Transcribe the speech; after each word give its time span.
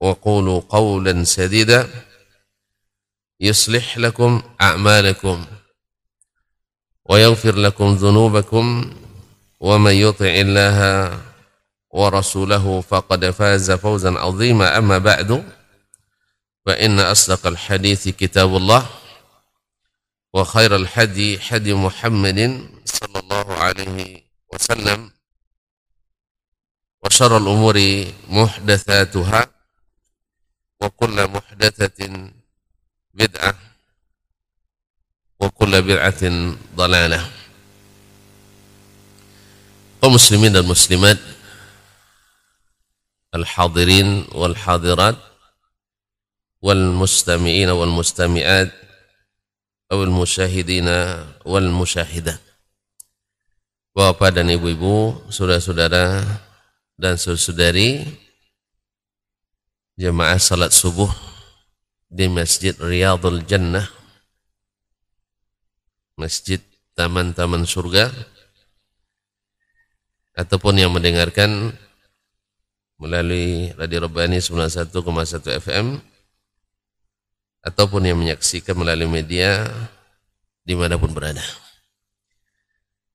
وقولوا 0.00 0.60
قولا 0.68 1.24
سديدا. 1.24 1.88
يصلح 3.40 3.98
لكم 3.98 4.42
أعمالكم 4.60 5.46
ويغفر 7.04 7.56
لكم 7.56 7.94
ذنوبكم 7.94 8.94
ومن 9.60 9.92
يطع 9.92 10.26
الله 10.26 10.78
ورسوله 11.90 12.80
فقد 12.80 13.30
فاز 13.30 13.70
فوزا 13.70 14.10
عظيما. 14.18 14.78
أما 14.78 14.98
بعد 14.98 15.44
فإن 16.66 17.00
أصدق 17.00 17.46
الحديث 17.46 18.08
كتاب 18.08 18.56
الله 18.56 18.86
وخير 20.34 20.76
الحدي 20.76 21.40
حدي 21.40 21.74
محمد 21.74 22.68
صلى 22.84 23.18
الله 23.18 23.46
عليه 23.54 24.22
وسلم 24.52 25.10
وشر 27.04 27.36
الأمور 27.36 28.04
محدثاتها. 28.28 29.57
وكل 30.80 31.16
محدثة 31.28 32.30
بدعة 33.14 33.54
وكل 35.40 35.82
بدعة 35.82 36.22
ضلالة. 36.76 37.30
ومسلمين 40.02 40.56
المسلمات 40.56 41.18
الحاضرين 43.34 44.24
والحاضرات 44.32 45.16
والمستمعين 46.62 47.68
والمستمعات 47.70 48.72
أو 49.92 50.02
المشاهدين 50.02 50.88
والمشاهدات 51.44 52.40
Bapak 53.98 54.30
dan 54.30 54.46
Ibu-ibu, 54.46 55.26
saudara-saudara 55.26 56.22
dan 56.94 57.18
saudari 57.18 58.06
jemaah 59.98 60.38
salat 60.38 60.70
subuh 60.70 61.10
di 62.06 62.30
Masjid 62.30 62.70
Riyadul 62.78 63.42
Jannah 63.42 63.82
Masjid 66.14 66.62
Taman-Taman 66.94 67.66
Surga 67.66 68.06
ataupun 70.38 70.78
yang 70.78 70.94
mendengarkan 70.94 71.74
melalui 72.94 73.74
Radio 73.74 74.06
Rabbani 74.06 74.38
91,1 74.38 74.94
FM 75.66 75.98
ataupun 77.66 78.06
yang 78.06 78.22
menyaksikan 78.22 78.78
melalui 78.78 79.10
media 79.10 79.66
di 80.62 80.78
mana 80.78 80.94
pun 80.94 81.10
berada. 81.10 81.42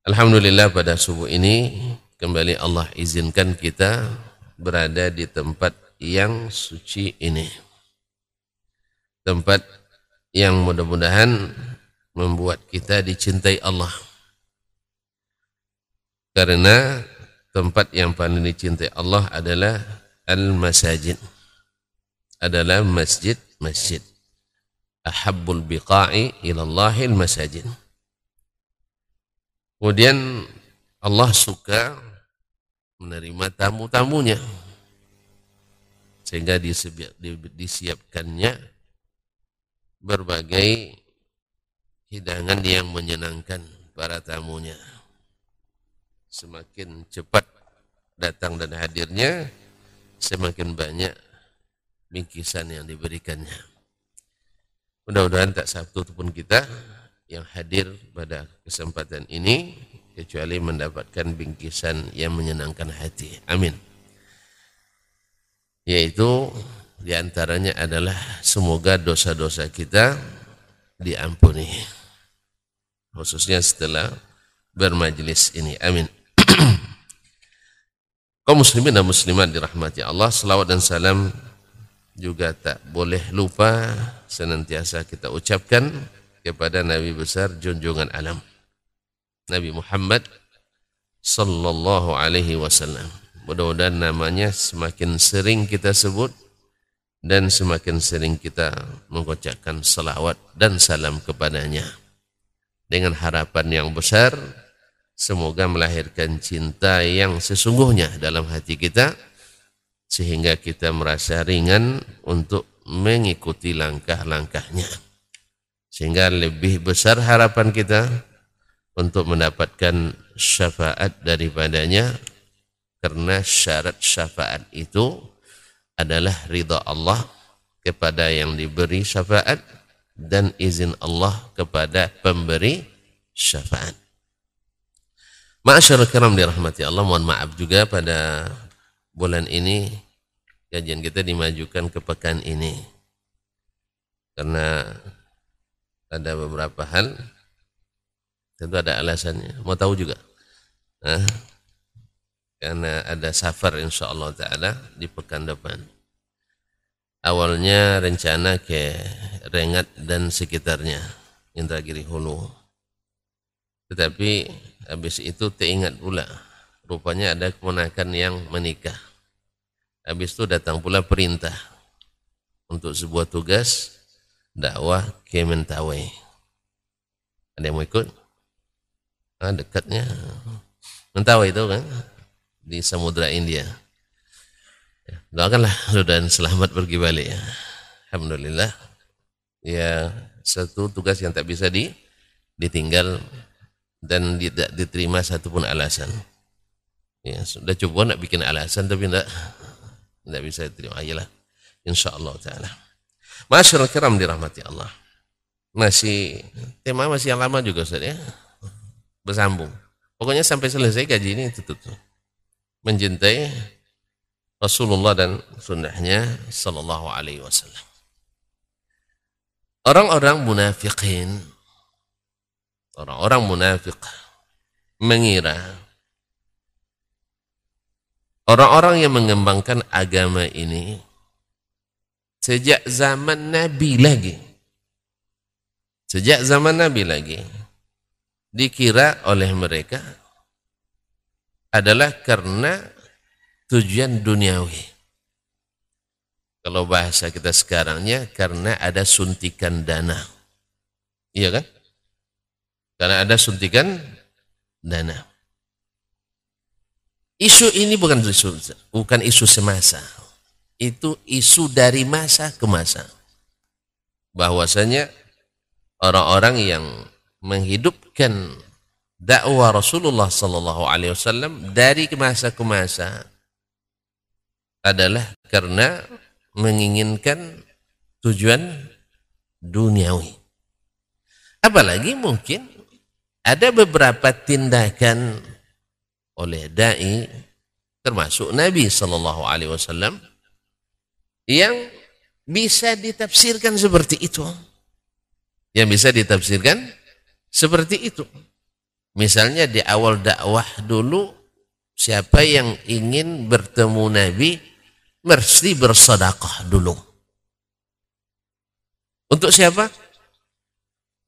Alhamdulillah 0.04 0.68
pada 0.76 1.00
subuh 1.00 1.32
ini 1.32 1.80
kembali 2.20 2.60
Allah 2.60 2.92
izinkan 3.00 3.56
kita 3.56 4.04
berada 4.60 5.08
di 5.08 5.24
tempat 5.32 5.83
yang 6.04 6.52
suci 6.52 7.16
ini. 7.24 7.48
Tempat 9.24 9.64
yang 10.36 10.68
mudah-mudahan 10.68 11.56
membuat 12.12 12.60
kita 12.68 13.00
dicintai 13.00 13.64
Allah. 13.64 13.92
Karena 16.36 17.00
tempat 17.56 17.96
yang 17.96 18.12
paling 18.12 18.44
dicintai 18.44 18.92
Allah 18.92 19.32
adalah 19.32 19.80
al-masajid. 20.28 21.16
Adalah 22.44 22.84
masjid-masjid. 22.84 24.04
Ahabbul 25.08 25.64
biqa'i 25.64 26.36
ilallahil 26.44 27.16
masajid. 27.16 27.64
Kemudian 29.80 30.44
Allah 31.00 31.32
suka 31.32 31.96
menerima 33.00 33.52
tamu-tamunya 33.56 34.40
sehingga 36.34 36.58
disiapkannya 37.54 38.58
berbagai 40.02 40.98
hidangan 42.10 42.58
yang 42.66 42.90
menyenangkan 42.90 43.62
para 43.94 44.18
tamunya. 44.18 44.74
Semakin 46.34 47.06
cepat 47.14 47.46
datang 48.18 48.58
dan 48.58 48.74
hadirnya, 48.74 49.46
semakin 50.18 50.74
banyak 50.74 51.14
bingkisan 52.10 52.66
yang 52.74 52.90
diberikannya. 52.90 53.54
Mudah-mudahan 55.06 55.54
tak 55.54 55.70
satu 55.70 56.02
pun 56.18 56.34
kita 56.34 56.66
yang 57.30 57.46
hadir 57.54 57.94
pada 58.10 58.50
kesempatan 58.66 59.30
ini 59.30 59.78
kecuali 60.18 60.58
mendapatkan 60.58 61.30
bingkisan 61.38 62.10
yang 62.18 62.34
menyenangkan 62.34 62.90
hati. 62.90 63.38
Amin. 63.46 63.93
Yaitu 65.84 66.48
di 67.04 67.12
antaranya 67.12 67.76
adalah 67.76 68.16
semoga 68.40 68.96
dosa-dosa 68.96 69.68
kita 69.68 70.16
diampuni. 70.96 71.68
Khususnya 73.12 73.60
setelah 73.60 74.08
bermajlis 74.72 75.52
ini. 75.60 75.76
Amin. 75.84 76.08
Kau 78.44 78.56
muslimin 78.56 78.96
dan 78.96 79.08
muslimat 79.08 79.52
dirahmati 79.52 80.04
Allah, 80.04 80.32
selawat 80.32 80.68
dan 80.68 80.84
salam 80.84 81.32
juga 82.14 82.54
tak 82.54 82.84
boleh 82.92 83.32
lupa 83.32 83.88
senantiasa 84.28 85.08
kita 85.08 85.32
ucapkan 85.32 85.90
kepada 86.44 86.84
Nabi 86.84 87.16
besar 87.16 87.56
junjungan 87.58 88.12
alam. 88.12 88.44
Nabi 89.48 89.72
Muhammad 89.72 90.28
sallallahu 91.24 92.16
alaihi 92.16 92.60
wasallam. 92.60 93.23
Mudah-mudahan 93.44 94.00
namanya 94.00 94.56
semakin 94.56 95.20
sering 95.20 95.68
kita 95.68 95.92
sebut 95.92 96.32
dan 97.20 97.52
semakin 97.52 98.00
sering 98.00 98.36
kita 98.40 98.72
mengucapkan 99.12 99.84
salawat 99.84 100.40
dan 100.56 100.80
salam 100.80 101.20
kepadanya. 101.20 101.84
Dengan 102.88 103.12
harapan 103.12 103.84
yang 103.84 103.90
besar, 103.92 104.32
semoga 105.12 105.68
melahirkan 105.68 106.40
cinta 106.40 107.04
yang 107.04 107.44
sesungguhnya 107.44 108.16
dalam 108.20 108.48
hati 108.48 108.80
kita, 108.80 109.12
sehingga 110.08 110.56
kita 110.56 110.96
merasa 110.96 111.44
ringan 111.44 112.00
untuk 112.24 112.68
mengikuti 112.88 113.76
langkah-langkahnya. 113.76 114.88
Sehingga 115.92 116.32
lebih 116.32 116.80
besar 116.80 117.20
harapan 117.20 117.76
kita 117.76 118.08
untuk 118.96 119.28
mendapatkan 119.32 120.16
syafaat 120.36 121.24
daripadanya 121.24 122.14
karena 123.04 123.44
syarat 123.44 124.00
syafaat 124.00 124.64
itu 124.72 125.20
adalah 126.00 126.32
ridha 126.48 126.80
Allah 126.88 127.20
kepada 127.84 128.32
yang 128.32 128.56
diberi 128.56 129.04
syafaat 129.04 129.60
dan 130.16 130.56
izin 130.56 130.96
Allah 131.04 131.36
kepada 131.52 132.08
pemberi 132.24 132.80
syafaat. 133.36 133.92
Ma'asyarul 135.68 136.08
kiram 136.08 136.32
dirahmati 136.32 136.88
Allah, 136.88 137.04
mohon 137.04 137.28
maaf 137.28 137.60
juga 137.60 137.84
pada 137.84 138.48
bulan 139.12 139.52
ini 139.52 139.92
kajian 140.72 141.04
kita 141.04 141.28
dimajukan 141.28 141.92
ke 141.92 142.00
pekan 142.00 142.40
ini. 142.48 142.80
Karena 144.32 144.88
ada 146.08 146.32
beberapa 146.40 146.88
hal 146.88 147.20
tentu 148.56 148.80
ada 148.80 149.04
alasannya. 149.04 149.60
Mau 149.68 149.76
tahu 149.76 150.00
juga? 150.00 150.16
Nah, 151.04 151.20
karena 152.64 153.04
ada 153.04 153.36
safar 153.36 153.76
insya 153.76 154.08
Allah 154.08 154.32
Ta'ala 154.32 154.72
di 154.96 155.12
pekan 155.12 155.44
depan. 155.44 155.84
Awalnya 157.20 158.00
rencana 158.00 158.56
ke 158.56 158.96
Rengat 159.52 159.92
dan 160.00 160.32
sekitarnya, 160.32 161.04
Indragiri 161.52 162.08
Hulu. 162.08 162.48
Tetapi 163.92 164.48
habis 164.88 165.20
itu 165.20 165.52
teringat 165.52 166.00
pula, 166.00 166.24
rupanya 166.88 167.36
ada 167.36 167.52
kemenakan 167.52 168.10
yang 168.16 168.36
menikah. 168.48 168.96
Habis 170.08 170.32
itu 170.32 170.48
datang 170.48 170.80
pula 170.80 171.04
perintah 171.04 171.56
untuk 172.72 172.96
sebuah 172.96 173.28
tugas 173.28 174.00
dakwah 174.56 175.04
ke 175.28 175.44
Mentawai. 175.44 176.08
Ada 177.60 177.68
yang 177.68 177.76
mau 177.76 177.84
ikut? 177.84 178.08
Ah, 179.44 179.52
dekatnya. 179.52 180.08
Mentawai 181.12 181.52
itu 181.52 181.64
kan 181.68 181.84
di 182.64 182.80
Samudra 182.80 183.28
India. 183.30 183.68
Ya, 185.04 185.20
doakanlah 185.36 185.76
dan 186.08 186.32
selamat 186.32 186.72
pergi 186.72 186.96
balik 186.96 187.28
ya. 187.28 187.40
Alhamdulillah. 188.12 188.72
Ya, 189.64 190.12
satu 190.44 190.92
tugas 190.92 191.20
yang 191.20 191.32
tak 191.32 191.48
bisa 191.48 191.68
di, 191.68 191.92
ditinggal 192.60 193.20
dan 194.04 194.40
tidak 194.40 194.72
diterima 194.76 195.24
satupun 195.24 195.64
alasan. 195.64 196.12
Ya, 197.24 197.44
sudah 197.48 197.72
coba 197.76 198.12
nak 198.12 198.20
bikin 198.20 198.44
alasan 198.44 198.92
tapi 198.92 199.08
tidak 199.08 199.28
tidak 200.24 200.42
bisa 200.44 200.62
diterima. 200.68 201.00
Ayolah. 201.00 201.28
Insyaallah 201.84 202.36
taala. 202.40 202.70
Masyaallah 203.52 203.92
kiram 203.92 204.16
dirahmati 204.16 204.64
Allah. 204.64 204.92
Masih 205.76 206.44
tema 206.84 207.08
masih 207.12 207.36
yang 207.36 207.42
lama 207.44 207.60
juga 207.60 207.84
Ustaz 207.84 208.04
ya. 208.04 208.16
Bersambung. 209.24 209.72
Pokoknya 210.20 210.44
sampai 210.44 210.72
selesai 210.72 211.04
gaji 211.08 211.30
ini 211.36 211.44
tutup. 211.52 211.80
Mencintai 212.84 213.48
Rasulullah 214.60 215.16
dan 215.16 215.40
sunnahnya 215.60 216.28
sallallahu 216.52 217.08
alaihi 217.08 217.40
wasallam. 217.40 217.84
Orang-orang 219.84 220.44
munafikin 220.48 221.54
orang-orang 222.94 223.42
munafik 223.46 223.98
mengira 225.02 225.58
orang-orang 228.46 229.02
yang 229.02 229.14
mengembangkan 229.14 229.82
agama 229.90 230.46
ini 230.46 231.02
sejak 232.38 232.86
zaman 232.86 233.50
Nabi 233.50 233.98
lagi 233.98 234.36
sejak 236.06 236.46
zaman 236.46 236.78
Nabi 236.78 237.02
lagi 237.02 237.40
dikira 238.54 239.26
oleh 239.26 239.50
mereka 239.58 239.98
adalah 241.74 242.14
karena 242.22 242.78
tujuan 243.66 244.22
duniawi. 244.22 244.94
Kalau 246.64 246.86
bahasa 246.86 247.34
kita 247.34 247.50
sekarangnya 247.52 248.30
karena 248.32 248.78
ada 248.78 249.04
suntikan 249.04 249.84
dana. 249.84 250.16
Iya 251.34 251.60
kan? 251.60 251.66
Karena 252.96 253.26
ada 253.26 253.36
suntikan 253.36 254.00
dana. 254.80 255.28
Isu 257.42 257.74
ini 257.76 258.00
bukan 258.00 258.24
isu 258.24 258.56
bukan 258.94 259.20
isu 259.26 259.44
semasa. 259.50 260.00
Itu 260.80 261.20
isu 261.28 261.68
dari 261.74 262.08
masa 262.08 262.54
ke 262.56 262.64
masa. 262.64 263.04
Bahwasanya 264.32 265.12
orang-orang 266.00 266.56
yang 266.64 266.86
menghidupkan 267.44 268.32
dakwah 269.24 269.72
Rasulullah 269.72 270.28
sallallahu 270.28 270.84
alaihi 270.84 271.16
wasallam 271.16 271.72
dari 271.72 272.12
masa 272.20 272.52
ke 272.52 272.64
masa 272.68 273.24
adalah 274.84 275.24
karena 275.48 276.04
menginginkan 276.60 277.64
tujuan 278.20 278.92
duniawi. 279.64 280.36
Apalagi 281.64 282.20
mungkin 282.20 282.68
ada 283.48 283.72
beberapa 283.72 284.36
tindakan 284.36 285.40
oleh 286.36 286.68
dai 286.68 287.24
termasuk 288.04 288.52
Nabi 288.52 288.92
Shallallahu 288.92 289.48
Alaihi 289.48 289.72
Wasallam 289.72 290.20
yang 291.48 291.72
bisa 292.44 293.00
ditafsirkan 293.00 293.80
seperti 293.80 294.20
itu, 294.20 294.44
yang 295.72 295.88
bisa 295.88 296.12
ditafsirkan 296.12 296.84
seperti 297.48 298.12
itu. 298.12 298.28
Misalnya 299.14 299.70
di 299.70 299.78
awal 299.86 300.26
dakwah 300.26 300.66
dulu 300.82 301.30
siapa 301.94 302.42
yang 302.42 302.74
ingin 302.90 303.46
bertemu 303.46 304.10
Nabi 304.10 304.58
mesti 305.22 305.78
bersedekah 305.78 306.66
dulu. 306.66 306.98
Untuk 309.30 309.54
siapa? 309.54 309.90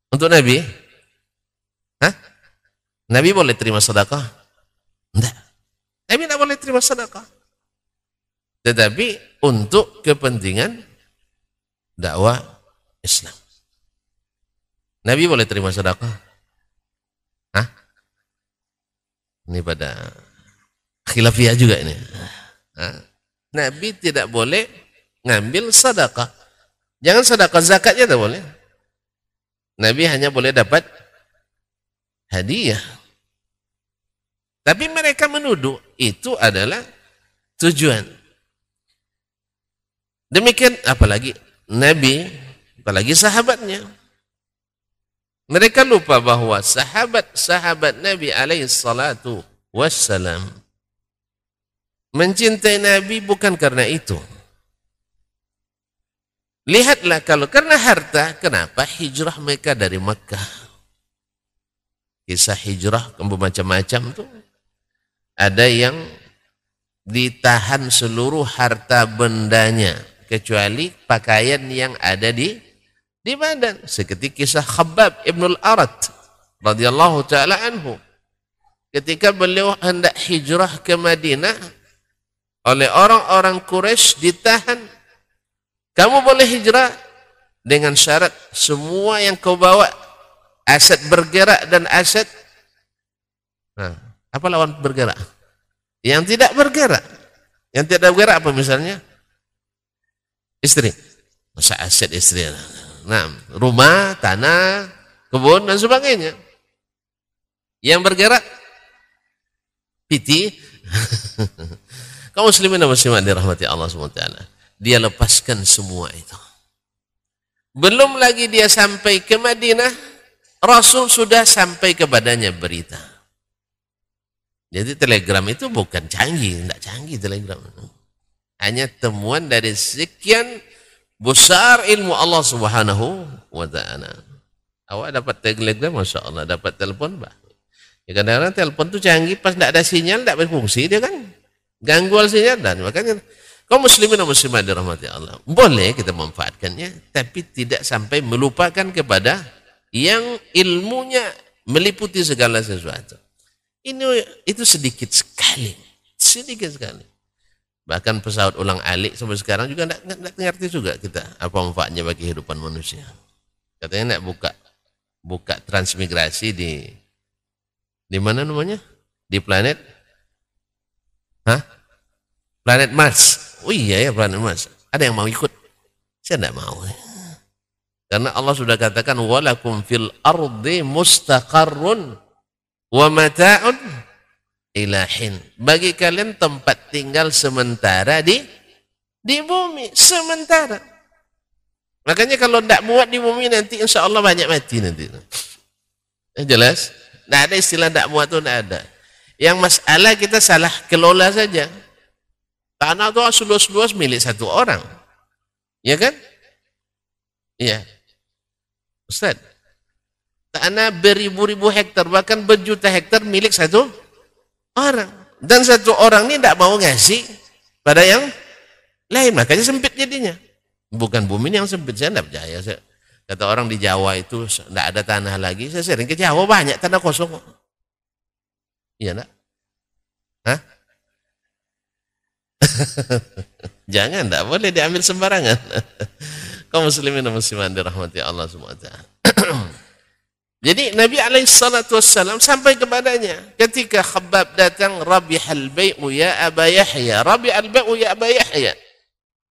Untuk 0.10 0.30
Nabi? 0.30 0.62
Hah? 2.02 2.14
Nabi 3.10 3.30
boleh 3.34 3.54
terima 3.54 3.78
sedekah? 3.82 4.22
Tidak. 5.14 5.36
Nabi 6.10 6.22
tidak 6.26 6.42
boleh 6.42 6.58
terima 6.58 6.82
sedekah. 6.82 7.26
Tetapi 8.66 9.38
untuk 9.46 10.02
kepentingan 10.02 10.82
dakwah 11.94 12.42
Islam. 13.06 13.34
Nabi 15.06 15.30
boleh 15.30 15.46
terima 15.46 15.70
sedekah? 15.70 16.25
Hah? 17.56 17.68
Ini 19.48 19.64
pada 19.64 19.96
khilafiyah 21.08 21.56
juga 21.56 21.80
ini. 21.80 21.96
Hah? 22.76 23.00
Nabi 23.56 23.96
tidak 23.96 24.28
boleh 24.28 24.68
ngambil 25.24 25.72
sedekah. 25.72 26.28
Jangan 27.00 27.24
sedekah 27.24 27.64
zakatnya 27.64 28.04
tidak 28.04 28.20
boleh. 28.20 28.44
Nabi 29.80 30.04
hanya 30.08 30.28
boleh 30.28 30.52
dapat 30.52 30.84
hadiah. 32.28 32.80
Tapi 34.66 34.90
mereka 34.90 35.30
menuduh 35.30 35.78
itu 35.96 36.34
adalah 36.42 36.82
tujuan. 37.62 38.04
Demikian 40.34 40.74
apalagi 40.90 41.38
Nabi, 41.70 42.28
apalagi 42.82 43.14
sahabatnya. 43.14 43.86
Mereka 45.46 45.86
lupa 45.86 46.18
bahwa 46.18 46.58
sahabat-sahabat 46.58 48.02
Nabi 48.02 48.34
alaihi 48.34 48.66
salatu 48.66 49.46
wassalam 49.70 50.42
Mencintai 52.16 52.80
Nabi 52.80 53.20
bukan 53.20 53.60
karena 53.60 53.84
itu. 53.92 54.16
Lihatlah 56.64 57.20
kalau 57.20 57.52
karena 57.52 57.76
harta, 57.76 58.40
kenapa 58.40 58.88
hijrah 58.88 59.36
mereka 59.44 59.76
dari 59.76 60.00
Makkah? 60.00 60.40
Kisah 62.24 62.56
hijrah 62.56 63.14
macam-macam 63.20 64.16
tuh. 64.16 64.30
Ada 65.36 65.68
yang 65.68 65.94
ditahan 67.04 67.92
seluruh 67.92 68.48
harta 68.48 69.04
bendanya 69.04 70.00
kecuali 70.32 70.90
pakaian 71.06 71.68
yang 71.68 71.94
ada 72.00 72.32
di 72.32 72.58
di 73.26 73.34
badan. 73.34 73.82
Seperti 73.90 74.30
kisah 74.30 74.62
Khabbab 74.62 75.26
Ibnul 75.26 75.58
Arat 75.66 76.14
radhiyallahu 76.62 77.26
taala 77.26 77.58
anhu. 77.66 77.98
Ketika 78.94 79.34
beliau 79.34 79.74
hendak 79.82 80.14
hijrah 80.16 80.80
ke 80.80 80.96
Madinah, 80.96 81.58
oleh 82.66 82.90
orang-orang 82.90 83.62
Quraisy 83.62 84.22
ditahan. 84.22 84.80
Kamu 85.96 86.24
boleh 86.24 86.44
hijrah 86.44 86.92
dengan 87.64 87.96
syarat 87.96 88.32
semua 88.52 89.24
yang 89.24 89.40
kau 89.40 89.56
bawa 89.56 89.88
aset 90.68 91.00
bergerak 91.08 91.72
dan 91.72 91.88
aset 91.88 92.28
nah, 93.80 93.96
apa 94.28 94.46
lawan 94.52 94.76
bergerak? 94.84 95.16
Yang 96.04 96.36
tidak 96.36 96.52
bergerak. 96.52 97.06
Yang 97.72 97.86
tidak 97.96 98.12
bergerak 98.12 98.36
apa 98.44 98.50
misalnya? 98.52 98.96
Istri. 100.60 100.92
Masa 101.56 101.80
aset 101.80 102.12
istri. 102.12 102.44
Nah, 103.06 103.30
rumah, 103.54 104.18
tanah, 104.18 104.90
kebun 105.30 105.70
dan 105.70 105.78
sebagainya. 105.78 106.34
Yang 107.86 108.02
bergerak 108.02 108.44
piti 110.10 110.54
kaum 112.34 112.50
muslimin 112.50 112.82
dan 112.82 112.90
muslimat 112.90 113.22
dirahmati 113.22 113.66
Allah 113.66 113.90
SWT. 113.90 114.22
dia 114.76 115.00
lepaskan 115.00 115.64
semua 115.64 116.12
itu. 116.12 116.36
Belum 117.76 118.20
lagi 118.20 118.48
dia 118.52 118.68
sampai 118.68 119.24
ke 119.24 119.40
Madinah, 119.40 119.92
Rasul 120.60 121.08
sudah 121.08 121.48
sampai 121.48 121.96
kepadanya 121.96 122.52
berita. 122.52 123.00
Jadi 124.72 125.00
telegram 125.00 125.44
itu 125.48 125.72
bukan 125.72 126.12
canggih, 126.12 126.68
tidak 126.68 126.80
canggih 126.84 127.16
telegram. 127.20 127.60
Hanya 128.60 128.92
temuan 128.92 129.48
dari 129.48 129.72
sekian 129.76 130.60
besar 131.20 131.86
ilmu 131.88 132.12
Allah 132.12 132.42
Subhanahu 132.44 133.26
wa 133.52 133.68
taala. 133.68 134.12
Awak 134.86 135.10
dapat 135.18 135.36
telegram, 135.42 135.92
masya 135.98 136.22
Allah, 136.22 136.46
dapat 136.46 136.78
telepon, 136.78 137.18
bah. 137.18 137.34
Ya 138.06 138.22
kadang-kadang 138.22 138.54
telepon 138.54 138.86
itu 138.94 139.00
canggih, 139.02 139.38
pas 139.42 139.58
tidak 139.58 139.74
ada 139.74 139.82
sinyal, 139.82 140.22
tidak 140.22 140.46
berfungsi 140.46 140.86
dia 140.86 141.02
kan. 141.02 141.14
Gangguan 141.82 142.30
sinyal 142.30 142.62
dan 142.62 142.86
makanya 142.86 143.18
Kau 143.66 143.82
muslimin 143.82 144.22
dan 144.22 144.30
muslimat 144.30 144.62
dirahmati 144.62 145.10
Allah. 145.10 145.42
Boleh 145.42 145.98
kita 145.98 146.14
memanfaatkannya, 146.14 147.10
tapi 147.10 147.42
tidak 147.50 147.82
sampai 147.82 148.22
melupakan 148.22 148.94
kepada 148.94 149.42
yang 149.90 150.22
ilmunya 150.54 151.26
meliputi 151.66 152.22
segala 152.22 152.62
sesuatu. 152.62 153.18
Ini 153.82 154.06
itu 154.46 154.62
sedikit 154.62 155.10
sekali, 155.10 155.74
sedikit 156.14 156.78
sekali. 156.78 157.02
Bahkan 157.86 158.26
pesawat 158.26 158.58
ulang 158.58 158.82
alik 158.82 159.14
sampai 159.14 159.38
sekarang 159.38 159.70
juga 159.70 159.86
tidak 159.86 160.34
ngerti 160.34 160.74
juga 160.74 160.98
kita 160.98 161.22
apa 161.38 161.54
manfaatnya 161.54 162.02
bagi 162.02 162.26
kehidupan 162.26 162.58
manusia. 162.58 163.06
Katanya 163.78 164.18
tidak 164.18 164.24
buka 164.26 164.50
buka 165.22 165.56
transmigrasi 165.62 166.50
di 166.50 166.90
di 168.10 168.18
mana 168.18 168.42
namanya? 168.42 168.82
Di 169.30 169.38
planet? 169.38 169.78
Hah? 171.46 171.62
Planet 172.66 172.90
Mars. 172.90 173.22
Oh 173.62 173.74
iya 173.74 174.10
ya 174.10 174.12
planet 174.14 174.42
Mars. 174.42 174.66
Ada 174.90 175.10
yang 175.10 175.18
mau 175.18 175.30
ikut? 175.30 175.54
Saya 176.26 176.42
tidak 176.42 176.58
mau. 176.58 176.82
Karena 178.10 178.34
Allah 178.34 178.54
sudah 178.58 178.78
katakan 178.78 179.18
walakum 179.22 179.86
fil 179.86 180.10
ardi 180.26 180.82
mustaqarrun 180.82 182.18
wa 182.90 183.08
mata'un 183.14 183.78
ilahin. 184.76 185.40
Bagi 185.56 185.96
kalian 185.96 186.36
tempat 186.36 186.92
tinggal 186.92 187.32
sementara 187.32 188.20
di 188.20 188.44
di 189.24 189.40
bumi 189.42 189.96
sementara. 189.96 190.78
Makanya 192.06 192.38
kalau 192.38 192.62
tidak 192.62 192.86
muat 192.86 193.10
di 193.10 193.18
bumi 193.18 193.50
nanti 193.50 193.82
insya 193.82 194.06
Allah 194.06 194.22
banyak 194.22 194.46
mati 194.46 194.78
nanti. 194.84 195.10
Eh, 196.38 196.46
jelas? 196.46 196.94
Tidak 197.26 197.42
ada 197.50 197.56
istilah 197.58 197.90
tidak 197.90 198.12
muat 198.12 198.30
itu 198.30 198.38
tidak 198.38 198.58
ada. 198.68 198.80
Yang 199.42 199.58
masalah 199.58 200.14
kita 200.14 200.38
salah 200.38 200.74
kelola 200.86 201.34
saja. 201.34 201.66
Tanah 202.78 203.10
itu 203.10 203.24
seluas-luas 203.42 203.96
milik 203.96 204.22
satu 204.22 204.46
orang. 204.46 204.84
Ya 205.82 205.98
kan? 205.98 206.14
Iya. 207.58 207.82
Ustaz, 209.10 209.40
tanah 210.52 210.92
beribu-ribu 210.92 211.72
hektar, 211.72 212.06
bahkan 212.10 212.44
berjuta 212.44 212.90
hektar 212.92 213.24
milik 213.24 213.54
satu 213.54 213.90
orang. 214.76 215.10
Dan 215.40 215.64
satu 215.64 215.92
orang 215.96 216.28
ini 216.32 216.40
tidak 216.40 216.56
mau 216.60 216.76
ngasih 216.76 217.22
pada 217.84 218.04
yang 218.04 218.24
lain. 219.12 219.32
Makanya 219.36 219.64
sempit 219.64 219.94
jadinya. 219.96 220.36
Bukan 220.94 221.28
bumi 221.28 221.52
yang 221.52 221.68
sempit, 221.68 221.98
saya 222.00 222.14
tidak 222.14 222.32
percaya. 222.32 222.58
Saya, 222.64 222.80
kata 223.28 223.44
orang 223.44 223.68
di 223.68 223.78
Jawa 223.82 224.16
itu 224.16 224.48
tidak 224.48 224.86
ada 224.96 225.02
tanah 225.04 225.36
lagi. 225.36 225.68
Saya 225.68 225.84
sering 225.84 226.08
ke 226.08 226.16
Jawa 226.16 226.46
banyak 226.48 226.80
tanah 226.80 227.00
kosong. 227.02 227.36
Iya 228.96 229.12
enggak? 229.20 229.30
Hah? 230.46 230.60
Jangan, 233.96 234.24
tidak 234.30 234.44
boleh 234.48 234.70
diambil 234.72 235.02
sembarangan. 235.04 235.60
Kau 236.72 236.84
muslimin 236.84 237.24
dan 237.24 237.34
musliman 237.34 237.72
dirahmati 237.72 238.20
Allah 238.24 238.48
SWT. 238.50 238.88
Jadi 240.66 240.98
Nabi 240.98 241.22
SAW 241.46 242.42
sampai 242.42 242.74
kepadanya 242.74 243.54
ketika 243.54 244.02
Khabbab 244.02 244.58
datang 244.58 244.98
Rabi 245.06 245.38
al-bai'u 245.38 246.10
ya 246.10 246.50
Aba 246.50 246.66
Yahya 246.66 247.22
Rabi 247.22 247.54
al-bai'u 247.54 247.94
ya 247.94 248.18
Aba 248.18 248.26
Yahya. 248.26 248.74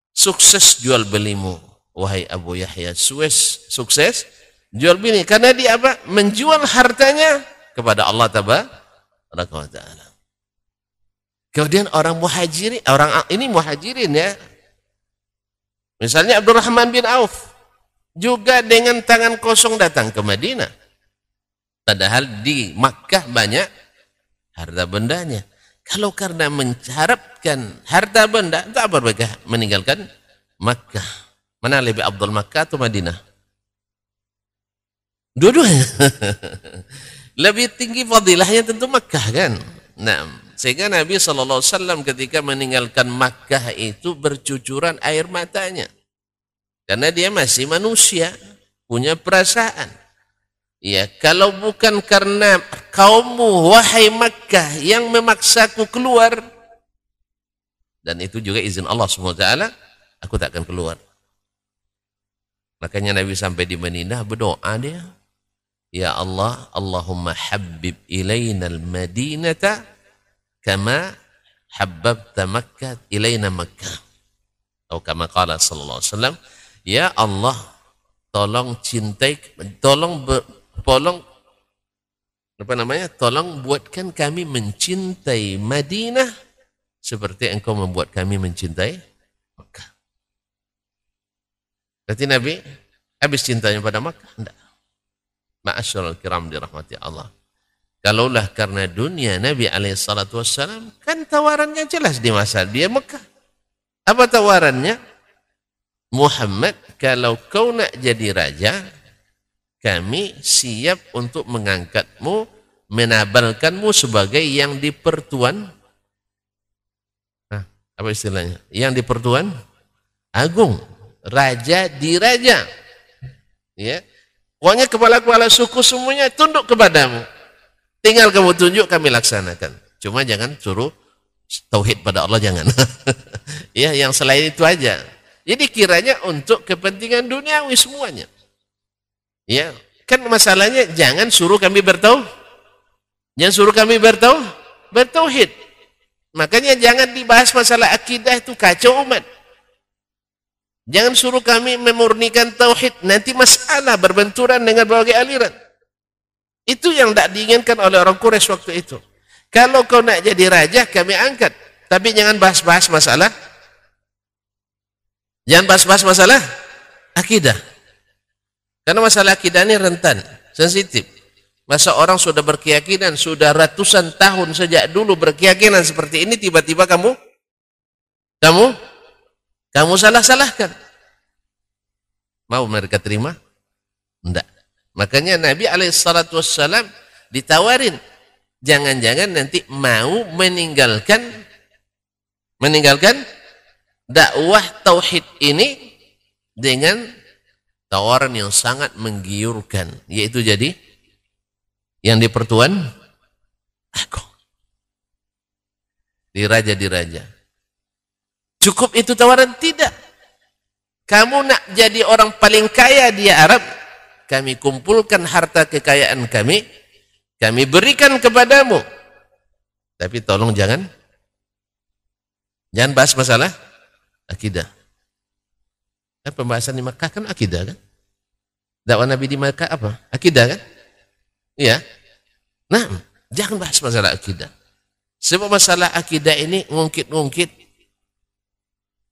Sukses 0.09 0.81
jual 0.81 1.05
belimu 1.05 1.61
wahai 1.93 2.25
Abu 2.25 2.57
Yahya. 2.57 2.97
Sukses 2.97 3.69
sukses 3.69 4.25
jual 4.73 4.97
beli. 4.97 5.21
Karena 5.21 5.53
dia 5.53 5.77
apa? 5.77 6.01
Menjual 6.09 6.65
hartanya 6.65 7.45
kepada 7.77 8.09
Allah 8.09 8.27
Taala. 8.33 10.05
Kemudian 11.53 11.85
orang 11.93 12.17
muhajirin, 12.17 12.81
orang 12.89 13.13
ini 13.29 13.45
muhajirin 13.45 14.09
ya. 14.09 14.33
Misalnya 16.01 16.41
Abdurrahman 16.41 16.89
bin 16.89 17.05
Auf 17.05 17.53
juga 18.17 18.65
dengan 18.65 18.97
tangan 19.05 19.37
kosong 19.37 19.77
datang 19.77 20.09
ke 20.09 20.17
Madinah. 20.17 20.82
Padahal 21.83 22.43
di 22.43 22.71
Makkah 22.75 23.27
banyak 23.27 23.67
harta 24.55 24.83
bendanya. 24.87 25.43
Kalau 25.83 26.15
karena 26.15 26.47
mengharapkan 26.47 27.83
harta 27.83 28.23
benda, 28.31 28.63
tak 28.71 28.87
mereka 28.87 29.27
meninggalkan 29.43 30.07
Makkah. 30.55 31.03
Mana 31.59 31.83
lebih 31.83 32.03
Abdul 32.03 32.31
Makkah 32.31 32.63
atau 32.63 32.79
Madinah? 32.79 33.19
Dua-duanya. 35.35 35.83
lebih 37.43 37.67
tinggi 37.75 38.07
fadilahnya 38.07 38.71
tentu 38.71 38.87
Makkah 38.87 39.25
kan. 39.33 39.53
Nah, 39.99 40.23
sehingga 40.55 40.87
Nabi 40.87 41.19
SAW 41.19 41.59
ketika 42.07 42.39
meninggalkan 42.39 43.11
Makkah 43.11 43.75
itu 43.75 44.15
bercucuran 44.15 44.95
air 45.03 45.27
matanya. 45.27 45.91
Karena 46.87 47.11
dia 47.11 47.27
masih 47.27 47.67
manusia, 47.67 48.31
punya 48.87 49.19
perasaan. 49.19 50.02
Ya, 50.83 51.07
kalau 51.07 51.55
bukan 51.63 52.03
karena 52.03 52.59
kaummu 52.91 53.71
wahai 53.71 54.11
Makkah 54.11 54.75
yang 54.83 55.07
memaksaku 55.07 55.87
keluar 55.87 56.53
dan 58.03 58.19
itu 58.19 58.43
juga 58.43 58.59
izin 58.59 58.83
Allah 58.83 59.07
SWT, 59.07 59.47
aku 60.19 60.35
tak 60.35 60.51
akan 60.51 60.67
keluar. 60.67 60.99
Makanya 62.83 63.15
Nabi 63.15 63.31
sampai 63.31 63.63
di 63.63 63.79
Madinah 63.79 64.27
berdoa 64.27 64.75
dia, 64.75 64.99
Ya 65.87 66.11
Allah, 66.11 66.67
Allahumma 66.75 67.31
habib 67.31 67.95
ilainal 68.11 68.83
madinata 68.83 69.87
kama 70.59 71.15
habbabta 71.79 72.43
Makkah 72.43 72.99
ilaina 73.07 73.47
Makkah. 73.47 74.03
Atau 74.91 74.99
kama 74.99 75.31
qala 75.31 75.55
sallallahu 75.55 76.03
alaihi 76.03 76.11
wasallam, 76.11 76.35
ya 76.83 77.07
Allah, 77.15 77.55
tolong 78.35 78.75
cintai 78.83 79.39
tolong 79.79 80.27
tolong 80.81 81.21
apa 82.57 82.73
namanya? 82.73 83.05
Tolong 83.13 83.61
buatkan 83.61 84.09
kami 84.09 84.47
mencintai 84.49 85.61
Madinah 85.61 86.29
seperti 87.03 87.53
engkau 87.53 87.77
membuat 87.77 88.09
kami 88.09 88.41
mencintai 88.41 88.97
Makkah. 89.59 89.87
Berarti 92.07 92.25
Nabi 92.25 92.53
habis 93.21 93.45
cintanya 93.45 93.83
pada 93.83 94.01
Makkah? 94.01 94.31
Tidak. 94.39 94.57
Ma'asyarul 95.63 96.19
kiram 96.19 96.51
dirahmati 96.51 96.99
Allah. 96.99 97.31
Kalaulah 98.03 98.51
karena 98.51 98.83
dunia 98.83 99.39
Nabi 99.39 99.71
alaihissalatu 99.71 100.43
wassalam, 100.43 100.91
kan 100.99 101.23
tawarannya 101.23 101.87
jelas 101.87 102.19
di 102.19 102.35
masa 102.35 102.67
dia 102.67 102.91
Mekah. 102.91 103.23
Apa 104.03 104.27
tawarannya? 104.27 104.99
Muhammad, 106.11 106.75
kalau 106.99 107.39
kau 107.47 107.71
nak 107.71 107.95
jadi 107.97 108.35
raja, 108.35 108.83
kami 109.83 110.31
siap 110.39 111.11
untuk 111.11 111.43
mengangkatmu, 111.43 112.47
menabalkanmu 112.87 113.91
sebagai 113.91 114.39
yang 114.39 114.79
dipertuan. 114.79 115.67
Nah, 117.51 117.63
apa 117.99 118.07
istilahnya? 118.07 118.63
Yang 118.71 119.03
dipertuan 119.03 119.51
agung, 120.31 120.79
raja 121.27 121.91
di 121.91 122.15
raja. 122.15 122.63
Ya. 123.75 123.99
Pokoknya 124.63 124.87
kepala-kepala 124.87 125.51
suku 125.51 125.83
semuanya 125.83 126.31
tunduk 126.31 126.63
kepadamu. 126.63 127.19
Tinggal 127.99 128.31
kamu 128.31 128.55
tunjuk 128.55 128.87
kami 128.87 129.11
laksanakan. 129.11 129.75
Cuma 129.99 130.23
jangan 130.23 130.55
suruh 130.63 130.91
tauhid 131.67 131.99
pada 131.99 132.23
Allah 132.23 132.39
jangan. 132.39 132.71
ya, 133.75 133.91
yang 133.91 134.15
selain 134.15 134.47
itu 134.47 134.63
aja. 134.63 135.03
Jadi 135.43 135.67
kiranya 135.67 136.15
untuk 136.23 136.63
kepentingan 136.63 137.27
duniawi 137.27 137.75
semuanya. 137.75 138.31
Ya, 139.43 139.75
kan 140.07 140.23
masalahnya 140.25 140.87
jangan 140.95 141.27
suruh 141.27 141.59
kami 141.59 141.83
bertauhid. 141.83 142.27
Jangan 143.33 143.53
suruh 143.53 143.75
kami 143.75 143.97
bertauhid, 143.97 144.45
bertauhid. 144.93 145.49
Makanya 146.33 146.77
jangan 146.77 147.13
dibahas 147.13 147.53
masalah 147.53 147.93
akidah 147.93 148.37
itu 148.37 148.53
kacau 148.53 149.03
umat. 149.05 149.21
Jangan 150.89 151.13
suruh 151.15 151.43
kami 151.43 151.79
memurnikan 151.79 152.51
tauhid, 152.53 152.93
nanti 153.05 153.31
masalah 153.31 153.95
berbenturan 153.95 154.59
dengan 154.59 154.83
berbagai 154.83 155.15
aliran. 155.15 155.53
Itu 156.63 156.91
yang 156.95 157.11
tidak 157.11 157.31
diinginkan 157.35 157.77
oleh 157.79 157.99
orang 157.99 158.15
Quraisy 158.19 158.51
waktu 158.51 158.83
itu. 158.83 158.97
Kalau 159.51 159.85
kau 159.85 160.01
nak 160.01 160.23
jadi 160.23 160.49
raja, 160.49 160.81
kami 160.87 161.13
angkat. 161.13 161.51
Tapi 161.91 162.15
jangan 162.15 162.41
bahas-bahas 162.41 162.89
masalah 162.89 163.29
Jangan 165.43 165.67
bahas-bahas 165.67 166.03
masalah 166.07 166.39
akidah. 167.19 167.55
Karena 168.83 168.99
masalah 168.99 169.39
akidah 169.39 169.63
ini 169.63 169.79
rentan, 169.79 170.19
sensitif. 170.51 171.07
Masa 171.63 171.95
orang 171.95 172.19
sudah 172.19 172.43
berkeyakinan, 172.43 173.15
sudah 173.15 173.55
ratusan 173.55 174.19
tahun 174.19 174.51
sejak 174.51 174.91
dulu 174.91 175.15
berkeyakinan 175.15 175.79
seperti 175.79 176.27
ini, 176.27 176.35
tiba-tiba 176.35 176.83
kamu, 176.83 177.15
kamu, 178.43 178.65
kamu 179.71 179.93
salah-salahkan. 179.95 180.75
Mau 182.51 182.67
mereka 182.67 182.99
terima? 182.99 183.39
Tidak. 184.19 184.43
Makanya 184.99 185.39
Nabi 185.39 185.63
Alaihissalam 185.63 186.83
ditawarin, 187.31 187.95
jangan-jangan 188.59 189.31
nanti 189.31 189.63
mau 189.71 190.27
meninggalkan, 190.35 191.23
meninggalkan 192.59 193.23
dakwah 194.11 194.61
tauhid 194.83 195.23
ini 195.39 195.95
dengan 196.51 197.22
tawaran 197.93 198.33
yang 198.33 198.49
sangat 198.49 198.97
menggiurkan, 198.97 199.93
yaitu 200.09 200.41
jadi 200.41 200.73
yang 202.01 202.17
di 202.17 202.25
pertuan 202.25 202.73
aku 203.93 204.25
diraja 206.33 206.73
diraja 206.73 207.21
cukup 208.63 208.95
itu 208.95 209.11
tawaran? 209.11 209.53
Tidak. 209.59 209.91
Kamu 211.03 211.43
nak 211.43 211.61
jadi 211.75 212.07
orang 212.07 212.39
paling 212.39 212.71
kaya 212.71 213.11
di 213.11 213.27
Arab 213.27 213.59
kami 214.31 214.55
kumpulkan 214.55 215.27
harta 215.27 215.67
kekayaan 215.67 216.25
kami 216.31 216.63
kami 217.37 217.67
berikan 217.67 218.15
kepadamu. 218.23 218.79
Tapi 219.99 220.23
tolong 220.23 220.55
jangan 220.55 220.87
jangan 222.71 222.95
bahas 222.95 223.13
masalah 223.13 223.51
akidah 224.31 224.65
kan 226.23 226.31
pembahasan 226.31 226.79
di 226.79 226.83
Makkah 226.83 227.11
kan 227.11 227.23
akidah 227.27 227.67
kan 227.67 227.77
dakwah 228.87 229.05
Nabi 229.05 229.27
di 229.27 229.37
Makkah 229.37 229.67
apa 229.67 229.99
akidah 230.09 230.55
kan 230.55 230.61
Ya. 231.59 231.81
Nah, 232.69 232.89
jangan 233.29 233.61
bahas 233.61 233.77
masalah 233.77 234.13
akidah. 234.13 234.49
Sebab 235.21 235.47
masalah 235.47 235.93
akidah 235.93 236.35
ini 236.35 236.67
ngungkit-ngungkit 236.67 237.49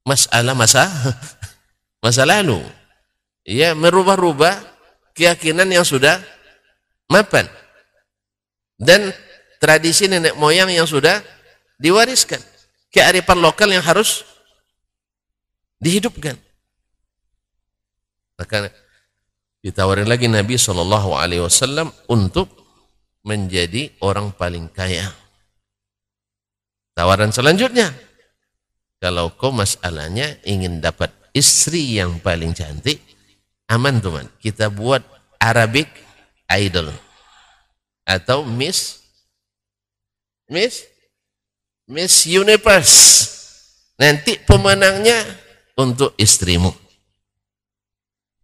masalah 0.03 0.57
masa 0.57 0.89
masa 2.03 2.25
lalu. 2.25 2.59
Ya, 3.45 3.73
merubah-rubah 3.77 4.57
keyakinan 5.17 5.69
yang 5.69 5.85
sudah 5.85 6.21
mapan. 7.09 7.45
Dan 8.81 9.13
tradisi 9.61 10.09
nenek 10.09 10.33
moyang 10.37 10.73
yang 10.73 10.89
sudah 10.89 11.21
diwariskan. 11.77 12.41
Kearifan 12.91 13.39
lokal 13.39 13.69
yang 13.69 13.85
harus 13.85 14.25
dihidupkan. 15.77 16.35
Maka 18.41 18.73
ditawarin 19.61 20.09
lagi 20.09 20.25
Nabi 20.25 20.57
Shallallahu 20.57 21.13
Alaihi 21.13 21.45
Wasallam 21.45 21.93
untuk 22.09 22.49
menjadi 23.21 23.93
orang 24.01 24.33
paling 24.33 24.65
kaya. 24.73 25.05
Tawaran 26.97 27.29
selanjutnya, 27.29 27.93
kalau 28.97 29.29
kau 29.37 29.53
masalahnya 29.53 30.41
ingin 30.41 30.81
dapat 30.81 31.13
istri 31.37 32.01
yang 32.01 32.17
paling 32.17 32.57
cantik, 32.57 32.97
aman 33.69 34.01
teman. 34.01 34.25
Kita 34.41 34.73
buat 34.73 35.05
Arabic 35.37 35.93
Idol 36.49 36.89
atau 38.09 38.41
Miss 38.41 39.05
Miss 40.49 40.81
Miss 41.85 42.25
Universe. 42.25 42.97
Nanti 44.01 44.41
pemenangnya 44.41 45.21
untuk 45.77 46.17
istrimu. 46.17 46.80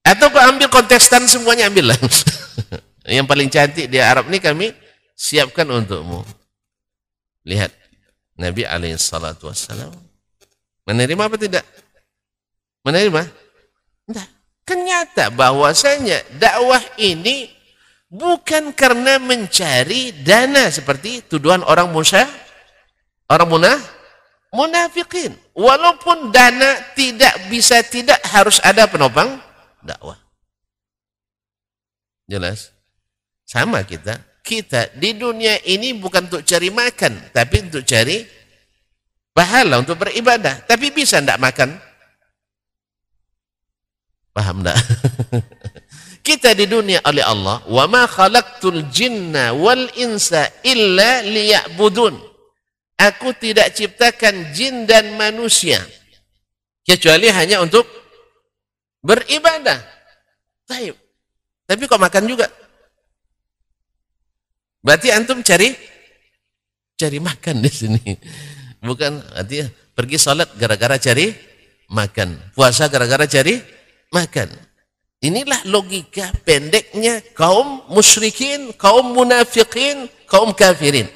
Atau 0.07 0.31
kau 0.31 0.39
ambil 0.39 0.71
kontestan 0.71 1.27
semuanya 1.27 1.67
ambillah. 1.67 1.99
yang 3.11 3.27
paling 3.27 3.51
cantik 3.51 3.91
di 3.91 3.99
Arab 3.99 4.31
ini 4.31 4.39
kami 4.39 4.71
siapkan 5.11 5.67
untukmu. 5.67 6.23
Lihat 7.43 7.75
Nabi 8.39 8.63
alaihissalatu 8.63 9.51
wassalam 9.51 9.91
menerima 10.87 11.21
apa 11.27 11.35
tidak? 11.35 11.63
Menerima? 12.87 13.27
Tidak. 14.07 14.27
Kenyata 14.67 15.31
bahwasanya 15.31 16.23
dakwah 16.39 16.83
ini 16.99 17.51
bukan 18.07 18.71
karena 18.71 19.19
mencari 19.19 20.11
dana 20.23 20.71
seperti 20.71 21.23
tuduhan 21.27 21.63
orang 21.63 21.91
Musa, 21.91 22.23
orang 23.27 23.47
munah, 23.47 23.79
munafikin. 24.51 25.35
Walaupun 25.55 26.31
dana 26.31 26.79
tidak 26.95 27.47
bisa 27.51 27.79
tidak 27.83 28.19
harus 28.27 28.59
ada 28.63 28.87
penopang 28.87 29.39
dakwah. 29.87 30.19
Jelas? 32.27 32.75
Sama 33.47 33.87
kita. 33.87 34.19
Kita 34.43 34.91
di 34.95 35.15
dunia 35.15 35.59
ini 35.63 35.95
bukan 35.95 36.27
untuk 36.27 36.43
cari 36.43 36.71
makan, 36.71 37.31
tapi 37.31 37.67
untuk 37.67 37.83
cari 37.83 38.23
pahala 39.31 39.79
untuk 39.79 39.99
beribadah. 39.99 40.63
Tapi 40.67 40.91
bisa 40.91 41.19
tidak 41.19 41.39
makan? 41.39 41.75
Paham 44.35 44.63
tidak? 44.63 44.77
kita 46.27 46.51
di 46.55 46.67
dunia 46.67 46.99
oleh 47.07 47.23
Allah, 47.23 47.63
wa 47.67 47.85
ma 47.87 48.03
khalaqtul 48.07 48.87
jinna 48.91 49.55
wal 49.55 49.87
insa 49.95 50.47
illa 50.63 51.23
liya'budun. 51.23 52.15
Aku 52.97 53.35
tidak 53.37 53.77
ciptakan 53.77 54.51
jin 54.51 54.89
dan 54.89 55.13
manusia 55.15 55.77
kecuali 56.87 57.29
hanya 57.29 57.61
untuk 57.61 57.85
beribadah. 59.01 59.79
Taib. 60.67 60.95
Tapi 61.67 61.83
kok 61.83 61.99
makan 61.99 62.25
juga? 62.27 62.47
Berarti 64.83 65.11
antum 65.11 65.43
cari 65.43 65.75
cari 66.95 67.19
makan 67.19 67.55
di 67.59 67.71
sini. 67.71 68.03
Bukan 68.79 69.19
artinya 69.35 69.67
pergi 69.91 70.17
salat 70.17 70.49
gara-gara 70.55 70.95
cari 70.95 71.33
makan. 71.91 72.55
Puasa 72.55 72.87
gara-gara 72.87 73.27
cari 73.27 73.59
makan. 74.15 74.47
Inilah 75.17 75.65
logika 75.65 76.29
pendeknya 76.45 77.25
kaum 77.33 77.83
musyrikin, 77.89 78.69
kaum 78.77 79.17
munafikin, 79.17 80.05
kaum 80.29 80.53
kafirin. 80.53 81.09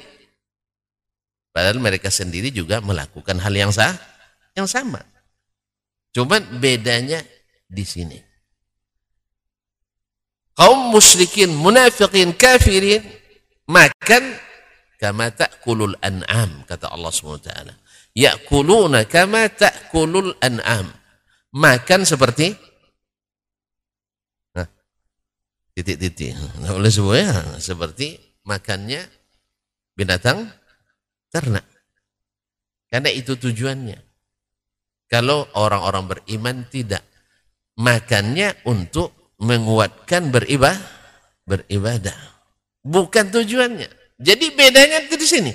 Padahal 1.54 1.78
mereka 1.78 2.10
sendiri 2.10 2.50
juga 2.50 2.82
melakukan 2.82 3.38
hal 3.38 3.54
yang 3.54 3.70
sah, 3.70 3.94
yang 4.58 4.66
sama. 4.66 5.04
Cuman 6.10 6.58
bedanya 6.58 7.22
di 7.72 7.84
sini. 7.88 8.18
Kaum 10.52 10.92
musyrikin, 10.92 11.56
munafikin, 11.56 12.36
kafirin 12.36 13.00
makan 13.64 14.36
kama 15.00 15.32
ta'kulul 15.32 15.96
an'am 16.04 16.68
kata 16.68 16.92
Allah 16.92 17.08
SWT. 17.08 17.50
Ya'kuluna 18.12 19.08
kama 19.08 19.48
ta'kulul 19.48 20.36
an'am. 20.44 20.92
Makan 21.56 22.04
seperti 22.04 22.52
titik-titik. 25.72 26.36
Nah, 26.60 26.76
oleh 26.76 26.92
semuanya 26.92 27.56
seperti 27.56 28.20
makannya 28.44 29.00
binatang 29.96 30.52
ternak. 31.32 31.64
Karena 32.92 33.08
itu 33.08 33.40
tujuannya. 33.40 33.96
Kalau 35.08 35.48
orang-orang 35.56 36.08
beriman 36.08 36.68
tidak 36.68 37.04
makannya 37.78 38.56
untuk 38.68 39.12
menguatkan 39.40 40.30
beribadah, 40.30 40.78
beribadah. 41.46 42.18
Bukan 42.82 43.30
tujuannya. 43.30 43.88
Jadi 44.22 44.46
bedanya 44.54 45.02
itu 45.02 45.18
di 45.18 45.26
sini. 45.26 45.52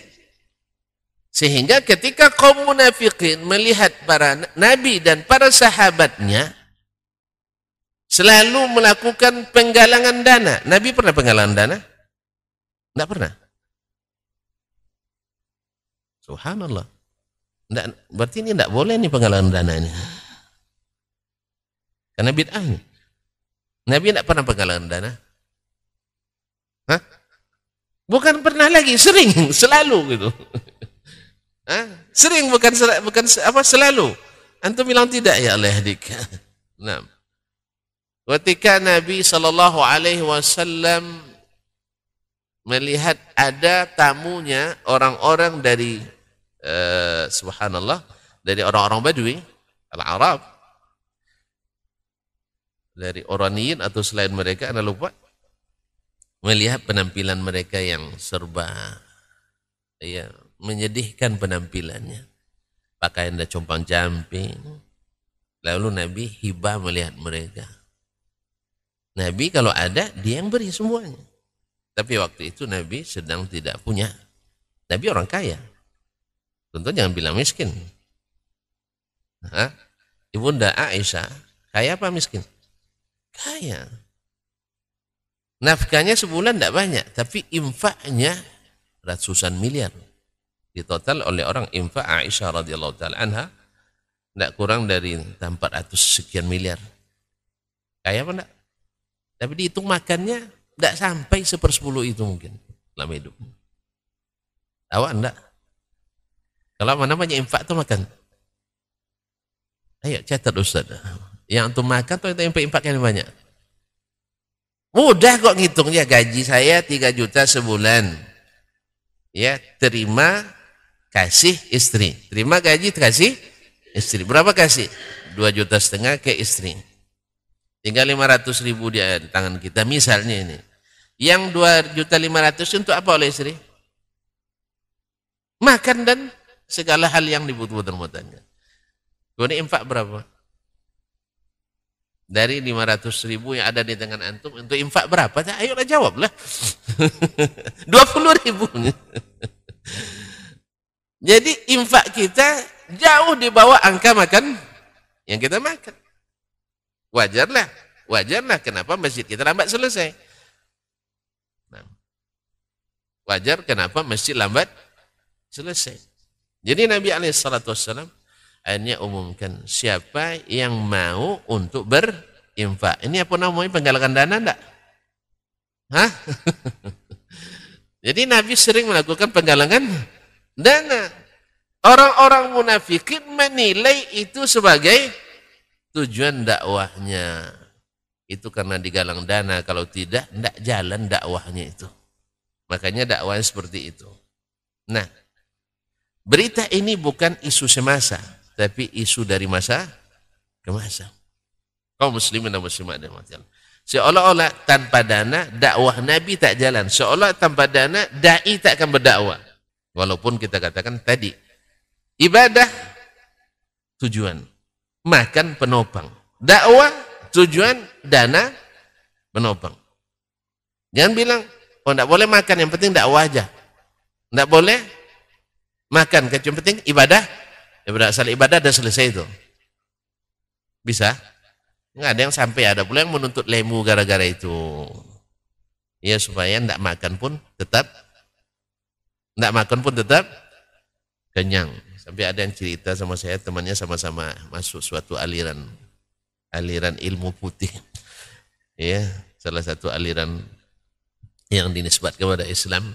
Sehingga 1.31 1.85
ketika 1.85 2.33
kaum 2.33 2.65
munafikin 2.65 3.45
melihat 3.45 3.93
para 4.09 4.49
nabi 4.57 4.97
dan 4.97 5.21
para 5.23 5.53
sahabatnya 5.53 6.57
selalu 8.09 8.73
melakukan 8.73 9.45
penggalangan 9.53 10.25
dana. 10.25 10.55
Nabi 10.65 10.95
pernah 10.95 11.13
penggalangan 11.13 11.53
dana? 11.53 11.77
Tidak 12.95 13.07
pernah. 13.07 13.31
Subhanallah. 16.25 16.87
Nggak, 17.67 17.85
berarti 18.09 18.37
ini 18.41 18.51
tidak 18.55 18.71
boleh 18.71 18.95
nih 18.97 19.11
penggalangan 19.11 19.49
dana 19.51 19.73
ini. 19.77 19.91
Karena 22.17 22.33
bid'ah 22.33 22.63
ini. 22.65 22.81
Nabi 23.87 24.09
tidak 24.09 24.25
pernah 24.25 24.43
penggalangan 24.43 24.89
dana. 24.89 25.11
Hah? 26.89 27.01
Bukan 28.09 28.41
pernah 28.41 28.67
lagi, 28.73 28.97
sering, 28.97 29.29
selalu 29.61 30.17
gitu. 30.17 30.29
Hah? 31.69 31.85
Sering 32.09 32.49
bukan 32.49 32.73
bukan 33.05 33.25
apa 33.45 33.61
selalu. 33.61 34.17
Antum 34.65 34.89
bilang 34.89 35.05
tidak 35.05 35.37
ya 35.37 35.53
Allah 35.53 35.77
adik. 35.77 36.01
Nah. 36.77 37.01
Ketika 38.27 38.77
Nabi 38.77 39.25
sallallahu 39.25 39.81
alaihi 39.81 40.21
wasallam 40.21 41.25
melihat 42.61 43.17
ada 43.33 43.89
tamunya 43.89 44.77
orang-orang 44.85 45.57
dari 45.57 45.97
uh, 46.61 47.25
subhanallah 47.33 48.05
dari 48.45 48.61
orang-orang 48.61 48.99
Badui, 49.01 49.35
al-Arab 49.89 50.56
dari 52.97 53.21
Oraniyin 53.29 53.79
atau 53.85 54.01
selain 54.01 54.33
mereka 54.33 54.73
Anda 54.73 54.81
lupa? 54.81 55.13
Melihat 56.41 56.83
penampilan 56.89 57.37
mereka 57.37 57.77
yang 57.77 58.17
serba 58.17 58.97
ya 60.01 60.29
menyedihkan 60.57 61.37
penampilannya. 61.37 62.25
Pakaian 62.97 63.37
dah 63.37 63.45
compang 63.45 63.85
camping. 63.85 64.57
Lalu 65.61 65.87
Nabi 65.93 66.25
hibah 66.25 66.81
melihat 66.81 67.13
mereka. 67.17 67.65
Nabi 69.17 69.49
kalau 69.49 69.73
ada 69.73 70.09
dia 70.17 70.41
yang 70.41 70.49
beri 70.49 70.73
semuanya. 70.73 71.17
Tapi 71.97 72.21
waktu 72.21 72.53
itu 72.53 72.69
Nabi 72.69 73.01
sedang 73.01 73.49
tidak 73.49 73.81
punya. 73.81 74.09
Nabi 74.89 75.05
orang 75.09 75.25
kaya. 75.25 75.57
Tentu 76.69 76.93
jangan 76.93 77.13
bilang 77.17 77.33
miskin. 77.33 77.73
Hah? 79.49 79.73
Ibunda 80.33 80.73
Aisyah 80.77 81.25
kaya 81.73 81.97
apa 81.97 82.09
miskin 82.13 82.45
Kaya. 83.37 83.85
Nafkahnya 85.61 86.13
sebulan 86.17 86.57
tidak 86.57 86.73
banyak, 86.73 87.05
tapi 87.13 87.45
infaknya 87.53 88.33
ratusan 89.05 89.57
miliar. 89.57 89.93
Di 90.73 90.85
total 90.85 91.25
oleh 91.25 91.41
orang 91.41 91.65
infak 91.73 92.05
Aisyah 92.05 92.61
radhiyallahu 92.61 92.93
taala 92.97 93.17
anha 93.17 93.49
tidak 94.37 94.53
kurang 94.53 94.85
dari 94.85 95.17
400 95.17 95.89
sekian 95.97 96.45
miliar. 96.45 96.77
Kaya 98.05 98.21
apa 98.21 98.31
enggak? 98.37 98.51
Tapi 99.41 99.53
dihitung 99.57 99.89
makannya 99.89 100.45
tidak 100.77 100.93
sampai 100.93 101.41
sepersepuluh 101.41 102.05
itu 102.05 102.21
mungkin 102.21 102.53
dalam 102.93 103.09
hidup. 103.09 103.33
Awak 104.93 105.11
enggak? 105.17 105.35
Kalau 106.77 106.93
mana 106.93 107.17
namanya 107.17 107.33
infak 107.33 107.65
itu 107.65 107.73
makan. 107.73 108.05
Ayo 110.05 110.21
catat 110.21 110.53
Ustaz. 110.53 110.85
Yang 111.47 111.71
untuk 111.71 111.85
makan 111.87 112.15
tuh 112.19 112.35
yang 112.35 112.51
infak 112.51 112.83
yang 112.83 112.99
banyak. 112.99 113.27
Mudah 114.91 115.39
kok 115.39 115.55
ngitungnya 115.55 116.03
gaji 116.03 116.43
saya 116.43 116.83
3 116.83 117.15
juta 117.15 117.47
sebulan. 117.47 118.11
Ya, 119.31 119.59
terima 119.79 120.43
kasih 121.11 121.55
istri. 121.71 122.17
Terima 122.27 122.59
gaji 122.59 122.91
kasih 122.91 123.35
istri. 123.95 124.27
Berapa 124.27 124.51
kasih? 124.51 124.91
2 125.39 125.53
juta 125.55 125.79
setengah 125.79 126.19
ke 126.19 126.35
istri. 126.35 126.75
Tinggal 127.85 128.09
500 128.09 128.67
ribu 128.67 128.91
di 128.91 128.99
tangan 129.31 129.61
kita 129.63 129.87
misalnya 129.87 130.35
ini. 130.35 130.57
Yang 131.15 131.55
2 131.55 131.95
juta 131.95 132.15
500 132.19 132.79
untuk 132.83 132.93
apa 132.97 133.09
oleh 133.15 133.31
istri? 133.31 133.53
Makan 135.63 135.97
dan 136.03 136.19
segala 136.67 137.07
hal 137.07 137.23
yang 137.23 137.47
dibutuhkan 137.47 137.95
rumah. 137.95 138.11
Kemudian 138.11 139.63
infak 139.63 139.87
berapa? 139.87 140.25
Dari 142.27 142.59
500 142.59 143.31
ribu 143.31 143.55
yang 143.55 143.71
ada 143.71 143.87
di 143.87 143.95
tangan 143.95 144.19
antum 144.19 144.51
untuk 144.51 144.75
infak 144.75 145.07
berapa? 145.07 145.33
Nah, 145.47 145.55
ayolah 145.63 145.87
jawablah. 145.87 146.31
20 147.87 148.43
ribu. 148.43 148.67
Jadi 151.27 151.51
infak 151.71 152.11
kita 152.11 152.47
jauh 152.99 153.33
di 153.39 153.47
bawah 153.47 153.79
angka 153.79 154.11
makan 154.11 154.59
yang 155.23 155.39
kita 155.39 155.63
makan. 155.63 155.95
Wajarlah, 157.15 157.65
wajarlah 158.11 158.59
kenapa 158.59 158.99
masjid 158.99 159.23
kita 159.23 159.47
lambat 159.47 159.71
selesai. 159.71 160.11
Nah, 161.71 161.87
wajar 163.23 163.63
kenapa 163.63 164.03
masjid 164.03 164.35
lambat 164.35 164.67
selesai. 165.47 165.95
Jadi 166.61 166.91
Nabi 166.91 167.15
Alaihissalam 167.15 168.11
akhirnya 168.67 168.99
umumkan 168.99 169.63
siapa 169.63 170.43
yang 170.51 170.75
mau 170.75 171.39
untuk 171.47 171.87
berinfak. 171.87 172.99
Ini 172.99 173.23
apa 173.23 173.39
namanya 173.39 173.71
penggalangan 173.71 174.11
dana 174.11 174.35
enggak? 174.35 174.59
Hah? 175.87 176.11
Jadi 178.05 178.27
Nabi 178.27 178.59
sering 178.59 178.91
melakukan 178.91 179.31
penggalangan 179.31 179.87
dana. 180.59 181.07
Orang-orang 181.79 182.51
munafikin 182.51 183.23
menilai 183.31 184.11
itu 184.11 184.43
sebagai 184.43 185.15
tujuan 185.95 186.43
dakwahnya. 186.43 187.55
Itu 188.27 188.51
karena 188.51 188.75
digalang 188.75 189.23
dana, 189.23 189.63
kalau 189.63 189.87
tidak, 189.87 190.27
tidak 190.27 190.55
jalan 190.59 191.07
dakwahnya 191.07 191.71
itu. 191.71 191.87
Makanya 192.67 193.07
dakwahnya 193.07 193.47
seperti 193.47 193.95
itu. 193.95 194.11
Nah, 194.91 195.07
berita 196.27 196.67
ini 196.67 196.99
bukan 196.99 197.39
isu 197.39 197.71
semasa 197.71 198.19
tapi 198.57 198.89
isu 198.97 199.21
dari 199.21 199.45
masa 199.45 199.85
ke 200.65 200.73
masa. 200.73 201.13
Kau 202.01 202.09
muslimin 202.09 202.49
dan 202.49 202.61
muslimat 202.61 202.97
dan 202.97 203.13
mati 203.13 203.37
Seolah-olah 203.87 204.67
tanpa 204.67 204.99
dana 205.05 205.47
dakwah 205.47 206.03
Nabi 206.03 206.35
tak 206.35 206.59
jalan. 206.59 206.91
Seolah 206.91 207.37
tanpa 207.37 207.69
dana 207.71 208.03
dai 208.19 208.57
tak 208.59 208.75
akan 208.81 208.99
berdakwah. 208.99 209.39
Walaupun 209.95 210.35
kita 210.35 210.59
katakan 210.59 210.99
tadi 210.99 211.31
ibadah 212.19 212.67
tujuan, 214.03 214.43
makan 215.07 215.55
penopang. 215.55 216.11
Dakwah 216.37 216.91
tujuan 217.31 217.79
dana 218.03 218.51
penopang. 219.31 219.73
Jangan 220.91 221.13
bilang 221.15 221.41
oh 221.87 221.93
tidak 221.95 222.09
boleh 222.11 222.27
makan 222.27 222.57
yang 222.59 222.71
penting 222.73 222.91
dakwah 222.91 223.23
aja. 223.23 223.47
Tidak 224.27 224.47
boleh 224.51 224.77
makan 225.87 226.27
yang 226.27 226.57
penting 226.59 226.83
ibadah 226.83 227.23
Ibadah 227.87 228.11
asal 228.11 228.27
ibadah 228.27 228.59
ada 228.59 228.67
selesai 228.67 229.15
itu. 229.15 229.23
Bisa? 230.83 231.15
Enggak 231.95 232.11
ada 232.11 232.21
yang 232.27 232.35
sampai 232.35 232.63
ada 232.67 232.83
pula 232.83 233.07
yang 233.07 233.15
menuntut 233.15 233.47
lemu 233.47 233.79
gara-gara 233.87 234.27
itu. 234.27 234.51
Ya 236.03 236.19
supaya 236.19 236.59
tidak 236.59 236.77
makan 236.83 237.15
pun 237.15 237.39
tetap 237.55 237.87
tidak 239.33 239.51
makan 239.55 239.79
pun 239.79 239.93
tetap 239.95 240.27
kenyang. 241.31 241.71
Sampai 241.95 242.27
ada 242.27 242.43
yang 242.43 242.51
cerita 242.51 242.91
sama 242.91 243.15
saya 243.15 243.39
temannya 243.39 243.73
sama-sama 243.73 244.35
masuk 244.51 244.83
suatu 244.83 245.15
aliran 245.15 245.63
aliran 246.51 246.99
ilmu 246.99 247.31
putih. 247.39 247.71
Ya, 248.77 249.09
salah 249.41 249.65
satu 249.65 249.89
aliran 249.89 250.37
yang 251.49 251.73
dinisbat 251.73 252.13
kepada 252.13 252.45
Islam. 252.45 252.93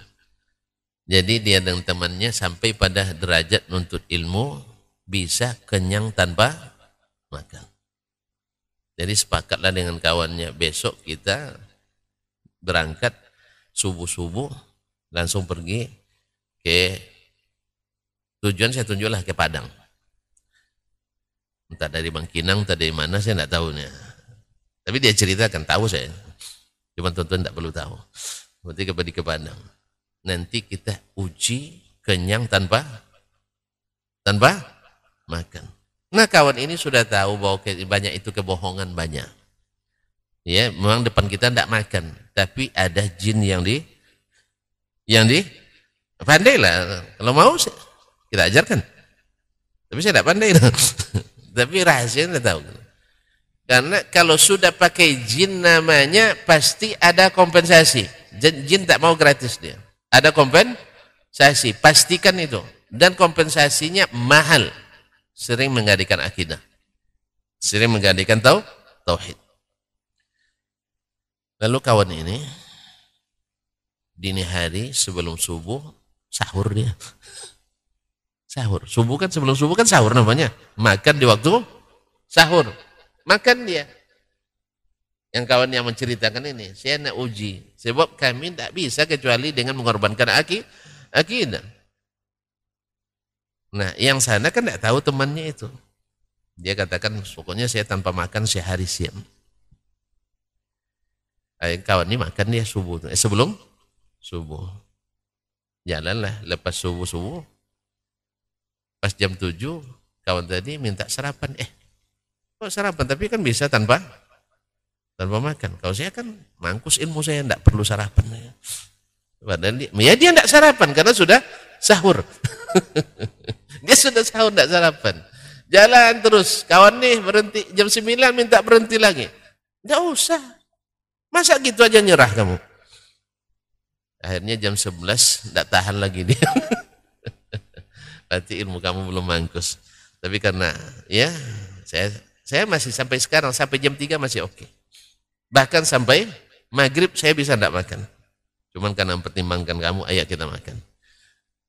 Jadi 1.03 1.43
dia 1.43 1.59
dan 1.59 1.83
temannya 1.83 2.31
sampai 2.31 2.71
pada 2.71 3.11
derajat 3.11 3.67
nuntut 3.67 3.99
ilmu 4.07 4.63
bisa 5.03 5.59
kenyang 5.67 6.15
tanpa 6.15 6.55
makan. 7.27 7.65
Jadi 8.93 9.13
sepakatlah 9.17 9.73
dengan 9.73 9.97
kawannya 9.97 10.53
besok 10.53 11.01
kita 11.01 11.57
berangkat 12.61 13.11
subuh-subuh 13.73 14.47
langsung 15.09 15.49
pergi 15.49 15.89
ke 16.61 17.01
tujuan 18.45 18.71
saya 18.71 18.85
tunjuklah 18.85 19.25
ke 19.25 19.33
Padang. 19.33 19.65
Entah 21.73 21.89
dari 21.89 22.13
Bangkinang, 22.13 22.63
entah 22.63 22.77
dari 22.77 22.93
mana 22.93 23.17
saya 23.17 23.41
tidak 23.41 23.49
tahu 23.49 23.73
nih. 23.73 23.89
Tapi 24.85 24.97
dia 25.01 25.13
ceritakan 25.15 25.65
tahu 25.65 25.89
saya. 25.89 26.13
Cuma 26.93 27.09
tuan-tuan 27.09 27.41
tidak 27.41 27.55
perlu 27.57 27.73
tahu. 27.73 27.97
Berarti 28.61 28.83
kepada 28.85 29.09
ke 29.09 29.23
Padang. 29.25 29.59
Nanti 30.23 30.61
kita 30.63 30.95
uji 31.17 31.81
kenyang 32.05 32.45
tanpa 32.45 32.85
tanpa 34.21 34.55
makan. 35.27 35.63
Nah 36.13 36.29
kawan 36.29 36.61
ini 36.61 36.77
sudah 36.77 37.01
tahu 37.01 37.41
bahwa 37.41 37.57
banyak 37.65 38.13
itu 38.21 38.29
kebohongan 38.29 38.93
banyak. 38.93 39.25
Ya, 40.43 40.69
memang 40.69 41.07
depan 41.07 41.31
kita 41.31 41.47
tidak 41.47 41.71
makan, 41.71 42.11
tapi 42.35 42.67
ada 42.75 43.07
jin 43.15 43.39
yang 43.41 43.63
di 43.63 43.79
yang 45.07 45.23
di 45.23 45.39
pandai 46.19 46.59
lah. 46.59 47.01
Kalau 47.15 47.31
mau 47.31 47.55
kita 48.27 48.43
ajarkan. 48.51 48.79
Tapi 49.87 49.99
saya 50.03 50.19
tidak 50.19 50.27
pandai. 50.27 50.51
tapi 51.57 51.75
rahasia 51.81 52.27
tidak 52.27 52.43
tahu. 52.43 52.61
Karena 53.63 54.03
kalau 54.11 54.35
sudah 54.35 54.75
pakai 54.75 55.23
jin 55.23 55.63
namanya 55.63 56.35
pasti 56.43 56.91
ada 56.99 57.31
kompensasi. 57.31 58.03
Jin, 58.35 58.67
jin 58.67 58.81
tak 58.83 58.99
mau 58.99 59.15
gratis 59.15 59.55
dia. 59.61 59.79
Ada 60.11 60.35
kompensasi, 60.35 61.77
pastikan 61.79 62.35
itu. 62.35 62.59
Dan 62.91 63.15
kompensasinya 63.15 64.05
mahal 64.11 64.69
sering 65.33 65.73
menggantikan 65.73 66.21
akidah. 66.21 66.61
Sering 67.57 67.91
menggantikan 67.91 68.39
tau, 68.39 68.61
tauhid. 69.03 69.35
Lalu 71.59 71.77
kawan 71.81 72.09
ini 72.13 72.37
dini 74.13 74.45
hari 74.45 74.93
sebelum 74.93 75.35
subuh 75.35 75.81
sahur 76.29 76.69
dia. 76.71 76.93
Sahur. 78.45 78.85
Subuh 78.85 79.17
kan 79.17 79.33
sebelum 79.33 79.57
subuh 79.57 79.73
kan 79.73 79.89
sahur 79.89 80.13
namanya. 80.13 80.53
Makan 80.77 81.17
di 81.17 81.25
waktu 81.25 81.63
sahur. 82.29 82.69
Makan 83.25 83.65
dia. 83.65 83.89
Yang 85.33 85.45
kawan 85.49 85.73
yang 85.73 85.85
menceritakan 85.89 86.53
ini, 86.53 86.77
saya 86.77 87.01
nak 87.01 87.17
uji. 87.17 87.73
Sebab 87.81 88.13
kami 88.13 88.53
tak 88.53 88.77
bisa 88.77 89.09
kecuali 89.09 89.49
dengan 89.49 89.73
mengorbankan 89.73 90.29
akidah. 90.29 91.65
Nah, 93.73 93.89
yang 93.97 94.21
sana 94.21 94.53
kan 94.53 94.61
tidak 94.61 94.85
tahu 94.85 95.01
temannya 95.01 95.49
itu. 95.49 95.65
Dia 96.53 96.77
katakan, 96.77 97.17
pokoknya 97.25 97.65
saya 97.65 97.81
tanpa 97.81 98.13
makan 98.13 98.45
sehari 98.45 98.85
siang. 98.85 99.17
Ayah 101.57 101.81
kawan 101.81 102.05
ini 102.05 102.21
makan 102.21 102.53
dia 102.53 102.61
subuh. 102.61 103.01
Eh, 103.09 103.17
sebelum 103.17 103.57
subuh. 104.21 104.69
Jalanlah 105.89 106.45
lepas 106.45 106.77
subuh-subuh. 106.77 107.41
Pas 109.01 109.09
jam 109.17 109.33
7, 109.33 109.57
kawan 110.21 110.45
tadi 110.45 110.77
minta 110.77 111.09
sarapan. 111.09 111.57
Eh, 111.57 111.69
kok 112.61 112.69
sarapan? 112.69 113.09
Tapi 113.09 113.25
kan 113.25 113.41
bisa 113.41 113.65
tanpa 113.73 113.97
tanpa 115.17 115.41
makan. 115.41 115.81
Kalau 115.81 115.95
saya 115.97 116.13
kan 116.13 116.29
mangkus 116.61 117.01
ilmu 117.01 117.25
saya, 117.25 117.41
tidak 117.41 117.65
perlu 117.65 117.81
sarapan. 117.81 118.53
Padahal 119.41 119.75
dia, 119.81 119.89
ya 119.91 120.13
dia 120.13 120.29
tidak 120.29 120.47
sarapan 120.47 120.89
karena 120.93 121.13
sudah 121.15 121.39
sahur. 121.81 122.21
dia 123.83 123.95
sudah 123.99 124.23
sahur 124.23 124.49
tidak 124.49 124.71
sarapan. 124.71 125.15
Jalan 125.67 126.23
terus, 126.23 126.63
kawan 126.63 127.03
nih 127.03 127.19
berhenti 127.19 127.61
jam 127.75 127.91
9 127.91 128.31
minta 128.31 128.63
berhenti 128.63 128.95
lagi. 128.95 129.27
Tidak 129.83 129.99
usah. 130.07 130.39
Masa 131.27 131.59
gitu 131.59 131.83
aja 131.83 131.99
nyerah 131.99 132.31
kamu? 132.31 132.55
Akhirnya 134.23 134.55
jam 134.55 134.79
11 134.79 135.51
tidak 135.51 135.65
tahan 135.67 135.99
lagi 135.99 136.23
dia. 136.23 136.39
Berarti 138.31 138.63
ilmu 138.63 138.79
kamu 138.79 139.11
belum 139.11 139.25
mangkus. 139.27 139.75
Tapi 140.23 140.39
karena 140.39 140.71
ya 141.11 141.27
saya 141.83 142.07
saya 142.47 142.63
masih 142.63 142.95
sampai 142.95 143.19
sekarang 143.19 143.51
sampai 143.51 143.83
jam 143.83 143.91
3 143.91 144.15
masih 144.15 144.47
oke. 144.47 144.55
Okay. 144.55 144.69
Bahkan 145.51 145.83
sampai 145.83 146.31
maghrib 146.71 147.11
saya 147.19 147.35
bisa 147.35 147.59
tidak 147.59 147.75
makan. 147.75 147.99
Cuman 148.71 148.95
karena 148.95 149.19
mempertimbangkan 149.19 149.77
kamu, 149.77 150.01
ayo 150.09 150.23
kita 150.25 150.47
makan. 150.47 150.79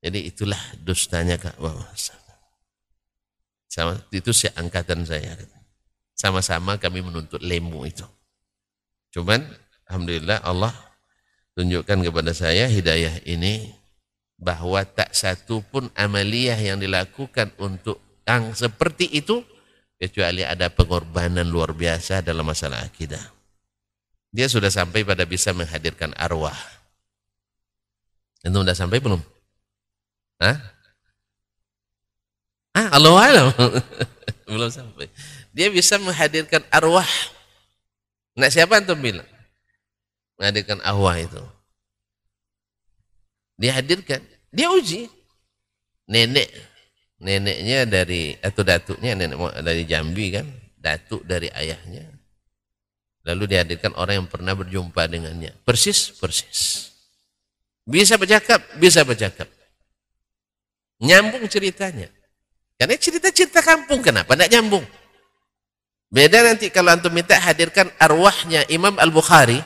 Jadi 0.05 0.29
itulah 0.29 0.61
dustanya 0.85 1.41
Kak 1.41 1.57
Sama 3.65 3.97
itu 4.13 4.29
si 4.29 4.45
angkatan 4.53 5.01
saya. 5.01 5.33
Sama-sama 6.13 6.77
kami 6.77 7.01
menuntut 7.01 7.41
lemu 7.41 7.89
itu. 7.89 8.05
Cuman 9.09 9.41
alhamdulillah 9.89 10.45
Allah 10.45 10.71
tunjukkan 11.57 12.05
kepada 12.05 12.37
saya 12.37 12.69
hidayah 12.69 13.25
ini 13.25 13.73
bahwa 14.37 14.85
tak 14.85 15.09
satu 15.17 15.65
pun 15.65 15.89
amaliyah 15.97 16.61
yang 16.61 16.77
dilakukan 16.77 17.49
untuk 17.57 17.97
yang 18.29 18.53
seperti 18.53 19.09
itu 19.09 19.41
kecuali 19.97 20.45
ada 20.45 20.69
pengorbanan 20.69 21.49
luar 21.49 21.73
biasa 21.73 22.21
dalam 22.21 22.45
masalah 22.45 22.85
akidah. 22.85 23.33
Dia 24.29 24.45
sudah 24.45 24.69
sampai 24.69 25.01
pada 25.01 25.25
bisa 25.25 25.49
menghadirkan 25.55 26.13
arwah 26.13 26.75
itu 28.45 28.53
udah 28.53 28.77
sampai 28.77 29.01
belum? 29.01 29.34
Hah? 30.39 30.57
Ah, 32.75 32.87
Allah 32.99 33.13
alam. 33.15 33.47
belum 34.51 34.71
sampai. 34.71 35.07
Dia 35.55 35.71
bisa 35.71 35.95
menghadirkan 35.97 36.61
arwah. 36.69 37.07
Nah, 38.35 38.51
siapa 38.51 38.77
antum 38.77 38.99
bilang? 38.99 39.25
Menghadirkan 40.35 40.83
arwah 40.83 41.15
itu. 41.15 41.39
Dihadirkan. 43.55 44.19
Dia 44.51 44.67
uji. 44.71 45.07
Nenek. 46.11 46.51
Neneknya 47.23 47.87
dari, 47.87 48.35
atau 48.43 48.61
datuknya 48.61 49.15
nenek 49.15 49.39
dari 49.63 49.83
Jambi 49.87 50.35
kan. 50.35 50.45
Datuk 50.75 51.23
dari 51.23 51.47
ayahnya. 51.55 52.05
Lalu 53.25 53.57
dihadirkan 53.57 53.97
orang 53.97 54.21
yang 54.21 54.29
pernah 54.29 54.53
berjumpa 54.53 55.09
dengannya. 55.09 55.55
Persis, 55.65 56.13
persis. 56.13 56.93
Bisa 57.87 58.21
bercakap, 58.21 58.61
bisa 58.77 59.01
bercakap. 59.01 59.49
Nyambung 61.03 61.43
ceritanya. 61.51 62.07
Karena 62.75 62.95
cerita-cerita 62.99 63.63
kampung, 63.63 64.03
kenapa 64.03 64.35
tidak 64.35 64.51
nyambung? 64.51 64.85
Beda 66.11 66.43
nanti 66.43 66.71
kalau 66.71 66.95
antum 66.95 67.11
minta 67.11 67.35
hadirkan 67.39 67.91
arwahnya 67.99 68.63
Imam 68.71 68.95
Al-Bukhari, 68.99 69.59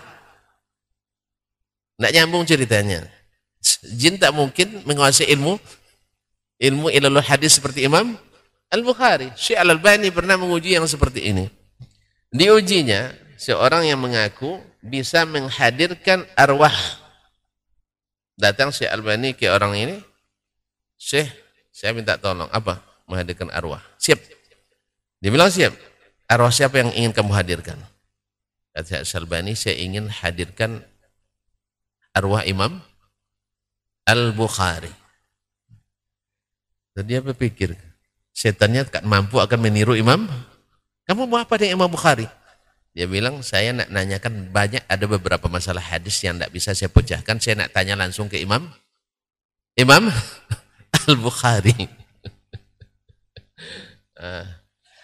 tidak 1.99 2.11
nyambung 2.15 2.43
ceritanya. 2.47 3.05
Jin 3.83 4.15
tak 4.15 4.31
mungkin 4.31 4.81
menguasai 4.87 5.27
ilmu 5.35 5.59
ilmu 6.63 6.87
ilmu 6.87 7.19
hadis 7.19 7.59
seperti 7.59 7.85
Imam 7.85 8.15
Al-Bukhari. 8.71 9.33
Syekh 9.35 9.59
Al-Albani 9.59 10.13
pernah 10.13 10.39
menguji 10.39 10.77
yang 10.77 10.85
seperti 10.85 11.27
ini. 11.27 11.49
Diujinya, 12.29 13.09
seorang 13.35 13.89
yang 13.89 13.97
mengaku 13.99 14.61
bisa 14.79 15.25
menghadirkan 15.25 16.23
arwah 16.37 16.73
Datang 18.39 18.71
Syekh 18.71 18.87
Albani 18.87 19.35
ke 19.35 19.51
orang 19.51 19.75
ini, 19.75 19.95
Syekh, 20.99 21.31
saya 21.71 21.95
minta 21.95 22.19
tolong. 22.19 22.51
Apa? 22.51 22.83
Menghadirkan 23.07 23.47
arwah. 23.55 23.79
Siap. 23.95 24.19
Dia 25.23 25.29
bilang 25.31 25.47
siap. 25.47 25.71
Arwah 26.27 26.51
siapa 26.51 26.83
yang 26.83 26.91
ingin 26.91 27.15
kamu 27.15 27.31
hadirkan? 27.31 27.79
Kata 28.75 29.01
Syekh 29.01 29.23
Albani, 29.23 29.55
saya 29.55 29.79
ingin 29.79 30.12
hadirkan 30.12 30.83
arwah 32.12 32.43
Imam 32.43 32.83
Al-Bukhari. 34.05 34.91
Dan 36.93 37.03
dia 37.07 37.23
berpikir, 37.23 37.79
setannya 38.35 38.83
tak 38.83 39.07
mampu 39.07 39.39
akan 39.39 39.59
meniru 39.62 39.95
Imam. 39.95 40.27
Kamu 41.07 41.25
mau 41.25 41.39
apa 41.39 41.55
dengan 41.57 41.81
Imam 41.81 41.89
Bukhari? 41.89 42.27
Dia 42.93 43.05
bilang, 43.07 43.39
saya 43.45 43.71
nak 43.71 43.88
nanyakan 43.88 44.51
banyak, 44.51 44.83
ada 44.83 45.05
beberapa 45.07 45.47
masalah 45.47 45.81
hadis 45.81 46.19
yang 46.25 46.35
tidak 46.35 46.51
bisa 46.51 46.75
saya 46.75 46.91
pecahkan. 46.91 47.38
Saya 47.39 47.65
nak 47.65 47.71
tanya 47.71 47.95
langsung 47.95 48.27
ke 48.27 48.41
Imam. 48.41 48.67
Imam 49.79 50.12
Al-Bukhari. 51.10 51.75
uh, 54.19 54.45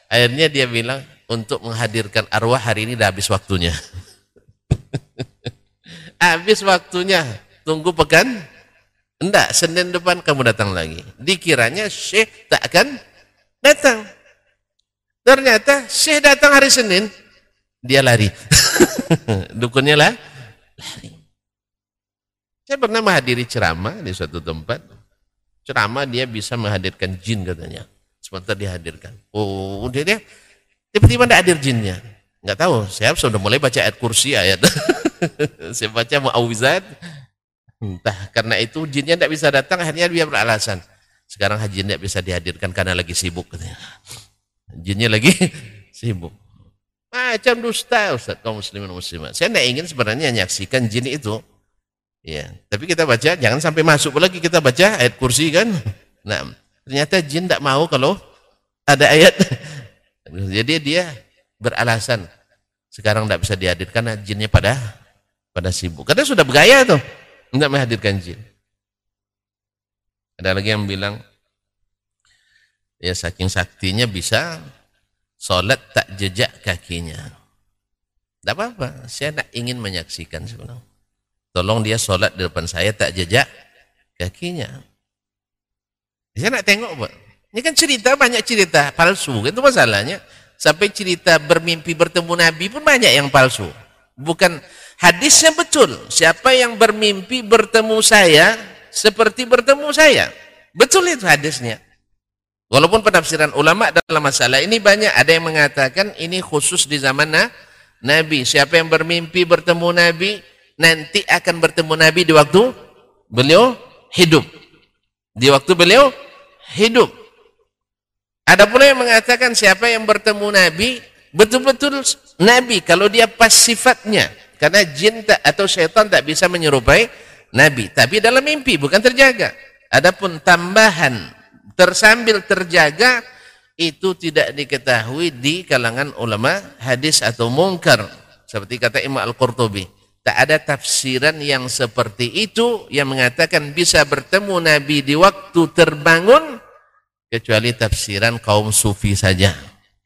akhirnya 0.09 0.47
dia 0.49 0.65
bilang, 0.65 1.01
untuk 1.25 1.61
menghadirkan 1.65 2.29
arwah 2.29 2.61
hari 2.61 2.85
ini 2.85 2.93
dah 2.93 3.09
habis 3.09 3.25
waktunya. 3.29 3.73
habis 6.21 6.61
waktunya. 6.61 7.25
Tunggu 7.65 7.89
pekan. 7.97 8.29
Enggak, 9.17 9.55
Senin 9.55 9.89
depan 9.89 10.21
kamu 10.21 10.45
datang 10.45 10.75
lagi. 10.75 11.01
Dikiranya 11.17 11.89
Syekh 11.89 12.51
tak 12.51 12.61
akan 12.69 12.99
datang. 13.63 14.05
Ternyata 15.25 15.89
Syekh 15.89 16.21
datang 16.21 16.53
hari 16.53 16.69
Senin 16.69 17.09
dia 17.81 18.05
lari. 18.05 18.29
Dukunnya 19.61 19.97
lah 19.97 20.13
lari. 20.77 21.11
Saya 22.65 22.81
pernah 22.81 23.01
menghadiri 23.01 23.45
ceramah 23.45 24.01
di 24.01 24.09
suatu 24.13 24.41
tempat. 24.41 24.81
Ceramah 25.65 26.05
dia 26.05 26.29
bisa 26.29 26.53
menghadirkan 26.53 27.17
jin 27.17 27.41
katanya. 27.41 27.89
Sebentar 28.21 28.53
dihadirkan. 28.53 29.17
Oh, 29.33 29.89
dia 29.89 30.05
dia 30.05 30.17
tiba-tiba 30.93 31.25
tidak 31.25 31.37
hadir 31.41 31.57
jinnya. 31.57 31.97
Enggak 32.45 32.61
tahu, 32.61 32.85
saya 32.93 33.17
sudah 33.17 33.41
mulai 33.41 33.57
baca 33.57 33.81
ayat 33.81 33.97
kursi 33.97 34.37
ayat. 34.37 34.61
saya 35.77 35.89
baca 35.89 36.29
muawizat. 36.29 36.85
Entah 37.81 38.29
karena 38.29 38.61
itu 38.61 38.85
jinnya 38.85 39.17
tidak 39.17 39.33
bisa 39.33 39.49
datang, 39.49 39.81
akhirnya 39.81 40.05
dia 40.05 40.29
beralasan. 40.29 40.77
Sekarang 41.25 41.57
haji 41.57 41.81
tidak 41.81 42.01
bisa 42.01 42.21
dihadirkan 42.21 42.69
karena 42.69 42.93
lagi 42.93 43.17
sibuk 43.17 43.49
katanya. 43.49 43.77
Jinnya 44.77 45.09
lagi 45.09 45.33
sibuk. 45.97 46.33
Macam 47.09 47.65
dusta 47.65 48.13
Ustaz 48.13 48.37
kaum 48.45 48.61
muslimin 48.61 48.91
muslimat. 48.93 49.33
Saya 49.33 49.49
tidak 49.49 49.65
ingin 49.65 49.85
sebenarnya 49.89 50.29
menyaksikan 50.29 50.85
jin 50.85 51.09
itu. 51.09 51.41
Ya, 52.25 52.49
tapi 52.73 52.89
kita 52.89 53.05
baca 53.05 53.37
jangan 53.37 53.61
sampai 53.61 53.85
masuk 53.85 54.17
lagi 54.17 54.41
kita 54.41 54.57
baca 54.57 54.97
ayat 54.97 55.13
kursi 55.21 55.53
kan. 55.53 55.69
Nah, 56.25 56.41
ternyata 56.81 57.21
jin 57.21 57.45
tidak 57.45 57.61
mau 57.61 57.85
kalau 57.85 58.17
ada 58.81 59.05
ayat. 59.13 59.37
Jadi 60.57 60.81
dia 60.81 61.13
beralasan 61.61 62.25
sekarang 62.89 63.29
tidak 63.29 63.45
bisa 63.45 63.53
dihadirkan 63.53 64.09
karena 64.09 64.17
jinnya 64.25 64.49
pada 64.49 64.73
pada 65.53 65.69
sibuk. 65.69 66.09
Karena 66.09 66.25
sudah 66.25 66.41
bergaya 66.41 66.81
tuh 66.81 66.97
tidak 67.53 67.69
menghadirkan 67.69 68.17
jin. 68.17 68.41
Ada 70.41 70.57
lagi 70.57 70.73
yang 70.73 70.89
bilang 70.89 71.21
ya 72.97 73.13
saking 73.13 73.53
saktinya 73.53 74.09
bisa 74.09 74.57
Sholat 75.45 75.93
tak 75.93 76.09
jejak 76.17 76.63
kakinya. 76.65 77.21
Tidak 78.41 78.49
apa-apa, 78.49 79.05
saya 79.05 79.29
tak 79.29 79.53
ingin 79.53 79.77
menyaksikan 79.77 80.49
sebenarnya. 80.49 80.94
Tolong 81.55 81.79
dia 81.79 81.95
sholat 81.95 82.35
di 82.35 82.43
depan 82.43 82.67
saya 82.67 82.91
tak 82.91 83.15
jejak 83.15 83.47
kakinya. 84.19 84.67
Saya 86.35 86.51
nak 86.51 86.67
tengok 86.67 86.91
Pak. 86.99 87.11
Ini 87.55 87.63
kan 87.63 87.71
cerita 87.71 88.11
banyak 88.19 88.43
cerita 88.43 88.91
palsu, 88.91 89.47
itu 89.47 89.63
masalahnya. 89.63 90.19
Sampai 90.59 90.91
cerita 90.91 91.39
bermimpi 91.39 91.95
bertemu 91.95 92.35
Nabi 92.35 92.67
pun 92.67 92.83
banyak 92.83 93.07
yang 93.07 93.31
palsu. 93.31 93.71
Bukan 94.19 94.59
hadisnya 94.99 95.55
betul. 95.55 95.95
Siapa 96.11 96.51
yang 96.51 96.75
bermimpi 96.75 97.39
bertemu 97.39 98.03
saya 98.03 98.59
seperti 98.91 99.47
bertemu 99.47 99.87
saya. 99.95 100.35
Betul 100.75 101.07
itu 101.07 101.23
hadisnya. 101.23 101.79
Walaupun 102.67 102.99
penafsiran 102.99 103.55
ulama 103.55 103.95
dalam 103.95 104.19
masalah 104.19 104.59
ini 104.59 104.75
banyak, 104.83 105.15
ada 105.15 105.31
yang 105.31 105.47
mengatakan 105.47 106.11
ini 106.19 106.43
khusus 106.43 106.83
di 106.83 106.99
zaman 106.99 107.31
Nabi. 108.03 108.43
Siapa 108.43 108.75
yang 108.75 108.91
bermimpi 108.91 109.47
bertemu 109.47 109.95
Nabi, 109.95 110.43
nanti 110.75 111.23
akan 111.27 111.59
bertemu 111.59 111.93
Nabi 111.95 112.21
di 112.27 112.33
waktu 112.35 112.71
beliau 113.31 113.75
hidup. 114.15 114.43
Di 115.35 115.51
waktu 115.51 115.71
beliau 115.75 116.11
hidup. 116.75 117.11
Ada 118.45 118.69
pula 118.69 118.85
yang 118.85 119.01
mengatakan 119.01 119.57
siapa 119.57 119.89
yang 119.89 120.05
bertemu 120.05 120.53
Nabi, 120.53 121.01
betul-betul 121.33 122.05
Nabi. 122.37 122.79
Kalau 122.85 123.09
dia 123.09 123.25
pas 123.25 123.51
sifatnya, 123.51 124.29
Karena 124.55 124.87
jin 124.87 125.19
tak, 125.27 125.43
atau 125.43 125.67
syaitan 125.67 126.07
tak 126.07 126.23
bisa 126.23 126.47
menyerupai 126.47 127.11
Nabi. 127.51 127.91
Tapi 127.91 128.23
dalam 128.23 128.39
mimpi, 128.39 128.79
bukan 128.79 129.03
terjaga. 129.03 129.51
Adapun 129.91 130.39
tambahan 130.39 131.27
tersambil 131.75 132.39
terjaga, 132.47 133.19
itu 133.75 134.15
tidak 134.15 134.55
diketahui 134.55 135.35
di 135.35 135.67
kalangan 135.67 136.15
ulama 136.15 136.55
hadis 136.79 137.19
atau 137.19 137.51
mungkar. 137.51 138.07
Seperti 138.47 138.79
kata 138.79 139.03
Imam 139.03 139.19
Al-Qurtubi. 139.19 139.83
Tak 140.25 140.37
ada 140.49 140.57
tafsiran 140.57 141.37
yang 141.37 141.69
seperti 141.69 142.25
itu 142.33 142.89
yang 142.89 143.13
mengatakan 143.13 143.77
bisa 143.77 144.01
bertemu 144.09 144.57
Nabi 144.57 145.05
di 145.05 145.13
waktu 145.13 145.69
terbangun 145.69 146.57
kecuali 147.29 147.77
tafsiran 147.77 148.41
kaum 148.41 148.73
sufi 148.73 149.13
saja. 149.13 149.53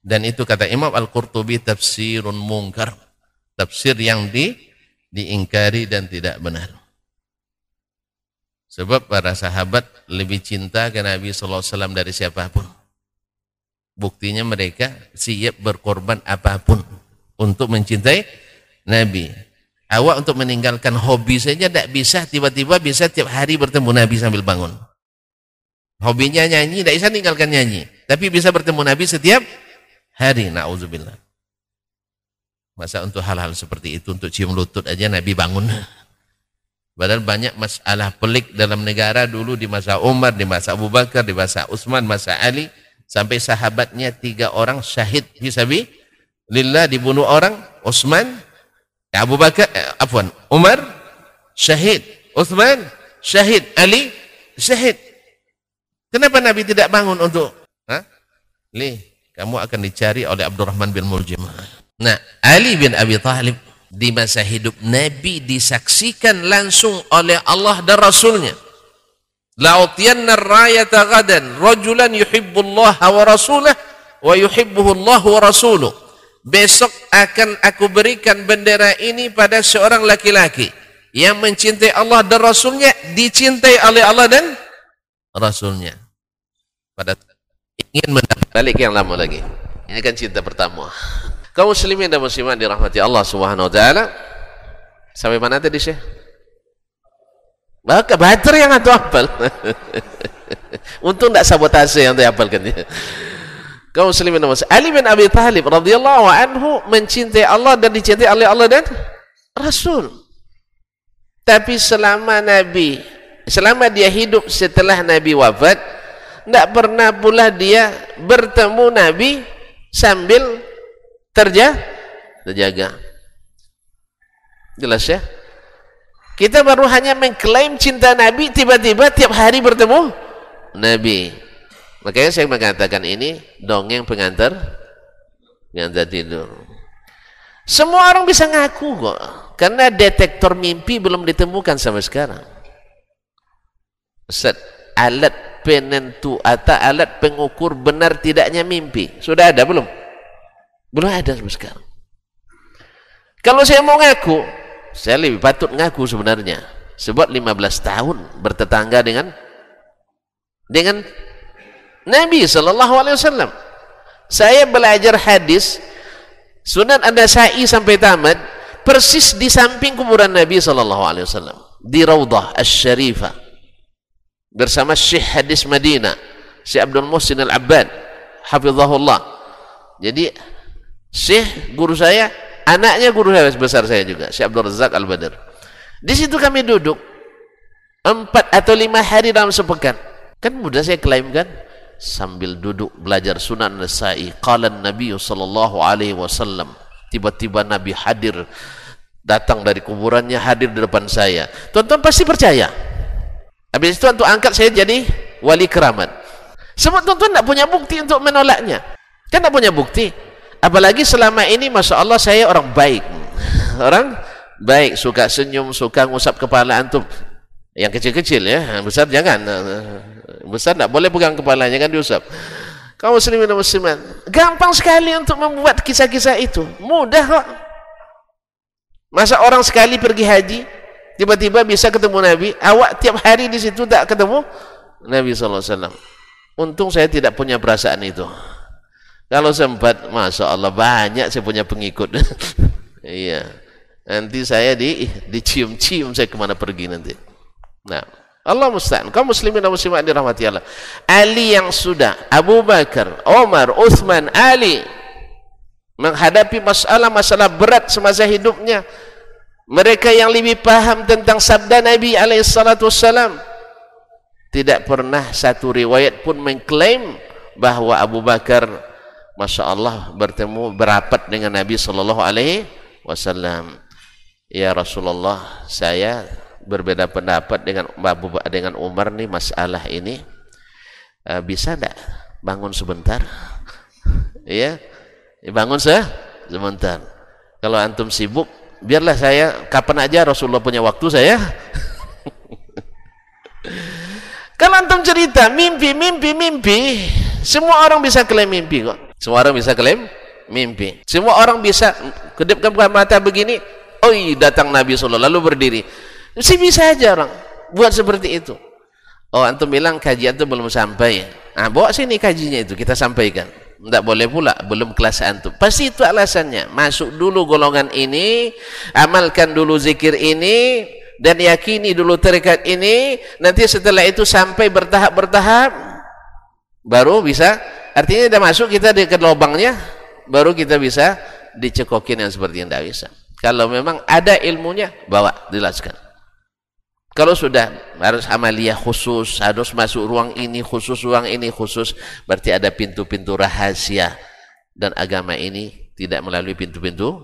Dan 0.03 0.27
itu 0.27 0.43
kata 0.43 0.67
Imam 0.67 0.91
Al-Qurtubi 0.91 1.63
tafsirun 1.63 2.35
mungkar. 2.35 2.91
Tafsir 3.55 3.95
yang 3.95 4.27
di, 4.27 4.55
diingkari 5.07 5.87
dan 5.87 6.11
tidak 6.11 6.35
benar. 6.43 6.67
Sebab 8.67 9.07
para 9.07 9.35
sahabat 9.35 9.87
lebih 10.11 10.43
cinta 10.43 10.91
ke 10.91 10.99
Nabi 10.99 11.31
SAW 11.31 11.63
dari 11.95 12.11
siapa 12.11 12.51
pun. 12.51 12.67
Buktinya 13.95 14.43
mereka 14.43 14.95
siap 15.15 15.59
berkorban 15.59 16.19
apa 16.23 16.59
pun 16.59 16.79
untuk 17.39 17.71
mencintai 17.71 18.23
Nabi. 18.87 19.48
Awak 19.89 20.21
untuk 20.21 20.37
meninggalkan 20.37 20.93
hobi 20.93 21.41
saja 21.41 21.65
tidak 21.65 21.89
bisa, 21.89 22.21
tiba-tiba 22.29 22.77
bisa 22.77 23.09
tiap 23.09 23.25
hari 23.25 23.57
bertemu 23.57 23.89
Nabi 23.89 24.15
sambil 24.21 24.45
bangun. 24.45 24.69
Hobinya 25.97 26.45
nyanyi, 26.45 26.85
tidak 26.85 26.95
bisa 27.01 27.09
tinggalkan 27.09 27.49
nyanyi. 27.49 27.89
Tapi 28.05 28.29
bisa 28.29 28.53
bertemu 28.53 28.85
Nabi 28.85 29.09
setiap 29.09 29.41
hari. 30.13 30.53
Na'udzubillah. 30.53 31.17
Masa 32.77 33.03
untuk 33.03 33.19
hal-hal 33.25 33.51
seperti 33.57 33.97
itu, 33.97 34.13
untuk 34.13 34.29
cium 34.29 34.53
lutut 34.53 34.85
aja 34.85 35.09
Nabi 35.09 35.33
bangun. 35.33 35.67
Padahal 36.99 37.25
banyak 37.25 37.57
masalah 37.57 38.13
pelik 38.15 38.53
dalam 38.53 38.85
negara 38.85 39.25
dulu 39.25 39.57
di 39.57 39.65
masa 39.65 39.97
Umar, 39.99 40.37
di 40.37 40.45
masa 40.45 40.77
Abu 40.77 40.87
Bakar, 40.87 41.25
di 41.25 41.33
masa 41.33 41.65
Utsman, 41.65 42.05
masa 42.05 42.37
Ali. 42.39 42.69
Sampai 43.09 43.41
sahabatnya 43.41 44.13
tiga 44.13 44.53
orang 44.53 44.85
syahid. 44.85 45.25
Hisabi. 45.41 45.89
Lillah 46.47 46.85
dibunuh 46.85 47.25
orang. 47.25 47.57
Utsman, 47.83 48.39
Abu 49.09 49.35
Bakar, 49.41 49.65
eh, 49.73 49.89
afwan, 49.97 50.29
Umar 50.53 50.77
syahid, 51.57 52.05
Uthman 52.37 52.85
syahid, 53.25 53.65
Ali 53.73 54.13
syahid. 54.53 54.95
Kenapa 56.13 56.37
Nabi 56.41 56.61
tidak 56.65 56.89
bangun 56.93 57.17
untuk 57.17 57.49
ha? 57.89 58.05
Li, 58.73 58.97
kamu 59.33 59.61
akan 59.65 59.79
dicari 59.81 60.29
oleh 60.29 60.45
Abdurrahman 60.45 60.93
bin 60.93 61.09
Muljim. 61.09 61.41
Nah, 61.99 62.17
Ali 62.45 62.77
bin 62.77 62.93
Abi 62.93 63.17
Thalib 63.17 63.57
di 63.89 64.13
masa 64.13 64.45
hidup 64.45 64.77
Nabi 64.85 65.41
disaksikan 65.41 66.45
langsung 66.45 66.93
oleh 67.09 67.41
Allah 67.49 67.81
dan 67.81 67.97
Rasulnya. 67.97 68.53
La'utiyanna 69.59 70.39
rayata 70.39 71.03
gadan 71.03 71.59
rajulan 71.59 72.13
yuhibbullaha 72.15 73.11
wa 73.11 73.23
rasulah 73.27 73.75
wa 74.23 74.33
yuhibbuhu 74.37 74.95
Allah 75.03 75.19
wa 75.19 75.39
rasuluh 75.43 75.91
besok 76.45 76.91
akan 77.11 77.59
aku 77.61 77.91
berikan 77.91 78.43
bendera 78.47 78.95
ini 78.99 79.29
pada 79.29 79.59
seorang 79.59 80.03
laki-laki 80.03 80.71
yang 81.11 81.37
mencintai 81.41 81.93
Allah 81.93 82.21
dan 82.21 82.39
Rasulnya 82.39 82.93
dicintai 83.17 83.81
oleh 83.85 84.03
Allah 84.05 84.27
dan 84.29 84.45
Rasulnya. 85.33 85.95
Pada 86.93 87.15
ingin 87.95 88.11
mendapat 88.11 88.47
balik 88.51 88.77
yang 88.77 88.91
lama 88.91 89.15
lagi. 89.15 89.39
Ini 89.87 89.99
kan 90.03 90.13
cinta 90.13 90.43
pertama. 90.43 90.91
Kaum 91.55 91.73
muslimin 91.73 92.11
dan 92.11 92.21
muslimat 92.21 92.59
dirahmati 92.59 93.01
Allah 93.01 93.23
subhanahu 93.25 93.67
wa 93.67 93.73
ta'ala. 93.73 94.11
Sampai 95.15 95.41
mana 95.41 95.57
tadi 95.57 95.79
Syekh? 95.81 95.97
Baka 97.81 98.19
bater 98.19 98.53
yang 98.59 98.71
atau 98.75 98.91
hafal 98.95 99.25
untung 100.99 101.31
tidak 101.31 101.47
sabotase 101.47 102.03
yang 102.03 102.13
tu 102.13 102.23
hafalkan 102.23 102.61
kaum 103.93 104.13
muslimin 104.13 104.43
Ali 104.69 104.89
bin 104.93 105.05
Abi 105.05 105.25
Thalib 105.29 105.65
radhiyallahu 105.65 106.25
anhu 106.29 106.69
mencintai 106.89 107.45
Allah 107.45 107.75
dan 107.75 107.91
dicintai 107.93 108.29
oleh 108.29 108.45
Allah 108.45 108.67
dan 108.69 108.83
Rasul. 109.57 110.09
Tapi 111.43 111.81
selama 111.81 112.45
Nabi, 112.45 113.01
selama 113.49 113.89
dia 113.89 114.05
hidup 114.05 114.45
setelah 114.45 115.01
Nabi 115.01 115.33
wafat, 115.33 115.81
tidak 116.45 116.67
pernah 116.69 117.09
pula 117.09 117.49
dia 117.49 117.89
bertemu 118.21 118.85
Nabi 118.93 119.41
sambil 119.89 120.61
terja, 121.33 121.73
terjaga. 122.45 122.93
Jelas 124.77 125.03
ya? 125.09 125.19
Kita 126.37 126.63
baru 126.63 126.87
hanya 126.87 127.17
mengklaim 127.17 127.75
cinta 127.75 128.15
Nabi, 128.15 128.47
tiba-tiba 128.53 129.11
tiap 129.11 129.33
hari 129.35 129.59
bertemu 129.59 130.13
Nabi. 130.77 131.48
Makanya 131.99 132.31
saya 132.31 132.47
mengatakan 132.47 133.03
ini 133.03 133.43
dongeng 133.59 134.07
pengantar 134.07 134.55
pengantar 135.71 136.07
tidur. 136.07 136.47
Semua 137.69 138.09
orang 138.09 138.25
bisa 138.25 138.49
ngaku 138.49 138.89
kok. 138.97 139.19
Karena 139.59 139.91
detektor 139.91 140.55
mimpi 140.55 140.97
belum 140.97 141.27
ditemukan 141.27 141.75
sampai 141.75 142.01
sekarang. 142.01 142.43
Set 144.25 144.55
alat 144.95 145.61
penentu 145.61 146.39
atau 146.39 146.75
alat 146.79 147.19
pengukur 147.19 147.75
benar 147.75 148.17
tidaknya 148.17 148.63
mimpi. 148.63 149.19
Sudah 149.19 149.51
ada 149.51 149.67
belum? 149.67 149.85
Belum 150.89 151.11
ada 151.11 151.35
sampai 151.35 151.53
sekarang. 151.53 151.85
Kalau 153.39 153.63
saya 153.63 153.85
mau 153.85 153.99
ngaku, 153.99 154.43
saya 154.95 155.19
lebih 155.19 155.39
patut 155.39 155.69
ngaku 155.71 156.03
sebenarnya. 156.07 156.63
Sebab 156.99 157.31
15 157.31 157.55
tahun 157.79 158.17
bertetangga 158.43 158.99
dengan 158.99 159.31
dengan 160.67 160.99
Nabi 162.09 162.49
sallallahu 162.49 162.93
alaihi 162.97 163.15
wasallam. 163.15 163.49
Saya 164.29 164.65
belajar 164.69 165.17
hadis 165.17 165.81
Sunan 166.65 167.01
An-Nasa'i 167.01 167.65
sampai 167.65 167.97
tamat 167.97 168.37
persis 168.85 169.33
di 169.33 169.49
samping 169.49 169.97
kuburan 169.97 170.29
Nabi 170.29 170.61
sallallahu 170.61 171.01
alaihi 171.01 171.25
wasallam 171.25 171.57
di 171.81 172.05
Raudhah 172.05 172.53
Asy-Syarifah 172.53 173.33
bersama 174.53 174.93
Syekh 174.93 175.33
Hadis 175.33 175.65
Madinah 175.65 176.13
Syekh 176.69 176.85
Abdul 176.85 177.09
Muhsin 177.09 177.41
Al-Abbad 177.41 177.89
hafizahullah. 178.53 179.19
Jadi 179.97 180.29
Syekh 181.09 181.73
guru 181.73 181.97
saya, 181.97 182.29
anaknya 182.69 183.09
guru 183.09 183.33
saya 183.33 183.49
besar 183.57 183.83
saya 183.89 184.05
juga, 184.05 184.29
Syekh 184.29 184.53
Abdul 184.53 184.69
Razak 184.69 184.93
Al-Badr. 184.93 185.33
Di 186.05 186.13
situ 186.13 186.37
kami 186.37 186.61
duduk 186.61 187.01
empat 188.05 188.53
atau 188.53 188.77
lima 188.77 189.01
hari 189.01 189.33
dalam 189.33 189.49
sepekan. 189.49 189.97
Kan 190.37 190.61
mudah 190.61 190.85
saya 190.85 191.01
klaim 191.01 191.33
kan? 191.33 191.49
Sambil 191.99 192.55
duduk 192.55 192.95
belajar 192.95 193.35
sunan 193.37 193.75
nasai. 193.75 194.31
Qala 194.39 194.71
nabi 194.71 195.11
sallallahu 195.11 195.83
alaihi 195.83 196.15
wasallam 196.15 196.71
tiba-tiba 197.11 197.67
nabi 197.67 197.91
hadir 197.91 198.47
datang 199.19 199.61
dari 199.61 199.83
kuburannya 199.83 200.39
hadir 200.39 200.71
di 200.71 200.79
depan 200.79 201.05
saya. 201.05 201.51
Tuan-tuan 201.75 201.99
pasti 201.99 202.23
percaya. 202.23 202.71
Habis 203.69 204.01
itu 204.01 204.07
untuk 204.09 204.25
angkat 204.25 204.55
saya 204.55 204.73
jadi 204.73 205.05
wali 205.45 205.69
keramat. 205.69 206.09
Semua 206.73 207.03
tuan-tuan 207.03 207.35
tak 207.35 207.45
punya 207.45 207.67
bukti 207.67 207.99
untuk 208.01 208.23
menolaknya. 208.23 208.81
Kan 209.29 209.43
tak 209.43 209.53
punya 209.53 209.69
bukti. 209.69 210.09
Apalagi 210.63 211.05
selama 211.05 211.45
ini 211.45 211.69
Masya 211.69 212.01
Allah 212.01 212.17
saya 212.17 212.47
orang 212.49 212.71
baik. 212.73 213.03
Orang 213.87 214.15
baik. 214.59 214.99
Suka 214.99 215.27
senyum 215.31 215.71
suka 215.71 216.03
ngusap 216.07 216.39
kepala 216.39 216.79
antum. 216.79 217.03
Yang 217.77 217.99
kecil-kecil 217.99 218.43
ya. 218.43 218.83
Besar 218.83 219.07
jangan 219.07 219.39
besar 220.49 220.73
tak 220.73 220.89
boleh 220.89 221.07
pegang 221.13 221.37
kepalanya 221.37 221.77
kan 221.77 221.89
diusap 221.93 222.25
kaum 222.99 223.15
muslimin 223.15 223.47
dan 223.47 223.55
muslimat 223.55 223.97
gampang 224.27 224.75
sekali 224.75 225.15
untuk 225.15 225.39
membuat 225.39 225.79
kisah-kisah 225.79 226.35
itu. 226.35 226.67
Mudah 226.83 227.23
kok. 227.23 227.45
Masa 229.09 229.41
orang 229.41 229.63
sekali 229.65 229.97
pergi 229.97 230.25
haji 230.27 230.59
tiba-tiba 231.17 231.65
bisa 231.65 231.89
ketemu 231.89 232.21
Nabi 232.21 232.49
awak 232.61 233.01
tiap 233.01 233.17
hari 233.25 233.49
di 233.49 233.57
situ 233.57 233.83
tak 233.89 234.05
ketemu 234.05 234.45
Nabi 235.01 235.33
SAW 235.33 235.89
untung 236.59 236.93
saya 236.93 237.09
tidak 237.09 237.33
punya 237.33 237.57
perasaan 237.57 238.03
itu. 238.05 238.27
Kalau 239.29 239.49
sempat 239.53 240.09
Masya 240.09 240.51
Allah 240.51 240.73
banyak 240.73 241.31
saya 241.31 241.41
punya 241.41 241.63
pengikut. 241.63 242.11
Iya. 242.99 243.47
Nanti 244.03 244.43
saya 244.43 244.75
di 244.75 245.07
dicium-cium 245.31 246.11
saya 246.11 246.27
ke 246.27 246.35
mana 246.35 246.51
pergi 246.51 246.91
nanti. 246.91 247.15
Nah 247.87 248.03
Allah 248.49 248.73
musta'an. 248.73 249.13
Kaum 249.13 249.29
muslimin 249.29 249.61
dan 249.61 249.69
muslimat 249.69 250.01
dirahmati 250.01 250.49
Allah. 250.49 250.65
Ali 251.05 251.53
yang 251.53 251.69
sudah 251.69 252.17
Abu 252.33 252.65
Bakar, 252.65 253.21
Umar, 253.29 253.77
Uthman, 253.77 254.33
Ali 254.33 254.81
menghadapi 256.01 256.57
masalah-masalah 256.65 257.45
berat 257.53 257.93
semasa 257.93 258.25
hidupnya. 258.25 258.81
Mereka 259.69 260.09
yang 260.09 260.33
lebih 260.33 260.57
paham 260.65 261.05
tentang 261.05 261.37
sabda 261.37 261.85
Nabi 261.85 262.17
alaihissalatu 262.17 262.89
wassalam 262.89 263.37
tidak 264.49 264.89
pernah 264.89 265.29
satu 265.29 265.69
riwayat 265.69 266.25
pun 266.25 266.41
mengklaim 266.41 267.21
bahawa 267.53 268.01
Abu 268.01 268.25
Bakar 268.25 268.65
Masya 269.37 269.63
Allah 269.69 270.09
bertemu 270.17 270.73
berapat 270.73 271.29
dengan 271.29 271.53
Nabi 271.53 271.77
sallallahu 271.77 272.19
alaihi 272.19 272.65
wasallam. 273.05 273.77
ya 274.49 274.73
Rasulullah 274.73 275.63
saya 275.69 276.25
berbeda 276.69 277.09
pendapat 277.09 277.65
dengan 277.65 277.89
Abu 277.97 278.37
dengan 278.45 278.77
Umar 278.77 279.09
nih 279.09 279.25
masalah 279.25 279.89
ini 279.89 280.21
uh, 281.25 281.41
bisa 281.41 281.73
tidak 281.73 281.97
bangun 282.45 282.69
sebentar. 282.69 283.25
Ya 284.49 284.81
bangun 285.45 285.77
se 285.77 285.93
sebentar. 286.49 286.97
Kalau 287.61 287.77
antum 287.77 288.09
sibuk 288.09 288.49
biarlah 288.81 289.13
saya 289.13 289.69
kapan 289.69 290.09
aja 290.09 290.25
Rasulullah 290.25 290.57
punya 290.57 290.81
waktu 290.81 291.05
saya. 291.05 291.37
Kalau 294.59 294.73
antum 294.73 295.05
cerita 295.05 295.53
mimpi 295.53 295.93
mimpi 295.93 296.33
mimpi 296.33 297.05
semua 297.45 297.85
orang 297.85 298.01
bisa 298.01 298.25
klaim 298.25 298.49
mimpi 298.49 298.81
kok. 298.81 298.97
Semua 299.21 299.45
orang 299.45 299.53
bisa 299.53 299.77
klaim 299.77 300.09
mimpi. 300.49 301.05
Semua 301.05 301.37
orang 301.37 301.61
bisa 301.61 301.93
kedipkan 302.33 302.73
mata 302.89 303.21
begini 303.21 303.61
oh 304.01 304.13
datang 304.35 304.71
Nabi 304.71 304.95
SAW 304.95 305.19
lalu 305.19 305.39
berdiri 305.43 305.81
mesti 306.37 306.55
bisa 306.57 306.93
aja 306.93 307.15
orang 307.15 307.31
buat 307.73 307.93
seperti 307.93 308.41
itu. 308.41 308.55
Oh 309.29 309.45
antum 309.45 309.69
bilang 309.69 310.01
kajian 310.01 310.33
itu 310.33 310.45
belum 310.45 310.73
sampai. 310.73 311.21
Nah 311.53 311.69
bawa 311.69 311.93
sini 311.93 312.17
kajinya 312.17 312.65
itu 312.65 312.73
kita 312.73 312.97
sampaikan. 312.97 313.45
Tidak 313.79 314.03
boleh 314.03 314.27
pula 314.27 314.51
belum 314.65 314.91
kelas 314.97 315.21
antum. 315.21 315.53
Pasti 315.55 315.93
itu 315.93 316.01
alasannya. 316.01 316.67
Masuk 316.73 317.15
dulu 317.15 317.45
golongan 317.45 317.93
ini 317.93 318.51
amalkan 318.91 319.53
dulu 319.53 319.77
zikir 319.77 320.17
ini 320.17 320.83
dan 321.21 321.37
yakini 321.37 321.93
dulu 321.93 322.17
terikat 322.17 322.65
ini. 322.65 323.21
Nanti 323.37 323.69
setelah 323.69 324.01
itu 324.03 324.25
sampai 324.25 324.67
bertahap-bertahap 324.73 325.71
baru 326.81 327.21
bisa 327.21 327.61
artinya 327.93 328.33
sudah 328.33 328.41
masuk 328.41 328.67
kita 328.73 328.89
di 328.95 329.05
lubangnya 329.19 329.77
baru 330.25 330.57
kita 330.57 330.81
bisa 330.81 331.21
dicekokin 331.53 332.25
yang 332.25 332.31
seperti 332.33 332.65
yang 332.65 332.69
tidak 332.73 332.83
bisa. 332.89 333.07
Kalau 333.39 333.69
memang 333.69 334.01
ada 334.09 334.35
ilmunya 334.41 334.91
bawa 335.07 335.47
jelaskan 335.53 336.08
kalau 337.19 337.35
sudah 337.35 337.67
harus 337.99 338.23
amalia 338.31 338.71
khusus, 338.71 339.43
harus 339.43 339.75
masuk 339.75 340.07
ruang 340.07 340.31
ini 340.39 340.63
khusus, 340.63 341.03
ruang 341.03 341.27
ini 341.27 341.51
khusus, 341.51 341.91
berarti 342.23 342.55
ada 342.55 342.71
pintu-pintu 342.71 343.35
rahasia. 343.35 344.15
Dan 344.71 344.95
agama 344.95 345.35
ini 345.35 345.91
tidak 345.99 346.23
melalui 346.23 346.55
pintu-pintu 346.55 347.19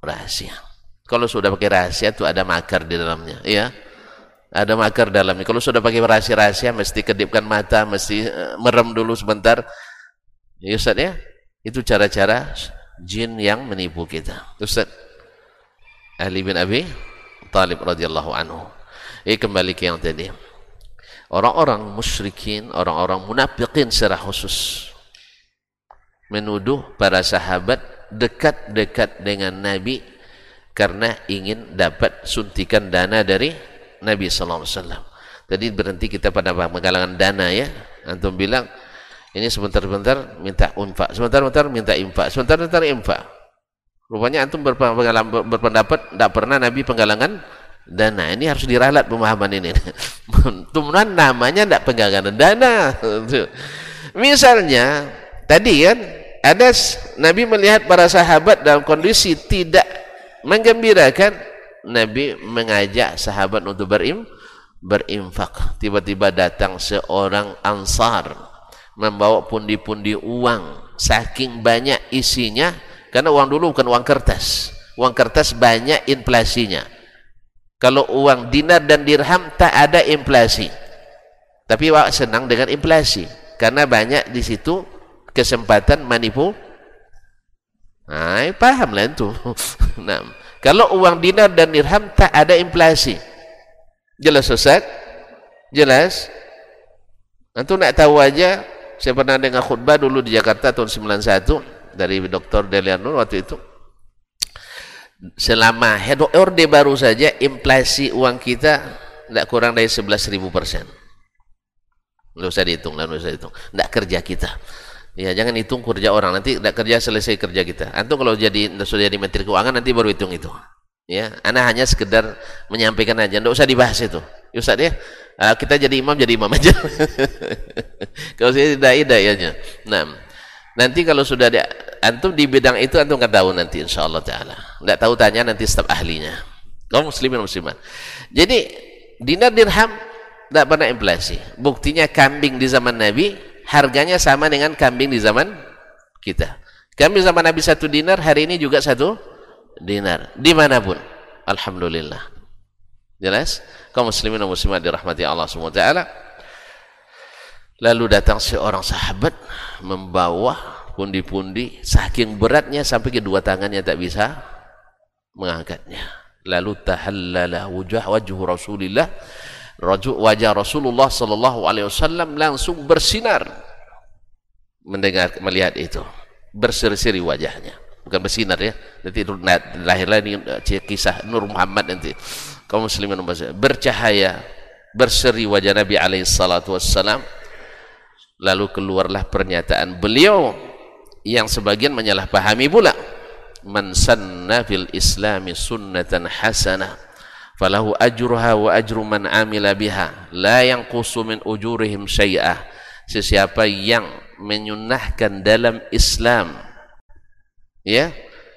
rahasia. 0.00 0.56
Kalau 1.04 1.28
sudah 1.28 1.52
pakai 1.52 1.68
rahasia 1.68 2.16
itu 2.16 2.24
ada 2.24 2.48
makar 2.48 2.88
di 2.88 2.96
dalamnya, 2.96 3.44
ya. 3.44 3.68
Ada 4.48 4.72
makar 4.72 5.12
dalamnya. 5.12 5.44
Kalau 5.44 5.60
sudah 5.60 5.84
pakai 5.84 6.00
rahasia-rahasia, 6.00 6.72
mesti 6.72 7.04
kedipkan 7.04 7.44
mata, 7.44 7.84
mesti 7.84 8.24
uh, 8.24 8.56
merem 8.56 8.96
dulu 8.96 9.12
sebentar. 9.12 9.68
Ya 10.64 10.80
Ustaz 10.80 10.96
ya, 10.96 11.12
itu 11.60 11.84
cara-cara 11.84 12.56
jin 13.04 13.36
yang 13.36 13.68
menipu 13.68 14.08
kita. 14.08 14.56
Ustaz, 14.56 14.88
Ali 16.16 16.40
bin 16.40 16.56
Abi 16.56 16.88
Talib 17.52 17.84
radhiyallahu 17.84 18.32
anhu. 18.32 18.75
Eh 19.26 19.34
kembali 19.34 19.74
ke 19.74 19.90
yang 19.90 19.98
tadi. 19.98 20.30
Orang-orang 21.34 21.82
musyrikin, 21.82 22.70
orang-orang 22.70 23.26
munafikin 23.26 23.90
secara 23.90 24.14
khusus 24.14 24.86
menuduh 26.30 26.82
para 26.94 27.18
sahabat 27.26 27.82
dekat-dekat 28.14 29.26
dengan 29.26 29.50
Nabi 29.50 29.98
karena 30.70 31.18
ingin 31.26 31.74
dapat 31.74 32.22
suntikan 32.22 32.86
dana 32.86 33.26
dari 33.26 33.50
Nabi 33.98 34.30
sallallahu 34.30 34.62
alaihi 34.62 34.74
wasallam. 34.78 35.02
Tadi 35.46 35.66
berhenti 35.74 36.06
kita 36.06 36.30
pada 36.30 36.54
penggalangan 36.54 37.18
dana 37.18 37.50
ya. 37.50 37.66
Antum 38.06 38.38
bilang 38.38 38.70
ini 39.34 39.50
sebentar-bentar 39.50 40.38
minta 40.38 40.70
infak, 40.78 41.10
sebentar-bentar 41.18 41.66
minta 41.66 41.98
infak, 41.98 42.30
sebentar-bentar 42.30 42.82
infak. 42.86 43.26
Rupanya 44.06 44.46
antum 44.46 44.62
berpendapat 44.62 46.14
tidak 46.14 46.30
pernah 46.30 46.62
Nabi 46.62 46.86
penggalangan 46.86 47.42
dana 47.86 48.34
ini 48.34 48.50
harus 48.50 48.66
diralat 48.66 49.06
pemahaman 49.06 49.62
ini. 49.62 49.70
Teman 50.74 51.14
namanya 51.14 51.62
tidak 51.62 51.82
pegangan 51.86 52.34
dana. 52.34 52.92
Misalnya 54.18 55.06
tadi 55.46 55.86
kan 55.86 55.98
ada 56.42 56.68
Nabi 57.16 57.46
melihat 57.46 57.86
para 57.86 58.10
sahabat 58.10 58.66
dalam 58.66 58.82
kondisi 58.82 59.38
tidak 59.38 59.86
menggembirakan. 60.42 61.54
Nabi 61.86 62.34
mengajak 62.42 63.14
sahabat 63.14 63.62
untuk 63.62 63.86
berim 63.86 64.26
berimfak 64.82 65.78
tiba-tiba 65.78 66.34
datang 66.34 66.82
seorang 66.82 67.54
ansar 67.62 68.34
membawa 68.98 69.46
pundi-pundi 69.46 70.18
uang. 70.18 70.82
Saking 70.98 71.62
banyak 71.62 72.10
isinya 72.10 72.74
karena 73.14 73.30
uang 73.30 73.54
dulu 73.54 73.70
bukan 73.70 73.86
uang 73.86 74.02
kertas. 74.02 74.74
Uang 74.98 75.14
kertas 75.14 75.54
banyak 75.54 76.10
inflasinya 76.10 76.95
kalau 77.76 78.08
uang 78.08 78.48
dinar 78.48 78.80
dan 78.80 79.04
dirham 79.04 79.52
tak 79.60 79.72
ada 79.72 80.00
inflasi. 80.00 80.72
Tapi 81.66 81.92
wak 81.92 82.14
senang 82.14 82.48
dengan 82.48 82.72
inflasi 82.72 83.28
karena 83.60 83.84
banyak 83.84 84.32
di 84.32 84.40
situ 84.40 84.80
kesempatan 85.36 86.00
manipu. 86.06 86.56
Nah 88.08 88.48
paham 88.56 88.90
lah 88.96 89.06
itu. 89.08 89.28
Nah, 89.96 90.20
kalau 90.60 90.92
uang 91.00 91.24
dinar 91.24 91.48
dan 91.56 91.72
dirham 91.72 92.12
tak 92.12 92.28
ada 92.28 92.52
inflasi. 92.52 93.16
Jelas 94.20 94.44
Ustaz? 94.52 94.84
Jelas? 95.72 96.28
Antum 97.56 97.80
nak 97.80 97.96
tahu 97.96 98.20
aja 98.20 98.60
saya 99.00 99.12
pernah 99.16 99.36
dengar 99.40 99.64
khutbah 99.64 99.96
dulu 99.96 100.20
di 100.20 100.36
Jakarta 100.36 100.72
tahun 100.72 100.88
91 101.20 101.96
dari 101.96 102.20
Dr. 102.28 102.68
Delianur 102.68 103.16
waktu 103.16 103.40
itu 103.40 103.56
selama 105.36 105.96
head 105.96 106.20
orde 106.36 106.64
baru 106.68 106.92
saja 106.92 107.32
inflasi 107.40 108.12
uang 108.12 108.36
kita 108.36 108.84
tidak 109.26 109.46
kurang 109.48 109.72
dari 109.74 109.88
11.000 109.88 110.38
persen. 110.52 110.84
Nggak 112.36 112.48
usah 112.52 112.64
dihitung 112.68 112.94
nggak 112.94 113.16
usah 113.16 113.32
dihitung. 113.32 113.54
Tidak 113.54 113.88
kerja 113.88 114.18
kita. 114.20 114.50
Ya 115.16 115.32
jangan 115.32 115.56
hitung 115.56 115.80
kerja 115.80 116.12
orang. 116.12 116.36
Nanti 116.36 116.60
tidak 116.60 116.76
kerja 116.76 117.00
selesai 117.00 117.40
kerja 117.40 117.62
kita. 117.64 117.86
Antum 117.96 118.20
kalau 118.20 118.36
jadi 118.36 118.68
sudah 118.84 119.08
jadi 119.08 119.16
menteri 119.16 119.48
keuangan 119.48 119.80
nanti 119.80 119.90
baru 119.96 120.12
hitung 120.12 120.30
itu. 120.36 120.52
Ya 121.08 121.32
anda 121.40 121.64
hanya 121.64 121.88
sekedar 121.88 122.36
menyampaikan 122.68 123.16
aja. 123.16 123.40
Tidak 123.40 123.48
usah 123.48 123.64
dibahas 123.64 123.96
itu. 124.04 124.20
Ya 124.52 124.58
Ustaz 124.60 124.76
ya. 124.76 124.92
Ah, 125.36 125.56
kita 125.56 125.80
jadi 125.80 125.96
imam 126.00 126.16
jadi 126.16 126.36
imam 126.36 126.48
aja. 126.52 126.72
Kalau 128.40 128.52
saya 128.52 128.76
tidak 128.76 128.92
tidak 129.04 129.20
ya 129.20 129.32
nah 129.84 130.25
nanti 130.76 131.02
kalau 131.02 131.24
sudah 131.24 131.48
ada 131.50 131.64
antum 132.04 132.30
di 132.36 132.46
bidang 132.46 132.78
itu 132.78 133.00
antum 133.00 133.18
akan 133.18 133.32
tahu 133.32 133.48
nanti 133.56 133.82
insyaallah 133.82 134.22
taala. 134.22 134.56
Enggak 134.78 134.98
tahu 135.00 135.12
tanya 135.18 135.48
nanti 135.48 135.64
staf 135.66 135.88
ahlinya. 135.88 136.36
Kaum 136.86 137.10
muslimin 137.10 137.42
muslimat. 137.42 137.74
Jadi 138.30 138.70
dinar 139.18 139.50
dirham 139.50 139.90
tidak 140.46 140.64
pernah 140.70 140.86
inflasi. 140.86 141.36
Buktinya 141.58 142.06
kambing 142.06 142.60
di 142.60 142.66
zaman 142.70 142.94
Nabi 142.94 143.34
harganya 143.66 144.16
sama 144.22 144.46
dengan 144.46 144.78
kambing 144.78 145.10
di 145.10 145.18
zaman 145.18 145.50
kita. 146.22 146.62
Kambing 146.94 147.26
zaman 147.26 147.44
Nabi 147.44 147.60
satu 147.60 147.90
dinar, 147.90 148.22
hari 148.22 148.48
ini 148.48 148.56
juga 148.56 148.80
satu 148.80 149.18
dinar. 149.82 150.32
Di 150.38 150.54
mana 150.56 150.80
pun. 150.80 150.96
Alhamdulillah. 151.44 152.32
Jelas? 153.20 153.60
Kaum 153.92 154.08
muslimin 154.08 154.40
muslimat 154.46 154.80
dirahmati 154.80 155.26
Allah 155.26 155.44
SWT. 155.44 156.25
Lalu 157.76 158.08
datang 158.08 158.40
seorang 158.40 158.80
sahabat 158.80 159.36
membawa 159.84 160.56
pundi-pundi 160.96 161.84
saking 161.84 162.40
beratnya 162.40 162.80
sampai 162.80 163.20
kedua 163.20 163.44
tangannya 163.44 163.84
tak 163.84 164.00
bisa 164.00 164.40
mengangkatnya. 165.36 166.00
Lalu 166.48 166.72
tahallala 166.80 167.68
wajah 167.68 168.08
wajhu 168.08 168.48
Rasulillah 168.48 169.12
wajah 169.84 170.56
Rasulullah 170.56 171.12
sallallahu 171.12 171.68
alaihi 171.68 171.84
wasallam 171.84 172.40
langsung 172.40 172.88
bersinar 172.88 173.44
mendengar 174.80 175.36
melihat 175.44 175.76
itu. 175.76 176.00
Berseri-seri 176.56 177.20
wajahnya. 177.20 177.76
Bukan 178.08 178.22
bersinar 178.24 178.56
ya. 178.56 178.72
Nanti 179.04 179.20
lahirlah 179.84 180.18
ini 180.24 180.40
eh, 180.40 180.80
kisah 180.80 181.28
Nur 181.28 181.44
Muhammad 181.44 181.92
nanti. 181.92 182.16
Kaum 182.64 182.88
muslimin 182.88 183.20
bercahaya 183.52 184.40
berseri 184.96 185.44
wajah 185.44 185.76
Nabi 185.76 186.00
alaihi 186.00 186.24
salatu 186.24 186.72
wassalam 186.72 187.20
lalu 188.36 188.68
keluarlah 188.72 189.28
pernyataan 189.28 189.96
beliau 190.00 190.52
yang 191.26 191.50
sebagian 191.50 191.92
menyalahpahami 191.92 192.68
pula. 192.70 192.94
Man 193.66 193.98
sanna 193.98 194.62
fil 194.62 194.86
islami 194.94 195.50
sunnatan 195.58 196.30
hasanah 196.30 196.94
falahu 197.58 197.98
ajruha 197.98 198.54
wa 198.54 198.70
ajru 198.70 199.02
man 199.02 199.26
amila 199.26 199.74
biha 199.74 200.30
la 200.30 200.62
yanqusu 200.62 201.26
min 201.26 201.42
ujurihim 201.42 202.06
syai'ah. 202.06 202.62
Sesiapa 203.10 203.66
yang 203.66 204.06
menyunahkan 204.38 205.42
dalam 205.42 205.82
Islam 205.90 206.54
ya 207.86 208.12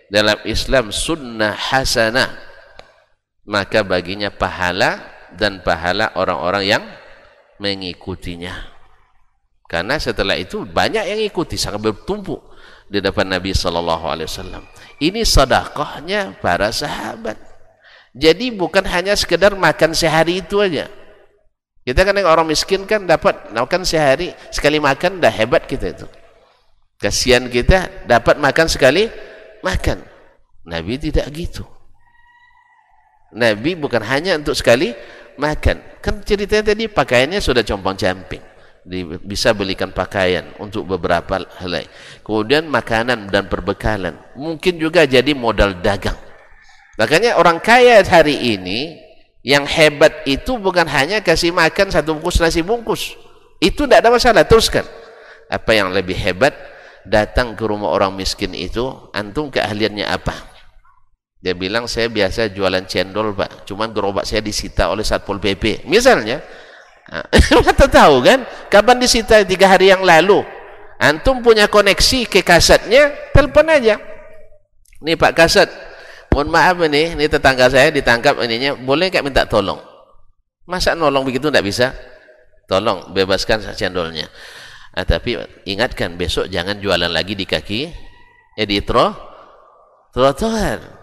dalam 0.10 0.42
Islam 0.44 0.90
sunnah 0.90 1.54
hasanah 1.54 2.34
maka 3.46 3.86
baginya 3.86 4.34
pahala 4.34 5.00
dan 5.38 5.62
pahala 5.62 6.12
orang-orang 6.18 6.66
yang 6.66 6.84
mengikutinya 7.62 8.79
karena 9.70 10.02
setelah 10.02 10.34
itu 10.34 10.66
banyak 10.66 11.06
yang 11.06 11.22
ikuti 11.22 11.54
sangat 11.54 11.86
bertumpuk 11.86 12.42
di 12.90 12.98
depan 12.98 13.30
Nabi 13.30 13.54
sallallahu 13.54 14.10
alaihi 14.10 14.26
wasallam. 14.26 14.66
Ini 14.98 15.22
sedekahnya 15.22 16.42
para 16.42 16.74
sahabat. 16.74 17.38
Jadi 18.18 18.50
bukan 18.50 18.82
hanya 18.90 19.14
sekedar 19.14 19.54
makan 19.54 19.94
sehari 19.94 20.42
itu 20.42 20.58
aja. 20.58 20.90
Kita 21.86 22.02
kan 22.02 22.18
orang 22.26 22.50
miskin 22.50 22.90
kan 22.90 23.06
dapat 23.06 23.54
makan 23.54 23.86
sehari, 23.86 24.34
sekali 24.50 24.82
makan 24.82 25.22
dah 25.22 25.30
hebat 25.30 25.70
kita 25.70 25.94
itu. 25.94 26.10
Kasihan 26.98 27.46
kita 27.46 28.10
dapat 28.10 28.42
makan 28.42 28.66
sekali 28.66 29.06
makan. 29.62 30.02
Nabi 30.66 30.98
tidak 30.98 31.30
gitu. 31.30 31.64
Nabi 33.38 33.78
bukan 33.78 34.02
hanya 34.02 34.34
untuk 34.34 34.58
sekali 34.58 34.98
makan. 35.38 36.02
Kan 36.02 36.26
ceritanya 36.26 36.74
tadi 36.74 36.90
pakaiannya 36.90 37.38
sudah 37.38 37.62
Bisa 39.26 39.52
belikan 39.52 39.92
pakaian 39.92 40.56
untuk 40.58 40.88
beberapa 40.88 41.44
helai. 41.60 41.86
Kemudian 42.24 42.66
makanan 42.68 43.28
dan 43.28 43.52
perbekalan. 43.52 44.16
Mungkin 44.40 44.80
juga 44.80 45.04
jadi 45.04 45.36
modal 45.36 45.78
dagang. 45.84 46.18
Makanya 47.00 47.40
orang 47.40 47.64
kaya 47.64 48.04
hari 48.04 48.60
ini 48.60 49.00
yang 49.40 49.64
hebat 49.64 50.28
itu 50.28 50.60
bukan 50.60 50.84
hanya 50.92 51.24
kasih 51.24 51.56
makan 51.56 51.88
satu 51.88 52.16
bungkus 52.20 52.44
nasi 52.44 52.60
bungkus. 52.60 53.16
Itu 53.60 53.88
tidak 53.88 54.04
ada 54.04 54.10
masalah, 54.12 54.44
teruskan. 54.48 54.84
Apa 55.52 55.76
yang 55.76 55.92
lebih 55.92 56.16
hebat 56.16 56.56
datang 57.08 57.56
ke 57.56 57.64
rumah 57.64 57.92
orang 57.92 58.16
miskin 58.16 58.56
itu, 58.56 58.88
antum 59.12 59.52
keahliannya 59.52 60.08
apa? 60.08 60.36
Dia 61.40 61.56
bilang 61.56 61.88
saya 61.88 62.12
biasa 62.12 62.52
jualan 62.52 62.84
cendol 62.84 63.32
pak, 63.32 63.64
cuman 63.64 63.96
gerobak 63.96 64.28
saya 64.28 64.44
disita 64.44 64.92
oleh 64.92 65.08
satpol 65.08 65.40
pp. 65.40 65.88
Misalnya, 65.88 66.44
kita 67.68 67.90
tahu 67.90 68.22
kan, 68.22 68.46
kapan 68.70 68.98
disita 69.02 69.42
tiga 69.42 69.66
hari 69.66 69.90
yang 69.90 70.06
lalu? 70.06 70.46
Antum 71.00 71.40
punya 71.42 71.66
koneksi 71.72 72.28
ke 72.28 72.44
kasetnya, 72.44 73.32
telepon 73.32 73.66
aja. 73.72 73.98
Nih 75.00 75.16
Pak 75.16 75.32
Kaset, 75.32 75.72
mohon 76.36 76.52
maaf 76.52 76.76
ini, 76.84 77.16
ini 77.16 77.26
tetangga 77.32 77.72
saya 77.72 77.88
ditangkap 77.88 78.36
ininya, 78.44 78.76
boleh 78.76 79.08
nggak 79.08 79.24
minta 79.24 79.48
tolong? 79.48 79.80
Masa 80.68 80.94
nolong 80.94 81.24
begitu 81.24 81.48
tidak 81.48 81.66
bisa? 81.66 81.96
Tolong 82.68 83.16
bebaskan 83.16 83.64
cendolnya. 83.74 84.28
Nah, 84.94 85.06
tapi 85.08 85.40
ingatkan 85.66 86.20
besok 86.20 86.52
jangan 86.52 86.78
jualan 86.78 87.10
lagi 87.10 87.34
di 87.34 87.48
kaki 87.48 87.90
editro 88.60 89.16
trotoar. 90.12 91.00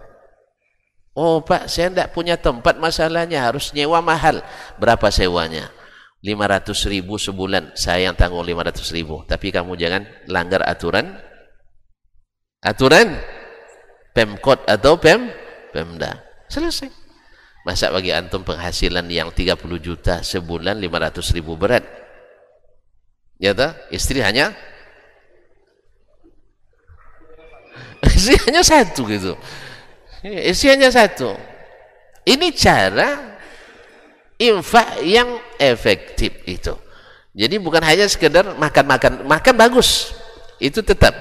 Oh 1.16 1.40
pak, 1.40 1.72
saya 1.72 1.88
tidak 1.88 2.12
punya 2.12 2.36
tempat 2.36 2.76
masalahnya, 2.76 3.48
harus 3.48 3.72
nyewa 3.72 4.04
mahal. 4.04 4.44
Berapa 4.76 5.08
sewanya? 5.08 5.72
500 6.24 6.92
ribu 6.92 7.20
sebulan, 7.20 7.76
saya 7.76 8.10
yang 8.10 8.16
tanggung 8.16 8.44
500 8.44 8.96
ribu. 8.96 9.22
Tapi 9.28 9.52
kamu 9.52 9.76
jangan 9.76 10.02
langgar 10.30 10.64
aturan. 10.64 11.16
Aturan 12.64 13.14
Pemkot 14.16 14.64
atau 14.64 14.96
Pem 14.96 15.28
Pemda. 15.70 16.24
Selesai. 16.48 16.88
Masa 17.68 17.90
bagi 17.92 18.14
antum 18.14 18.46
penghasilan 18.46 19.06
yang 19.10 19.28
30 19.34 19.58
juta 19.82 20.22
sebulan 20.22 20.78
500 20.80 21.36
ribu 21.36 21.58
berat? 21.58 22.06
ya 23.36 23.52
tak? 23.52 23.76
istri 23.92 24.24
hanya 24.24 24.52
istri 28.16 28.36
hanya 28.48 28.62
satu 28.64 29.04
gitu 29.08 29.36
istri 30.24 30.72
hanya 30.72 30.88
satu 30.88 31.36
ini 32.24 32.50
cara 32.56 33.35
infak 34.36 35.00
yang 35.04 35.40
efektif 35.56 36.32
itu. 36.44 36.76
Jadi 37.36 37.60
bukan 37.60 37.84
hanya 37.84 38.08
sekedar 38.08 38.56
makan-makan 38.56 39.28
makan 39.28 39.54
bagus. 39.56 40.16
Itu 40.56 40.80
tetap. 40.80 41.12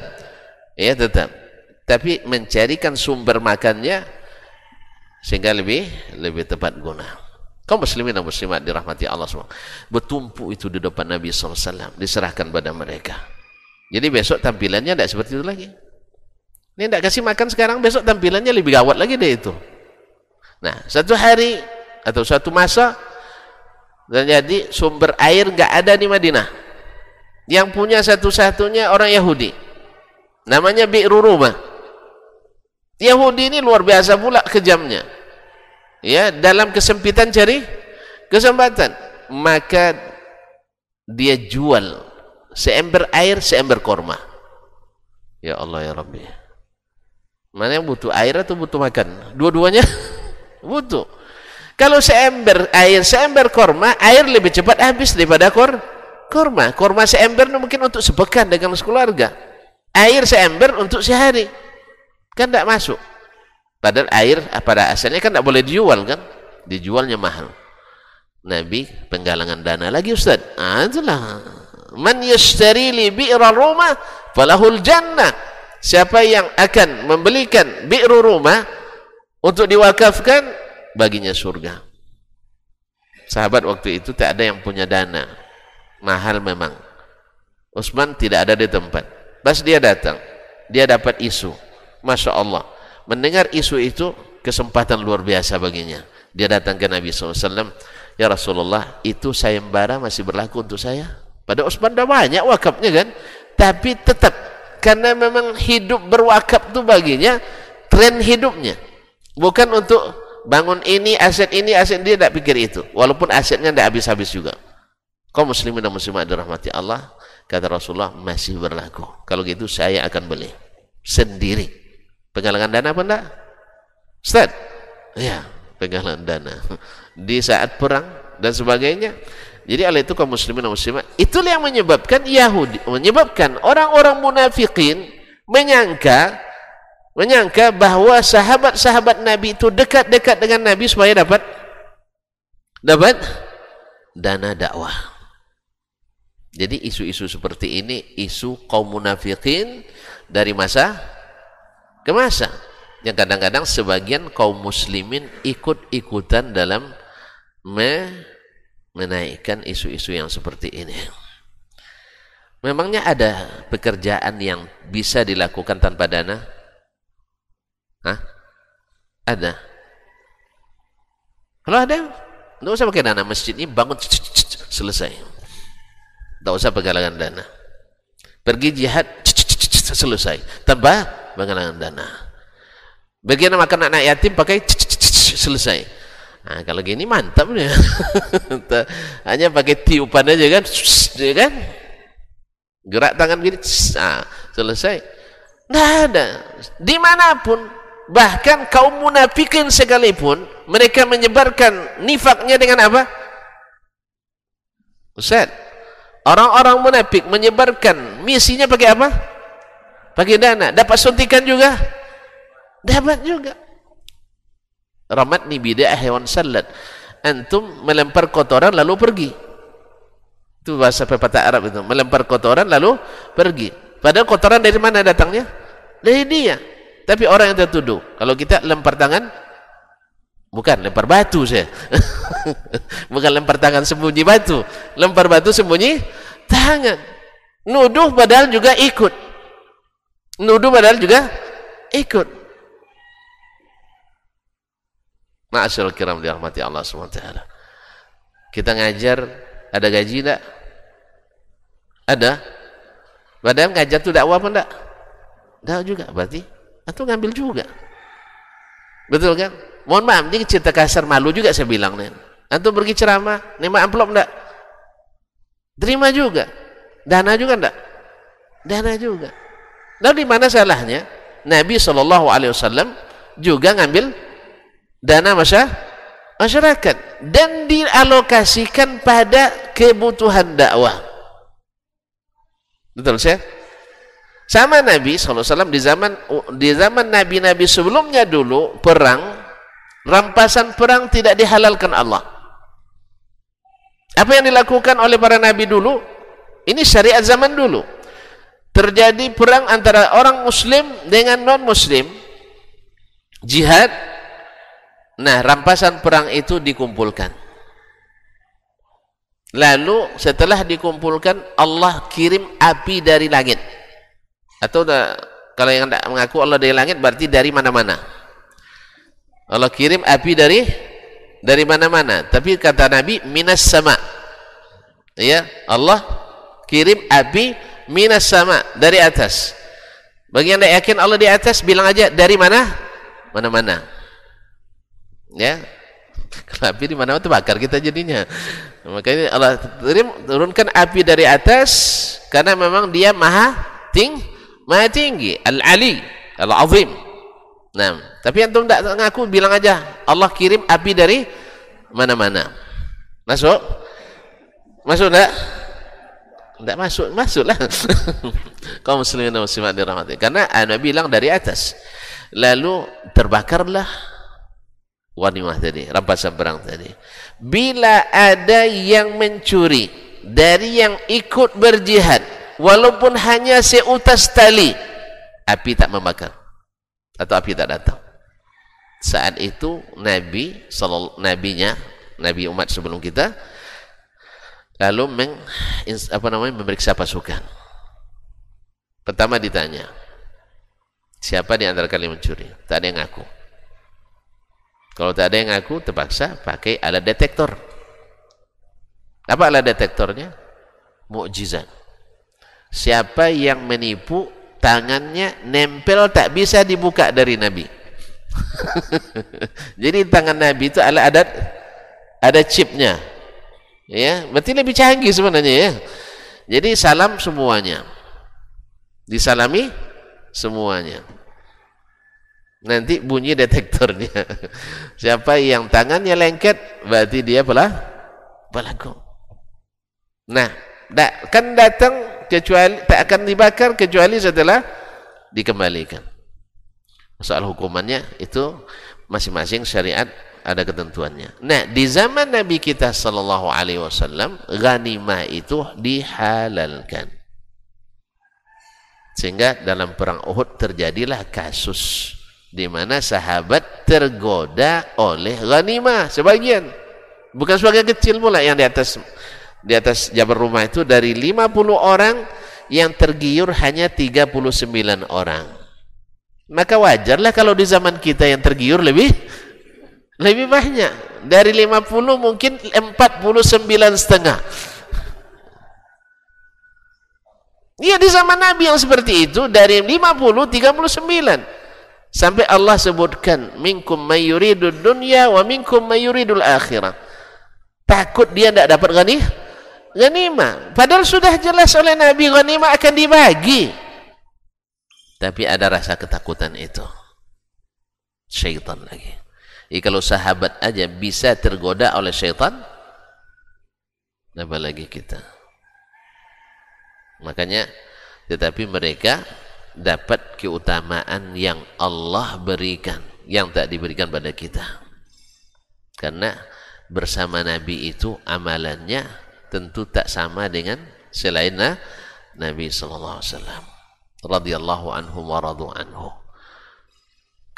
Ya 0.80 0.96
tetap. 0.96 1.28
Tapi 1.84 2.24
mencarikan 2.24 2.96
sumber 2.96 3.44
makannya 3.44 4.08
sehingga 5.24 5.52
lebih 5.52 5.88
lebih 6.16 6.48
tepat 6.48 6.80
guna. 6.80 7.04
Kaum 7.66 7.82
muslimin 7.82 8.14
dan 8.14 8.22
muslimat 8.22 8.62
dirahmati 8.62 9.10
Allah 9.10 9.26
semua. 9.26 9.50
Bertumpu 9.90 10.54
itu 10.54 10.70
di 10.70 10.78
depan 10.78 11.10
Nabi 11.10 11.34
SAW 11.34 11.98
diserahkan 11.98 12.48
pada 12.54 12.70
mereka. 12.72 13.18
Jadi 13.90 14.08
besok 14.14 14.38
tampilannya 14.38 14.94
tidak 14.94 15.10
seperti 15.10 15.32
itu 15.36 15.46
lagi. 15.46 15.68
Ini 16.78 16.86
tidak 16.92 17.10
kasih 17.10 17.26
makan 17.26 17.48
sekarang 17.50 17.78
besok 17.82 18.06
tampilannya 18.06 18.54
lebih 18.54 18.78
gawat 18.78 18.96
lagi 18.96 19.18
deh 19.18 19.32
itu. 19.34 19.54
Nah 20.62 20.86
satu 20.86 21.18
hari 21.18 21.58
atau 22.06 22.22
satu 22.22 22.54
masa 22.54 22.94
dan 24.06 24.30
jadi 24.30 24.70
sumber 24.70 25.18
air 25.18 25.50
nggak 25.50 25.72
ada 25.82 25.98
di 25.98 26.06
Madinah. 26.06 26.48
Yang 27.50 27.68
punya 27.74 28.02
satu-satunya 28.02 28.90
orang 28.90 29.10
Yahudi. 29.14 29.54
Namanya 30.46 30.86
Bi'ru 30.86 31.22
Rumah 31.22 31.76
Yahudi 32.96 33.52
ini 33.52 33.60
luar 33.60 33.84
biasa 33.84 34.16
pula 34.16 34.40
kejamnya. 34.48 35.04
Ya 36.00 36.32
dalam 36.32 36.72
kesempitan 36.72 37.34
cari 37.34 37.64
kesempatan. 38.32 38.94
Maka 39.26 39.98
dia 41.10 41.36
jual 41.36 42.06
seember 42.54 43.10
air 43.12 43.42
seember 43.44 43.82
korma. 43.84 44.16
Ya 45.44 45.60
Allah 45.60 45.92
ya 45.92 45.94
Rabbi. 45.98 46.24
Mana 47.56 47.80
yang 47.80 47.88
butuh 47.88 48.12
air 48.12 48.36
atau 48.36 48.56
butuh 48.56 48.80
makan? 48.80 49.36
Dua-duanya? 49.40 49.84
Butuh 50.66 51.06
kalau 51.76 52.00
seember 52.00 52.72
air 52.72 53.04
seember 53.04 53.52
korma 53.52 53.96
air 54.00 54.26
lebih 54.28 54.52
cepat 54.52 54.80
habis 54.80 55.14
daripada 55.14 55.52
kor 55.52 55.76
korma 56.32 56.72
korma 56.76 57.04
seember 57.08 57.52
mungkin 57.56 57.86
untuk 57.86 58.04
sepekan 58.04 58.48
dengan 58.48 58.74
sekeluarga 58.76 59.32
air 59.96 60.24
seember 60.28 60.76
untuk 60.80 61.04
sehari 61.04 61.48
kan 62.36 62.52
tidak 62.52 62.68
masuk 62.68 63.00
Padahal 63.86 64.10
air 64.10 64.42
pada 64.66 64.90
asalnya 64.90 65.22
kan 65.22 65.30
tidak 65.30 65.46
boleh 65.46 65.62
dijual 65.62 66.10
kan? 66.10 66.18
Dijualnya 66.66 67.22
mahal. 67.22 67.54
Nabi 68.42 68.90
penggalangan 69.14 69.62
dana 69.62 69.94
lagi 69.94 70.10
Ustaz. 70.10 70.42
Ah, 70.58 70.90
itulah. 70.90 71.38
Man 71.94 72.18
yashtari 72.26 72.90
li 72.90 73.14
bi'ra 73.14 73.54
rumah 73.54 73.94
falahul 74.34 74.82
jannah. 74.82 75.30
Siapa 75.86 76.26
yang 76.26 76.50
akan 76.58 77.06
membelikan 77.06 77.86
bi'ru 77.86 78.26
rumah 78.26 78.66
untuk 79.46 79.70
diwakafkan 79.70 80.50
baginya 80.96 81.36
surga. 81.36 81.84
Sahabat 83.30 83.68
waktu 83.68 84.02
itu 84.02 84.16
tak 84.16 84.38
ada 84.38 84.50
yang 84.50 84.64
punya 84.64 84.88
dana. 84.90 85.28
Mahal 86.02 86.42
memang. 86.42 86.74
Utsman 87.76 88.16
tidak 88.16 88.48
ada 88.48 88.56
di 88.56 88.72
tempat. 88.72 89.04
Pas 89.44 89.60
dia 89.60 89.78
datang, 89.78 90.16
dia 90.72 90.88
dapat 90.88 91.20
isu. 91.20 91.52
Masya 92.06 92.32
Allah 92.38 92.64
mendengar 93.10 93.50
isu 93.50 93.82
itu 93.82 94.14
kesempatan 94.46 95.02
luar 95.02 95.26
biasa 95.26 95.58
baginya 95.58 96.02
dia 96.36 96.46
datang 96.46 96.78
ke 96.78 96.86
Nabi 96.86 97.10
SAW 97.10 97.74
ya 98.18 98.26
Rasulullah 98.30 99.02
itu 99.02 99.34
sayembara 99.34 99.98
masih 99.98 100.22
berlaku 100.22 100.62
untuk 100.62 100.78
saya 100.78 101.22
pada 101.46 101.66
Utsman 101.66 101.94
dah 101.98 102.06
banyak 102.06 102.46
wakafnya 102.46 102.90
kan 102.94 103.08
tapi 103.58 103.98
tetap 103.98 104.34
karena 104.82 105.18
memang 105.18 105.58
hidup 105.58 106.06
berwakaf 106.06 106.70
itu 106.70 106.82
baginya 106.86 107.42
tren 107.90 108.22
hidupnya 108.22 108.78
bukan 109.34 109.82
untuk 109.82 110.02
bangun 110.46 110.82
ini 110.86 111.18
aset 111.18 111.52
ini 111.52 111.74
aset 111.74 112.02
dia 112.06 112.16
tidak 112.16 112.34
pikir 112.38 112.56
itu 112.58 112.82
walaupun 112.94 113.30
asetnya 113.34 113.74
tidak 113.74 113.94
habis-habis 113.94 114.30
juga 114.32 114.54
kaum 115.34 115.50
muslimin 115.50 115.82
dan 115.82 115.92
muslimat 115.92 116.26
dirahmati 116.26 116.70
Allah 116.70 117.12
kata 117.50 117.68
Rasulullah 117.70 118.14
masih 118.14 118.62
berlaku 118.62 119.04
kalau 119.26 119.42
gitu 119.42 119.66
saya 119.66 120.06
akan 120.06 120.30
beli 120.30 120.50
sendiri 121.06 121.86
Penggalangan 122.36 122.68
dana 122.68 122.92
apa 122.92 123.02
enggak? 123.08 123.24
Ustaz? 124.20 124.52
Ya, 125.16 125.48
penggalangan 125.80 126.28
dana. 126.28 126.60
Di 127.28 127.40
saat 127.40 127.80
perang 127.80 128.04
dan 128.44 128.52
sebagainya. 128.52 129.16
Jadi 129.64 129.82
oleh 129.88 130.04
itu 130.04 130.14
kaum 130.14 130.30
muslimin 130.30 130.62
dan 130.62 130.70
muslimat, 130.76 131.08
itulah 131.18 131.58
yang 131.58 131.64
menyebabkan 131.64 132.22
Yahudi, 132.22 132.86
menyebabkan 132.86 133.58
orang-orang 133.66 134.22
munafikin 134.22 135.10
menyangka 135.50 136.38
menyangka 137.16 137.72
bahwa 137.72 138.20
sahabat-sahabat 138.20 139.24
Nabi 139.24 139.56
itu 139.56 139.72
dekat-dekat 139.72 140.36
dengan 140.38 140.68
Nabi 140.68 140.86
supaya 140.92 141.16
dapat 141.16 141.40
dapat 142.84 143.16
dana 144.12 144.52
dakwah. 144.52 144.94
Jadi 146.56 146.88
isu-isu 146.88 147.28
seperti 147.28 147.84
ini 147.84 148.16
isu 148.20 148.68
kaum 148.68 149.00
munafikin 149.00 149.84
dari 150.28 150.56
masa 150.56 150.96
ke 152.04 152.12
masa 152.16 152.48
yang 153.04 153.16
kadang-kadang 153.16 153.68
sebagian 153.68 154.32
kaum 154.32 154.56
muslimin 154.64 155.28
ikut-ikutan 155.44 156.56
dalam 156.56 156.96
me 157.66 158.08
menaikkan 158.96 159.68
isu-isu 159.68 160.16
yang 160.16 160.32
seperti 160.32 160.72
ini 160.72 160.96
memangnya 162.64 163.04
ada 163.04 163.32
pekerjaan 163.68 164.40
yang 164.40 164.64
bisa 164.88 165.28
dilakukan 165.28 165.78
tanpa 165.84 166.08
dana 166.08 166.55
Hah? 168.06 168.20
ada 169.26 169.58
kalau 171.66 171.82
ada 171.82 171.98
tidak 172.62 172.72
usah 172.78 172.86
pakai 172.86 173.02
dana 173.02 173.26
masjid 173.26 173.58
ini 173.58 173.66
bangun 173.66 173.98
selesai 174.70 175.12
tidak 175.12 176.54
usah 176.54 176.70
penggalangan 176.70 177.18
dana 177.18 177.44
pergi 178.46 178.70
jihad 178.86 179.10
selesai 179.90 180.38
tanpa 180.62 181.10
penggalangan 181.34 181.82
dana 181.82 182.26
Bagian 183.26 183.58
makan 183.58 183.90
anak 183.90 184.06
yatim 184.06 184.38
pakai 184.38 184.62
selesai. 185.42 185.82
Nah, 186.46 186.62
kalau 186.62 186.86
gini 186.86 187.10
mantap 187.10 187.50
nih. 187.50 187.66
Hanya 189.28 189.50
pakai 189.50 189.82
tiupan 189.82 190.30
aja 190.30 190.46
kan, 190.46 190.64
ya 191.18 191.34
kan? 191.34 191.52
Gerak 192.86 193.18
tangan 193.18 193.42
gini, 193.42 193.58
nah, 193.98 194.22
selesai. 194.54 195.02
Tidak 195.66 195.90
ada. 196.06 196.26
Di 196.78 197.02
mana 197.02 197.42
pun, 197.42 197.66
bahkan 198.10 198.70
kaum 198.70 199.02
munafikin 199.02 199.70
sekalipun, 199.74 200.46
mereka 200.70 201.06
menyebarkan 201.06 202.02
nifaknya 202.06 202.56
dengan 202.58 202.86
apa? 202.86 203.02
Ustaz, 205.16 205.48
orang-orang 206.28 206.78
munafik 206.84 207.24
menyebarkan 207.32 208.22
misinya 208.28 208.68
pakai 208.68 208.88
apa? 208.92 209.08
Pakai 210.16 210.36
dana. 210.40 210.72
Dapat 210.72 210.98
suntikan 211.00 211.44
juga? 211.44 211.76
Dapat 212.84 213.24
juga. 213.24 213.54
Ramatni 215.08 215.60
bida'ah 215.60 216.00
hewan 216.00 216.28
salat. 216.28 216.68
Antum 217.24 217.84
melempar 217.84 218.30
kotoran 218.30 218.76
lalu 218.76 218.94
pergi. 218.96 219.30
Itu 220.62 220.82
bahasa 220.82 221.06
pepatah 221.06 221.46
Arab 221.46 221.70
itu. 221.70 221.80
Melempar 221.86 222.26
kotoran 222.26 222.66
lalu 222.66 222.98
pergi. 223.38 223.70
Padahal 224.02 224.28
kotoran 224.28 224.62
dari 224.62 224.78
mana 224.78 225.02
datangnya? 225.06 225.46
Dari 226.02 226.24
dia. 226.26 226.75
Tapi 227.06 227.24
orang 227.30 227.54
yang 227.54 227.58
tertuduh. 227.70 228.02
Kalau 228.18 228.34
kita 228.34 228.66
lempar 228.66 228.98
tangan, 228.98 229.30
bukan 230.50 230.90
lempar 230.90 231.06
batu 231.06 231.46
saya. 231.46 231.70
bukan 233.14 233.32
lempar 233.32 233.62
tangan 233.62 233.86
sembunyi 233.86 234.26
batu. 234.26 234.66
Lempar 234.98 235.30
batu 235.30 235.54
sembunyi 235.54 236.02
tangan. 236.50 236.98
Nuduh 237.70 238.10
padahal 238.10 238.50
juga 238.50 238.74
ikut. 238.74 239.14
Nuduh 240.42 240.74
padahal 240.74 240.98
juga 240.98 241.30
ikut. 241.94 242.28
Ma'asyarul 245.54 245.94
kiram 245.94 246.20
dirahmati 246.20 246.60
Allah 246.60 246.82
SWT. 246.82 247.22
Kita 248.50 248.74
ngajar, 248.74 249.24
ada 249.70 249.88
gaji 249.94 250.26
tak? 250.26 250.42
Ada? 252.10 252.42
Padahal 253.46 253.72
ngajar 253.78 254.00
itu 254.02 254.10
dakwah 254.10 254.42
enggak? 254.42 254.70
Enggak 255.62 255.82
juga, 255.86 256.06
berarti 256.10 256.55
atau 256.86 257.04
ngambil 257.04 257.34
juga. 257.34 257.66
Betul 259.10 259.36
kan? 259.36 259.52
Mohon 259.86 260.06
maaf, 260.06 260.26
ini 260.34 260.46
cerita 260.46 260.74
kasar 260.74 261.06
malu 261.06 261.30
juga 261.30 261.54
saya 261.54 261.70
bilang 261.70 261.94
nih. 261.98 262.10
Antum 262.50 262.74
pergi 262.74 262.94
ceramah, 262.98 263.58
nerima 263.62 263.82
amplop 263.86 264.10
enggak? 264.14 264.30
Terima 265.78 266.10
juga. 266.10 266.50
Dana 267.06 267.38
juga 267.38 267.54
enggak? 267.58 267.76
Dana 268.66 268.94
juga. 268.98 269.30
Lalu 270.02 270.16
di 270.22 270.26
mana 270.26 270.50
salahnya? 270.50 271.06
Nabi 271.46 271.78
SAW 271.78 272.26
juga 273.38 273.78
ngambil 273.78 274.10
dana 275.06 275.38
masyarakat 275.38 276.96
dan 277.30 277.70
dialokasikan 277.70 279.06
pada 279.06 279.54
kebutuhan 279.78 280.58
dakwah 280.58 280.98
betul 282.98 283.22
saya 283.22 283.38
sama 284.46 284.86
Nabi 284.86 285.18
SAW 285.18 285.42
di 285.74 285.82
zaman 285.82 286.12
di 286.54 286.70
zaman 286.78 287.10
Nabi-Nabi 287.10 287.66
sebelumnya 287.66 288.30
dulu 288.30 288.78
perang 288.78 289.46
rampasan 290.06 290.78
perang 290.78 291.10
tidak 291.10 291.34
dihalalkan 291.34 291.92
Allah. 291.92 292.22
Apa 294.16 294.32
yang 294.40 294.48
dilakukan 294.48 294.96
oleh 295.02 295.20
para 295.20 295.42
Nabi 295.42 295.68
dulu? 295.68 296.00
Ini 296.64 296.82
syariat 296.88 297.20
zaman 297.20 297.52
dulu. 297.52 297.84
Terjadi 298.72 299.34
perang 299.34 299.68
antara 299.68 300.16
orang 300.16 300.46
muslim 300.46 300.88
dengan 301.10 301.42
non 301.44 301.62
muslim 301.66 302.06
jihad. 303.44 303.92
Nah, 305.16 305.40
rampasan 305.44 306.04
perang 306.04 306.28
itu 306.28 306.60
dikumpulkan. 306.60 307.32
Lalu 309.56 310.20
setelah 310.20 310.68
dikumpulkan 310.68 311.56
Allah 311.56 312.04
kirim 312.12 312.44
api 312.60 313.00
dari 313.00 313.32
langit. 313.32 313.56
Atau 314.60 314.88
kalau 315.56 315.72
yang 315.72 315.88
tidak 315.88 316.04
mengaku 316.08 316.38
Allah 316.42 316.60
dari 316.60 316.74
langit 316.76 316.98
berarti 317.00 317.26
dari 317.28 317.50
mana-mana. 317.50 318.00
Allah 319.46 319.70
kirim 319.70 320.02
api 320.02 320.32
dari 320.34 320.66
dari 321.44 321.64
mana-mana. 321.64 322.26
Tapi 322.26 322.58
kata 322.58 322.90
Nabi 322.90 323.22
minas 323.30 323.62
sama. 323.62 323.94
Ya, 325.16 325.48
Allah 325.70 326.04
kirim 326.68 327.08
api 327.08 327.56
minas 327.88 328.26
sama 328.26 328.62
dari 328.76 329.00
atas. 329.00 329.54
Bagi 330.34 330.52
yang 330.52 330.60
tidak 330.60 330.84
yakin 330.84 330.98
Allah 331.00 331.18
di 331.22 331.28
atas 331.30 331.64
bilang 331.64 331.88
aja 331.88 332.12
dari 332.12 332.36
mana? 332.36 332.68
Mana-mana 333.32 333.96
ya 335.36 335.60
kalau 336.50 336.72
api 336.72 336.84
di 336.88 336.96
mana 336.96 337.20
itu 337.20 337.30
bakar 337.30 337.60
kita 337.60 337.78
jadinya 337.84 338.24
makanya 338.88 339.36
Allah 339.36 339.52
turunkan 340.26 340.72
api 340.72 341.04
dari 341.04 341.28
atas 341.28 341.70
karena 342.32 342.56
memang 342.56 342.90
dia 342.90 343.12
maha 343.12 343.54
ting 343.92 344.18
maha 344.66 344.90
tinggi 344.90 345.38
al-ali 345.42 346.02
al-azim. 346.38 346.90
Nah 347.76 348.20
tapi 348.22 348.42
antum 348.42 348.66
tidak 348.66 348.98
ngaku 348.98 349.30
bilang 349.30 349.54
aja 349.54 350.04
Allah 350.06 350.30
kirim 350.34 350.66
api 350.66 350.92
dari 350.92 351.20
mana-mana. 351.94 352.52
Masuk? 353.26 353.58
Masuk 354.86 355.10
tidak 355.10 355.32
tidak 356.56 356.76
masuk 356.80 357.08
masuklah. 357.12 357.58
Kaum 358.86 359.04
muslimin 359.04 359.34
dan 359.34 359.44
muslimat 359.44 359.76
dirahmati. 359.76 360.16
Karena 360.16 360.48
Nabi 360.64 360.92
bilang 360.92 361.12
dari 361.12 361.28
atas. 361.28 361.76
Lalu 362.36 362.84
terbakarlah 363.16 363.88
wanimah 365.16 365.58
tadi, 365.58 365.88
rampasan 365.88 366.36
perang 366.36 366.60
tadi. 366.64 366.88
Bila 367.40 368.12
ada 368.12 368.68
yang 368.68 369.16
mencuri 369.16 369.88
dari 370.24 370.84
yang 370.84 371.00
ikut 371.08 371.56
berjihad, 371.56 372.24
walaupun 372.62 373.16
hanya 373.20 373.60
seutas 373.60 374.32
tali, 374.32 374.72
api 375.46 375.72
tak 375.78 375.92
membakar 375.92 376.34
atau 377.16 377.36
api 377.38 377.56
tak 377.56 377.70
datang. 377.72 378.00
Saat 379.06 379.38
itu 379.38 379.86
Nabi, 380.02 380.66
nabinya, 381.22 381.78
Nabi 382.18 382.50
umat 382.50 382.74
sebelum 382.74 382.98
kita, 382.98 383.38
lalu 384.82 385.04
meng, 385.14 385.32
apa 386.10 386.28
namanya, 386.34 386.58
memeriksa 386.58 386.98
pasukan. 386.98 387.40
Pertama 389.06 389.38
ditanya, 389.38 389.86
siapa 391.22 391.54
di 391.62 391.70
antara 391.70 391.86
kalian 391.86 392.18
mencuri? 392.18 392.50
Tak 392.66 392.82
ada 392.82 392.86
yang 392.90 392.98
ngaku. 392.98 393.24
Kalau 394.98 395.12
tak 395.14 395.30
ada 395.30 395.36
yang 395.38 395.50
ngaku, 395.54 395.86
terpaksa 395.86 396.42
pakai 396.42 396.82
alat 396.82 397.06
detektor. 397.06 397.54
Apa 399.30 399.54
alat 399.54 399.70
detektornya? 399.70 400.34
Mukjizat. 401.14 401.85
Siapa 402.76 403.32
yang 403.32 403.64
menipu, 403.64 404.28
tangannya 404.60 405.40
nempel 405.48 406.12
tak 406.12 406.36
bisa 406.36 406.68
dibuka 406.68 407.08
dari 407.16 407.40
Nabi. 407.40 407.64
Jadi 409.84 410.04
tangan 410.12 410.36
Nabi 410.36 410.68
itu 410.68 410.84
ada 410.84 411.08
ada 411.08 411.22
ada 412.20 412.42
chipnya. 412.44 413.00
Ya, 413.88 414.28
berarti 414.28 414.52
lebih 414.52 414.76
canggih 414.76 415.16
sebenarnya 415.16 415.54
ya. 415.56 415.72
Jadi 416.60 416.76
salam 416.76 417.16
semuanya. 417.16 417.88
Disalami 419.08 419.72
semuanya 420.36 421.00
nanti 422.66 422.98
bunyi 422.98 423.38
detektornya 423.38 424.10
siapa 425.02 425.38
yang 425.38 425.70
tangannya 425.70 426.18
lengket 426.18 426.58
berarti 426.90 427.22
dia 427.22 427.46
pelah 427.46 427.70
pelaku 428.50 428.92
nah 430.26 430.50
kan 431.30 431.54
datang 431.54 431.94
kecuali 432.28 432.82
tak 432.86 433.10
akan 433.10 433.22
dibakar 433.26 433.74
kecuali 433.74 434.20
setelah 434.20 434.62
dikembalikan. 435.34 436.04
Soal 437.20 437.48
hukumannya 437.48 438.04
itu 438.20 438.54
masing-masing 439.08 439.64
syariat 439.64 440.10
ada 440.46 440.62
ketentuannya. 440.62 441.42
Nah 441.42 441.66
di 441.66 441.90
zaman 441.90 442.30
Nabi 442.30 442.62
kita 442.62 442.94
sallallahu 442.94 443.50
alaihi 443.50 443.82
wasallam 443.82 444.38
ghanimah 444.46 445.26
itu 445.26 445.66
dihalalkan. 445.80 447.10
Sehingga 449.16 449.64
dalam 449.64 449.96
perang 449.96 450.22
Uhud 450.28 450.60
terjadilah 450.60 451.24
kasus 451.32 452.14
di 452.52 452.68
mana 452.68 453.00
sahabat 453.00 453.88
tergoda 453.88 454.86
oleh 455.00 455.40
ghanimah 455.40 456.12
sebagian. 456.12 456.68
Bukan 457.36 457.60
sebagian 457.60 457.88
kecil 457.88 458.20
pula 458.20 458.40
yang 458.40 458.56
di 458.56 458.64
atas 458.64 458.96
di 459.66 459.74
atas 459.74 460.14
jabar 460.14 460.38
rumah 460.38 460.62
itu 460.62 460.86
dari 460.86 461.18
50 461.18 461.50
orang 461.74 462.22
yang 462.70 462.94
tergiur 462.94 463.50
hanya 463.58 463.90
39 463.90 465.10
orang. 465.10 465.46
Maka 466.46 466.78
wajarlah 466.78 467.34
kalau 467.34 467.58
di 467.58 467.66
zaman 467.66 467.98
kita 467.98 468.30
yang 468.30 468.46
tergiur 468.46 468.78
lebih 468.86 469.10
lebih 470.22 470.46
banyak. 470.46 471.18
Dari 471.26 471.50
50 471.58 471.90
mungkin 472.22 472.62
49 472.62 472.94
setengah. 473.98 474.38
Iya 477.82 477.98
di 478.00 478.08
zaman 478.08 478.38
Nabi 478.40 478.70
yang 478.70 478.78
seperti 478.80 479.28
itu 479.28 479.52
dari 479.52 479.84
50 479.84 480.48
39 480.48 481.66
Sampai 482.16 482.48
Allah 482.48 482.80
sebutkan 482.80 483.60
minkum 483.60 484.00
mayuridu 484.00 484.72
dunya 484.72 485.28
wa 485.28 485.44
minkum 485.44 485.84
mayuridul 485.84 486.40
akhirah. 486.40 486.96
Takut 487.84 488.32
dia 488.32 488.56
tidak 488.56 488.72
dapat 488.72 488.90
ghanih 488.96 489.20
ghanimah. 489.96 490.76
Padahal 490.76 491.08
sudah 491.08 491.34
jelas 491.40 491.72
oleh 491.80 491.96
Nabi 491.96 492.28
ghanimah 492.28 492.76
akan 492.76 492.94
dibagi. 492.94 493.72
Tapi 495.16 495.48
ada 495.48 495.72
rasa 495.72 495.96
ketakutan 495.96 496.54
itu. 496.60 496.84
Syaitan 498.28 498.84
lagi. 498.84 499.16
Jadi 499.72 499.82
kalau 499.82 500.04
sahabat 500.04 500.62
aja 500.62 500.86
bisa 500.86 501.34
tergoda 501.40 501.96
oleh 501.98 502.14
syaitan, 502.14 502.54
apalagi 504.36 504.86
kita. 504.86 505.18
Makanya 507.24 507.66
tetapi 508.30 508.68
mereka 508.70 509.24
dapat 509.76 510.38
keutamaan 510.40 511.34
yang 511.36 511.64
Allah 511.80 512.40
berikan 512.40 513.02
yang 513.26 513.50
tak 513.52 513.70
diberikan 513.70 514.08
pada 514.08 514.32
kita 514.32 514.64
karena 516.00 516.38
bersama 516.88 517.42
Nabi 517.42 517.90
itu 517.92 518.16
amalannya 518.24 519.25
tentu 519.52 519.88
tak 519.90 520.08
sama 520.10 520.50
dengan 520.52 520.80
selain 521.14 521.56
Nabi 522.36 522.68
sallallahu 522.68 523.20
alaihi 523.22 523.32
wasallam 523.32 523.64
radhiyallahu 524.26 524.88
anhu 524.92 525.20
wa 525.24 525.38
radu 525.40 525.68
anhu 525.72 526.10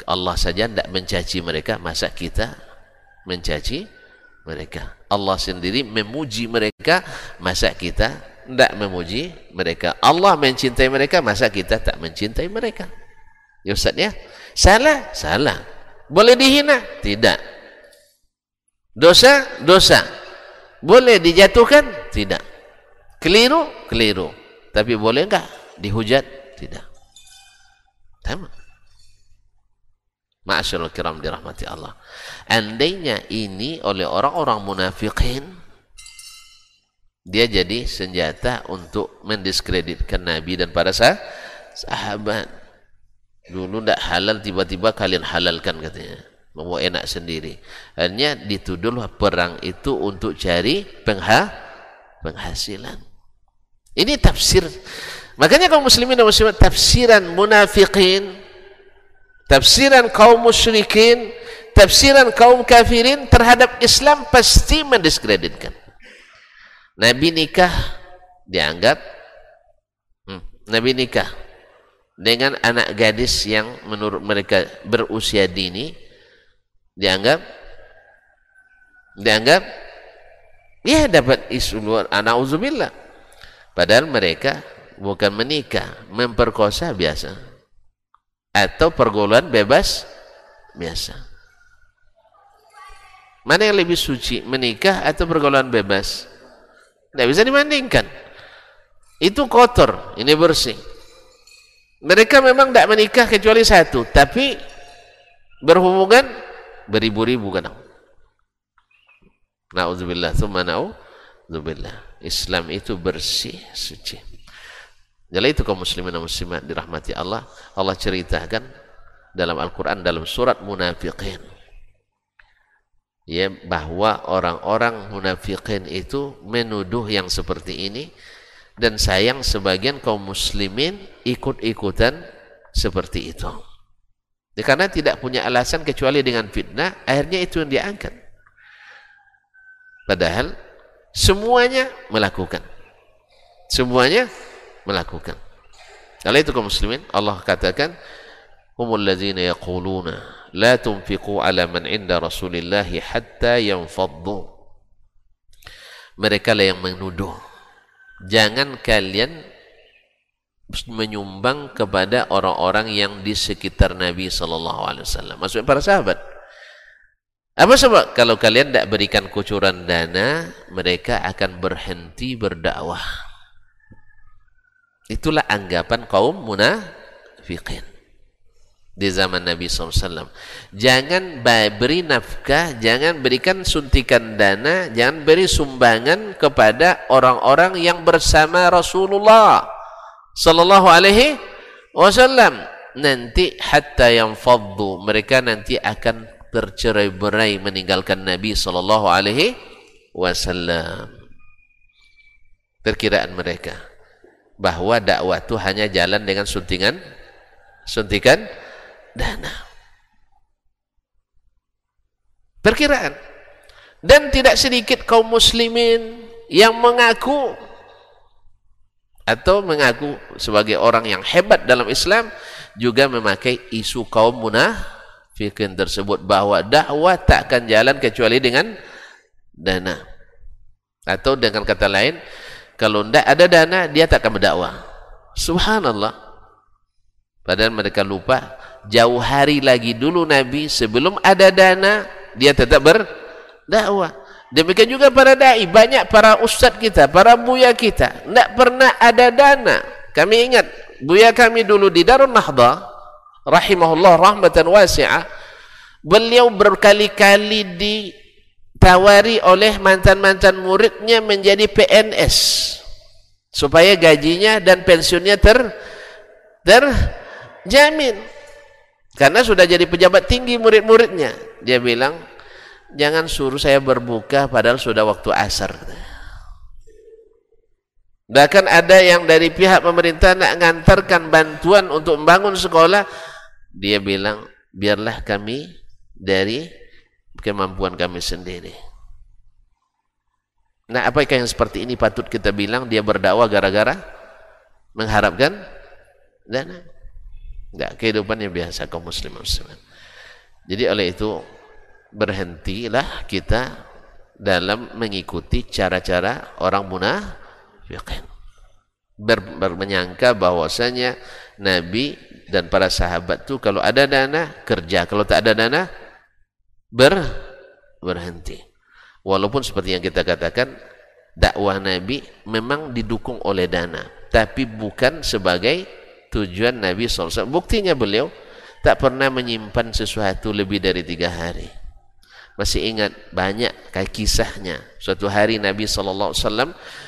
Allah 0.06 0.38
saja 0.38 0.70
tidak 0.70 0.88
mencaci 0.94 1.42
mereka 1.42 1.80
masa 1.82 2.12
kita 2.14 2.54
mencaci 3.26 3.82
mereka 4.46 4.94
Allah 5.10 5.36
sendiri 5.40 5.82
memuji 5.82 6.46
mereka 6.46 7.02
masa 7.42 7.74
kita 7.74 8.38
tidak 8.48 8.72
memuji 8.80 9.28
mereka. 9.52 10.00
Allah 10.00 10.32
mencintai 10.40 10.88
mereka, 10.88 11.20
masa 11.20 11.52
kita 11.52 11.76
tak 11.76 12.00
mencintai 12.00 12.48
mereka? 12.48 12.88
Ya 13.60 13.76
Ustaz 13.76 13.92
ya? 13.92 14.10
Salah? 14.56 15.12
Salah. 15.12 15.60
Boleh 16.08 16.32
dihina? 16.32 16.80
Tidak. 17.04 17.38
Dosa? 18.96 19.60
Dosa. 19.60 20.00
Boleh 20.78 21.18
dijatuhkan? 21.18 22.10
Tidak. 22.14 22.42
Keliru? 23.18 23.66
Keliru. 23.90 24.30
Tapi 24.70 24.94
boleh 24.94 25.26
enggak 25.26 25.46
dihujat? 25.78 26.24
Tidak. 26.54 26.84
Sama. 28.22 28.46
Ma'asyarul 30.44 30.92
kiram 30.92 31.20
dirahmati 31.20 31.64
Allah. 31.68 31.96
Andainya 32.48 33.20
ini 33.28 33.80
oleh 33.84 34.08
orang-orang 34.08 34.64
munafikin 34.64 35.44
dia 37.28 37.44
jadi 37.44 37.84
senjata 37.84 38.64
untuk 38.72 39.20
mendiskreditkan 39.20 40.24
Nabi 40.24 40.56
dan 40.56 40.72
para 40.72 40.96
sah 40.96 41.20
sahabat 41.76 42.48
dulu 43.52 43.84
tidak 43.84 44.00
halal 44.00 44.40
tiba-tiba 44.40 44.96
kalian 44.96 45.20
halalkan 45.20 45.76
katanya 45.76 46.24
mau 46.66 46.80
enak 46.80 47.06
sendiri. 47.06 47.60
Hanya 47.94 48.34
dituduh 48.34 48.90
perang 49.14 49.60
itu 49.62 49.94
untuk 49.94 50.34
cari 50.34 50.82
pengha 51.06 51.52
penghasilan. 52.24 52.98
Ini 53.94 54.18
tafsir. 54.18 54.66
Makanya 55.38 55.70
kaum 55.70 55.86
muslimin 55.86 56.18
dan 56.18 56.26
muslimat 56.26 56.58
tafsiran 56.58 57.22
munafikin 57.34 58.48
tafsiran 59.48 60.10
kaum 60.12 60.42
musyrikin 60.44 61.32
tafsiran 61.72 62.34
kaum 62.34 62.62
kafirin 62.62 63.26
terhadap 63.30 63.78
Islam 63.78 64.26
pasti 64.28 64.82
mendiskreditkan. 64.82 65.70
Nabi 66.98 67.30
nikah 67.30 67.70
dianggap 68.50 68.98
hmm, 70.26 70.42
Nabi 70.66 70.90
nikah 70.94 71.30
dengan 72.18 72.58
anak 72.58 72.98
gadis 72.98 73.46
yang 73.46 73.78
menurut 73.86 74.18
mereka 74.18 74.66
berusia 74.82 75.46
dini 75.46 75.94
dianggap? 76.98 77.38
Dianggap? 79.14 79.62
Ya 80.82 81.06
dapat 81.06 81.46
isu 81.54 81.78
luar. 81.78 82.10
Anak 82.10 82.42
uzubillah 82.42 82.90
padahal 83.78 84.10
mereka 84.10 84.58
bukan 84.98 85.30
menikah 85.30 85.86
memperkosa 86.10 86.90
biasa. 86.90 87.38
Atau 88.50 88.90
pergaulan 88.90 89.46
bebas 89.54 90.02
biasa. 90.74 91.14
Mana 93.46 93.70
yang 93.70 93.78
lebih 93.78 93.94
suci 93.94 94.42
menikah 94.42 95.06
atau 95.06 95.24
pergaulan 95.24 95.70
bebas? 95.70 96.26
Tidak 97.14 97.26
bisa 97.28 97.46
dibandingkan. 97.46 98.04
Itu 99.22 99.46
kotor, 99.46 100.14
ini 100.18 100.34
bersih. 100.34 100.76
Mereka 102.02 102.38
memang 102.44 102.70
tidak 102.70 102.86
menikah 102.94 103.26
kecuali 103.26 103.62
satu, 103.66 104.06
tapi 104.10 104.54
berhubungan 105.62 106.47
beribu-ribu 106.88 107.52
kadang. 107.52 107.76
Nauzubillah, 109.76 110.32
thumma 110.32 110.64
na'udzubillah. 110.64 112.24
Islam 112.24 112.72
itu 112.72 112.96
bersih, 112.96 113.60
suci. 113.76 114.16
Jadi 115.28 115.46
itu 115.52 115.60
kaum 115.60 115.84
muslimin 115.84 116.16
dan 116.16 116.24
muslimat 116.24 116.64
dirahmati 116.64 117.12
Allah. 117.12 117.44
Allah 117.76 117.92
ceritakan 117.92 118.64
dalam 119.36 119.60
Al-Quran 119.60 120.00
dalam 120.00 120.24
surat 120.24 120.64
munafiqin 120.64 121.58
ya 123.28 123.52
bahwa 123.68 124.24
orang-orang 124.24 125.12
munafikin 125.12 125.84
itu 125.84 126.32
menuduh 126.48 127.04
yang 127.04 127.28
seperti 127.28 127.92
ini 127.92 128.08
dan 128.80 128.96
sayang 128.96 129.44
sebagian 129.44 130.00
kaum 130.00 130.32
muslimin 130.32 130.96
ikut-ikutan 131.28 132.24
seperti 132.72 133.36
itu. 133.36 133.52
Ya, 134.58 134.66
karena 134.66 134.90
tidak 134.90 135.22
punya 135.22 135.46
alasan 135.46 135.86
kecuali 135.86 136.18
dengan 136.18 136.50
fitnah 136.50 137.06
akhirnya 137.06 137.38
itu 137.38 137.62
yang 137.62 137.70
diangkat 137.70 138.10
padahal 140.10 140.50
semuanya 141.14 141.86
melakukan. 142.10 142.64
Semuanya 143.68 144.26
melakukan. 144.88 145.36
Kalau 146.24 146.38
itu 146.40 146.50
kaum 146.50 146.66
muslimin 146.66 147.04
Allah 147.12 147.38
katakan 147.44 147.92
humul 148.80 149.04
ladzina 149.04 149.44
yaquluna 149.44 150.16
la 150.56 150.80
tunfiqu 150.80 151.44
ala 151.44 151.68
man 151.68 151.84
inda 151.84 152.16
rasulillahi 152.16 152.98
hatta 152.98 153.60
yanfaddu. 153.60 154.48
Mereka 156.18 156.56
lah 156.56 156.74
yang 156.74 156.80
menuduh. 156.82 157.36
Jangan 158.26 158.82
kalian 158.82 159.38
menyumbang 160.88 161.72
kepada 161.72 162.28
orang-orang 162.28 162.92
yang 162.92 163.12
di 163.24 163.32
sekitar 163.32 163.96
Nabi 163.96 164.28
sallallahu 164.28 164.84
alaihi 164.84 165.04
wasallam. 165.08 165.36
Maksudnya 165.40 165.64
para 165.64 165.80
sahabat. 165.80 166.18
Apa 167.58 167.74
sebab? 167.74 168.14
Kalau 168.14 168.38
kalian 168.38 168.70
tidak 168.70 168.86
berikan 168.92 169.26
kucuran 169.32 169.88
dana 169.88 170.46
mereka 170.70 171.24
akan 171.24 171.58
berhenti 171.58 172.38
berdakwah. 172.38 173.02
Itulah 175.08 175.42
anggapan 175.48 176.04
kaum 176.04 176.36
munafiqin 176.36 177.82
di 178.92 179.08
zaman 179.08 179.48
Nabi 179.48 179.72
SAW. 179.72 180.28
Jangan 180.76 181.40
beri 181.80 182.04
nafkah, 182.04 182.76
jangan 182.76 183.24
berikan 183.24 183.64
suntikan 183.64 184.36
dana, 184.36 184.92
jangan 184.92 185.24
beri 185.24 185.48
sumbangan 185.48 186.36
kepada 186.36 187.08
orang-orang 187.08 187.80
yang 187.80 188.04
bersama 188.04 188.68
Rasulullah 188.68 189.77
Sallallahu 190.38 190.86
Alaihi 190.86 191.34
Wasallam. 191.90 192.62
Nanti 192.98 193.54
hatta 193.58 194.10
yang 194.10 194.34
faddu 194.38 195.02
mereka 195.02 195.38
nanti 195.42 195.78
akan 195.78 196.26
tercerai-berai 196.50 197.58
meninggalkan 197.58 198.22
Nabi 198.22 198.54
Sallallahu 198.54 199.06
Alaihi 199.10 199.58
Wasallam. 200.14 201.10
Perkiraan 202.82 203.34
mereka 203.34 203.74
bahwa 204.58 204.98
dakwah 204.98 205.38
itu 205.38 205.54
hanya 205.58 205.86
jalan 205.90 206.22
dengan 206.22 206.46
suntingan 206.46 206.98
suntikan 207.86 208.46
dana. 209.14 209.52
Perkiraan. 212.62 213.14
Dan 213.98 214.30
tidak 214.30 214.54
sedikit 214.54 215.02
kaum 215.02 215.26
muslimin 215.26 216.22
yang 216.46 216.74
mengaku 216.78 217.54
atau 219.28 219.60
mengaku 219.60 220.16
sebagai 220.40 220.80
orang 220.80 221.04
yang 221.04 221.20
hebat 221.20 221.68
dalam 221.68 221.84
Islam 221.92 222.32
juga 222.80 223.12
memakai 223.12 223.60
isu 223.68 224.08
kaum 224.08 224.40
munafikin 224.40 225.76
tersebut 225.76 226.24
bahwa 226.24 226.64
dakwah 226.64 227.20
tak 227.20 227.44
akan 227.44 227.68
jalan 227.68 228.00
kecuali 228.00 228.40
dengan 228.40 228.72
dana. 229.52 230.00
Atau 231.04 231.36
dengan 231.36 231.68
kata 231.68 231.92
lain, 231.92 232.16
kalau 232.80 233.04
tidak 233.04 233.24
ada 233.28 233.44
dana, 233.44 233.78
dia 233.84 234.08
tak 234.08 234.24
akan 234.24 234.40
berdakwah. 234.40 234.74
Subhanallah. 235.36 236.16
Padahal 237.44 237.72
mereka 237.72 238.00
lupa 238.00 238.56
jauh 238.88 239.20
hari 239.20 239.60
lagi 239.60 239.92
dulu 239.92 240.24
Nabi 240.24 240.72
sebelum 240.72 241.20
ada 241.20 241.52
dana 241.52 242.04
dia 242.36 242.52
tetap 242.52 242.84
berdakwah 242.84 244.12
demikian 244.54 244.98
juga 244.98 245.12
para 245.12 245.36
dai 245.36 245.64
banyak 245.68 246.08
para 246.08 246.40
ustaz 246.40 246.76
kita 246.80 247.08
para 247.08 247.36
buya 247.36 247.72
kita. 247.72 248.24
Tidak 248.24 248.48
pernah 248.56 248.96
ada 249.00 249.28
dana. 249.32 249.76
Kami 250.12 250.52
ingat 250.52 250.66
buya 251.04 251.30
kami 251.30 251.62
dulu 251.62 251.92
di 251.92 252.02
Darun 252.02 252.34
Nahda 252.34 252.82
rahimahullah 253.46 254.18
rahmatan 254.18 254.66
wasi'ah 254.68 255.24
beliau 256.02 256.50
berkali-kali 256.50 257.78
ditawari 257.78 259.40
oleh 259.42 259.78
mantan-mantan 259.78 260.58
muridnya 260.58 261.22
menjadi 261.22 261.66
PNS 261.68 262.36
supaya 263.48 263.96
gajinya 263.98 264.62
dan 264.62 264.84
pensiunnya 264.86 265.40
ter 265.40 265.58
terjamin. 266.62 268.16
Karena 269.18 269.42
sudah 269.42 269.66
jadi 269.66 269.82
pejabat 269.82 270.30
tinggi 270.30 270.54
murid-muridnya. 270.62 271.34
Dia 271.66 271.82
bilang 271.82 272.14
jangan 272.96 273.28
suruh 273.28 273.60
saya 273.60 273.82
berbuka 273.82 274.48
padahal 274.48 274.80
sudah 274.80 275.04
waktu 275.04 275.34
asar. 275.34 275.74
Bahkan 278.28 278.68
ada 278.68 279.00
yang 279.00 279.24
dari 279.24 279.48
pihak 279.48 279.80
pemerintah 279.80 280.36
nak 280.36 280.60
mengantarkan 280.60 281.32
bantuan 281.32 281.88
untuk 281.88 282.20
membangun 282.20 282.52
sekolah 282.56 283.08
dia 283.72 283.96
bilang 284.00 284.44
biarlah 284.72 285.24
kami 285.24 285.64
dari 286.12 286.68
kemampuan 287.40 287.96
kami 287.96 288.20
sendiri. 288.20 288.72
Nah 290.88 291.08
apakah 291.08 291.40
yang 291.40 291.48
seperti 291.48 291.84
ini 291.84 291.96
patut 291.96 292.28
kita 292.28 292.52
bilang 292.52 292.88
dia 292.88 293.00
berdakwah 293.04 293.48
gara-gara 293.48 293.96
mengharapkan 294.92 295.56
dana? 296.48 296.84
Enggak 297.72 298.00
kehidupannya 298.00 298.48
biasa 298.48 298.88
kaum 298.88 299.04
muslim 299.04 299.36
muslimat 299.36 299.76
jadi 300.68 300.92
oleh 300.92 301.16
itu 301.16 301.40
berhentilah 302.14 303.28
kita 303.28 303.86
dalam 304.38 304.94
mengikuti 304.94 305.66
cara-cara 305.66 306.56
orang 306.62 306.84
munafikin. 306.86 308.24
Ber, 309.18 309.42
ber 309.42 309.74
menyangka 309.74 310.38
bahwasanya 310.38 311.18
Nabi 311.58 312.14
dan 312.46 312.70
para 312.70 312.86
sahabat 312.86 313.50
itu 313.50 313.58
kalau 313.58 313.82
ada 313.82 314.06
dana 314.06 314.62
kerja. 314.62 315.10
Kalau 315.10 315.26
tak 315.26 315.42
ada 315.42 315.58
dana 315.58 315.90
ber 316.86 317.18
berhenti. 317.98 318.62
Walaupun 319.26 319.66
seperti 319.66 319.98
yang 319.98 320.02
kita 320.06 320.22
katakan 320.22 320.78
dakwah 321.38 321.78
Nabi 321.78 322.18
memang 322.50 322.90
didukung 322.90 323.38
oleh 323.46 323.70
dana 323.70 324.02
tapi 324.28 324.66
bukan 324.66 325.22
sebagai 325.22 325.86
tujuan 326.34 326.82
Nabi 326.82 327.06
SAW 327.06 327.46
buktinya 327.46 327.94
beliau 327.94 328.28
tak 328.82 328.98
pernah 328.98 329.30
menyimpan 329.30 329.94
sesuatu 329.94 330.50
lebih 330.50 330.82
dari 330.82 331.06
tiga 331.06 331.30
hari 331.30 331.77
masih 332.58 332.90
ingat 332.90 333.14
banyak 333.30 333.70
kisahnya. 334.10 334.82
Suatu 334.98 335.30
hari 335.30 335.62
Nabi 335.62 335.86
SAW 335.86 336.34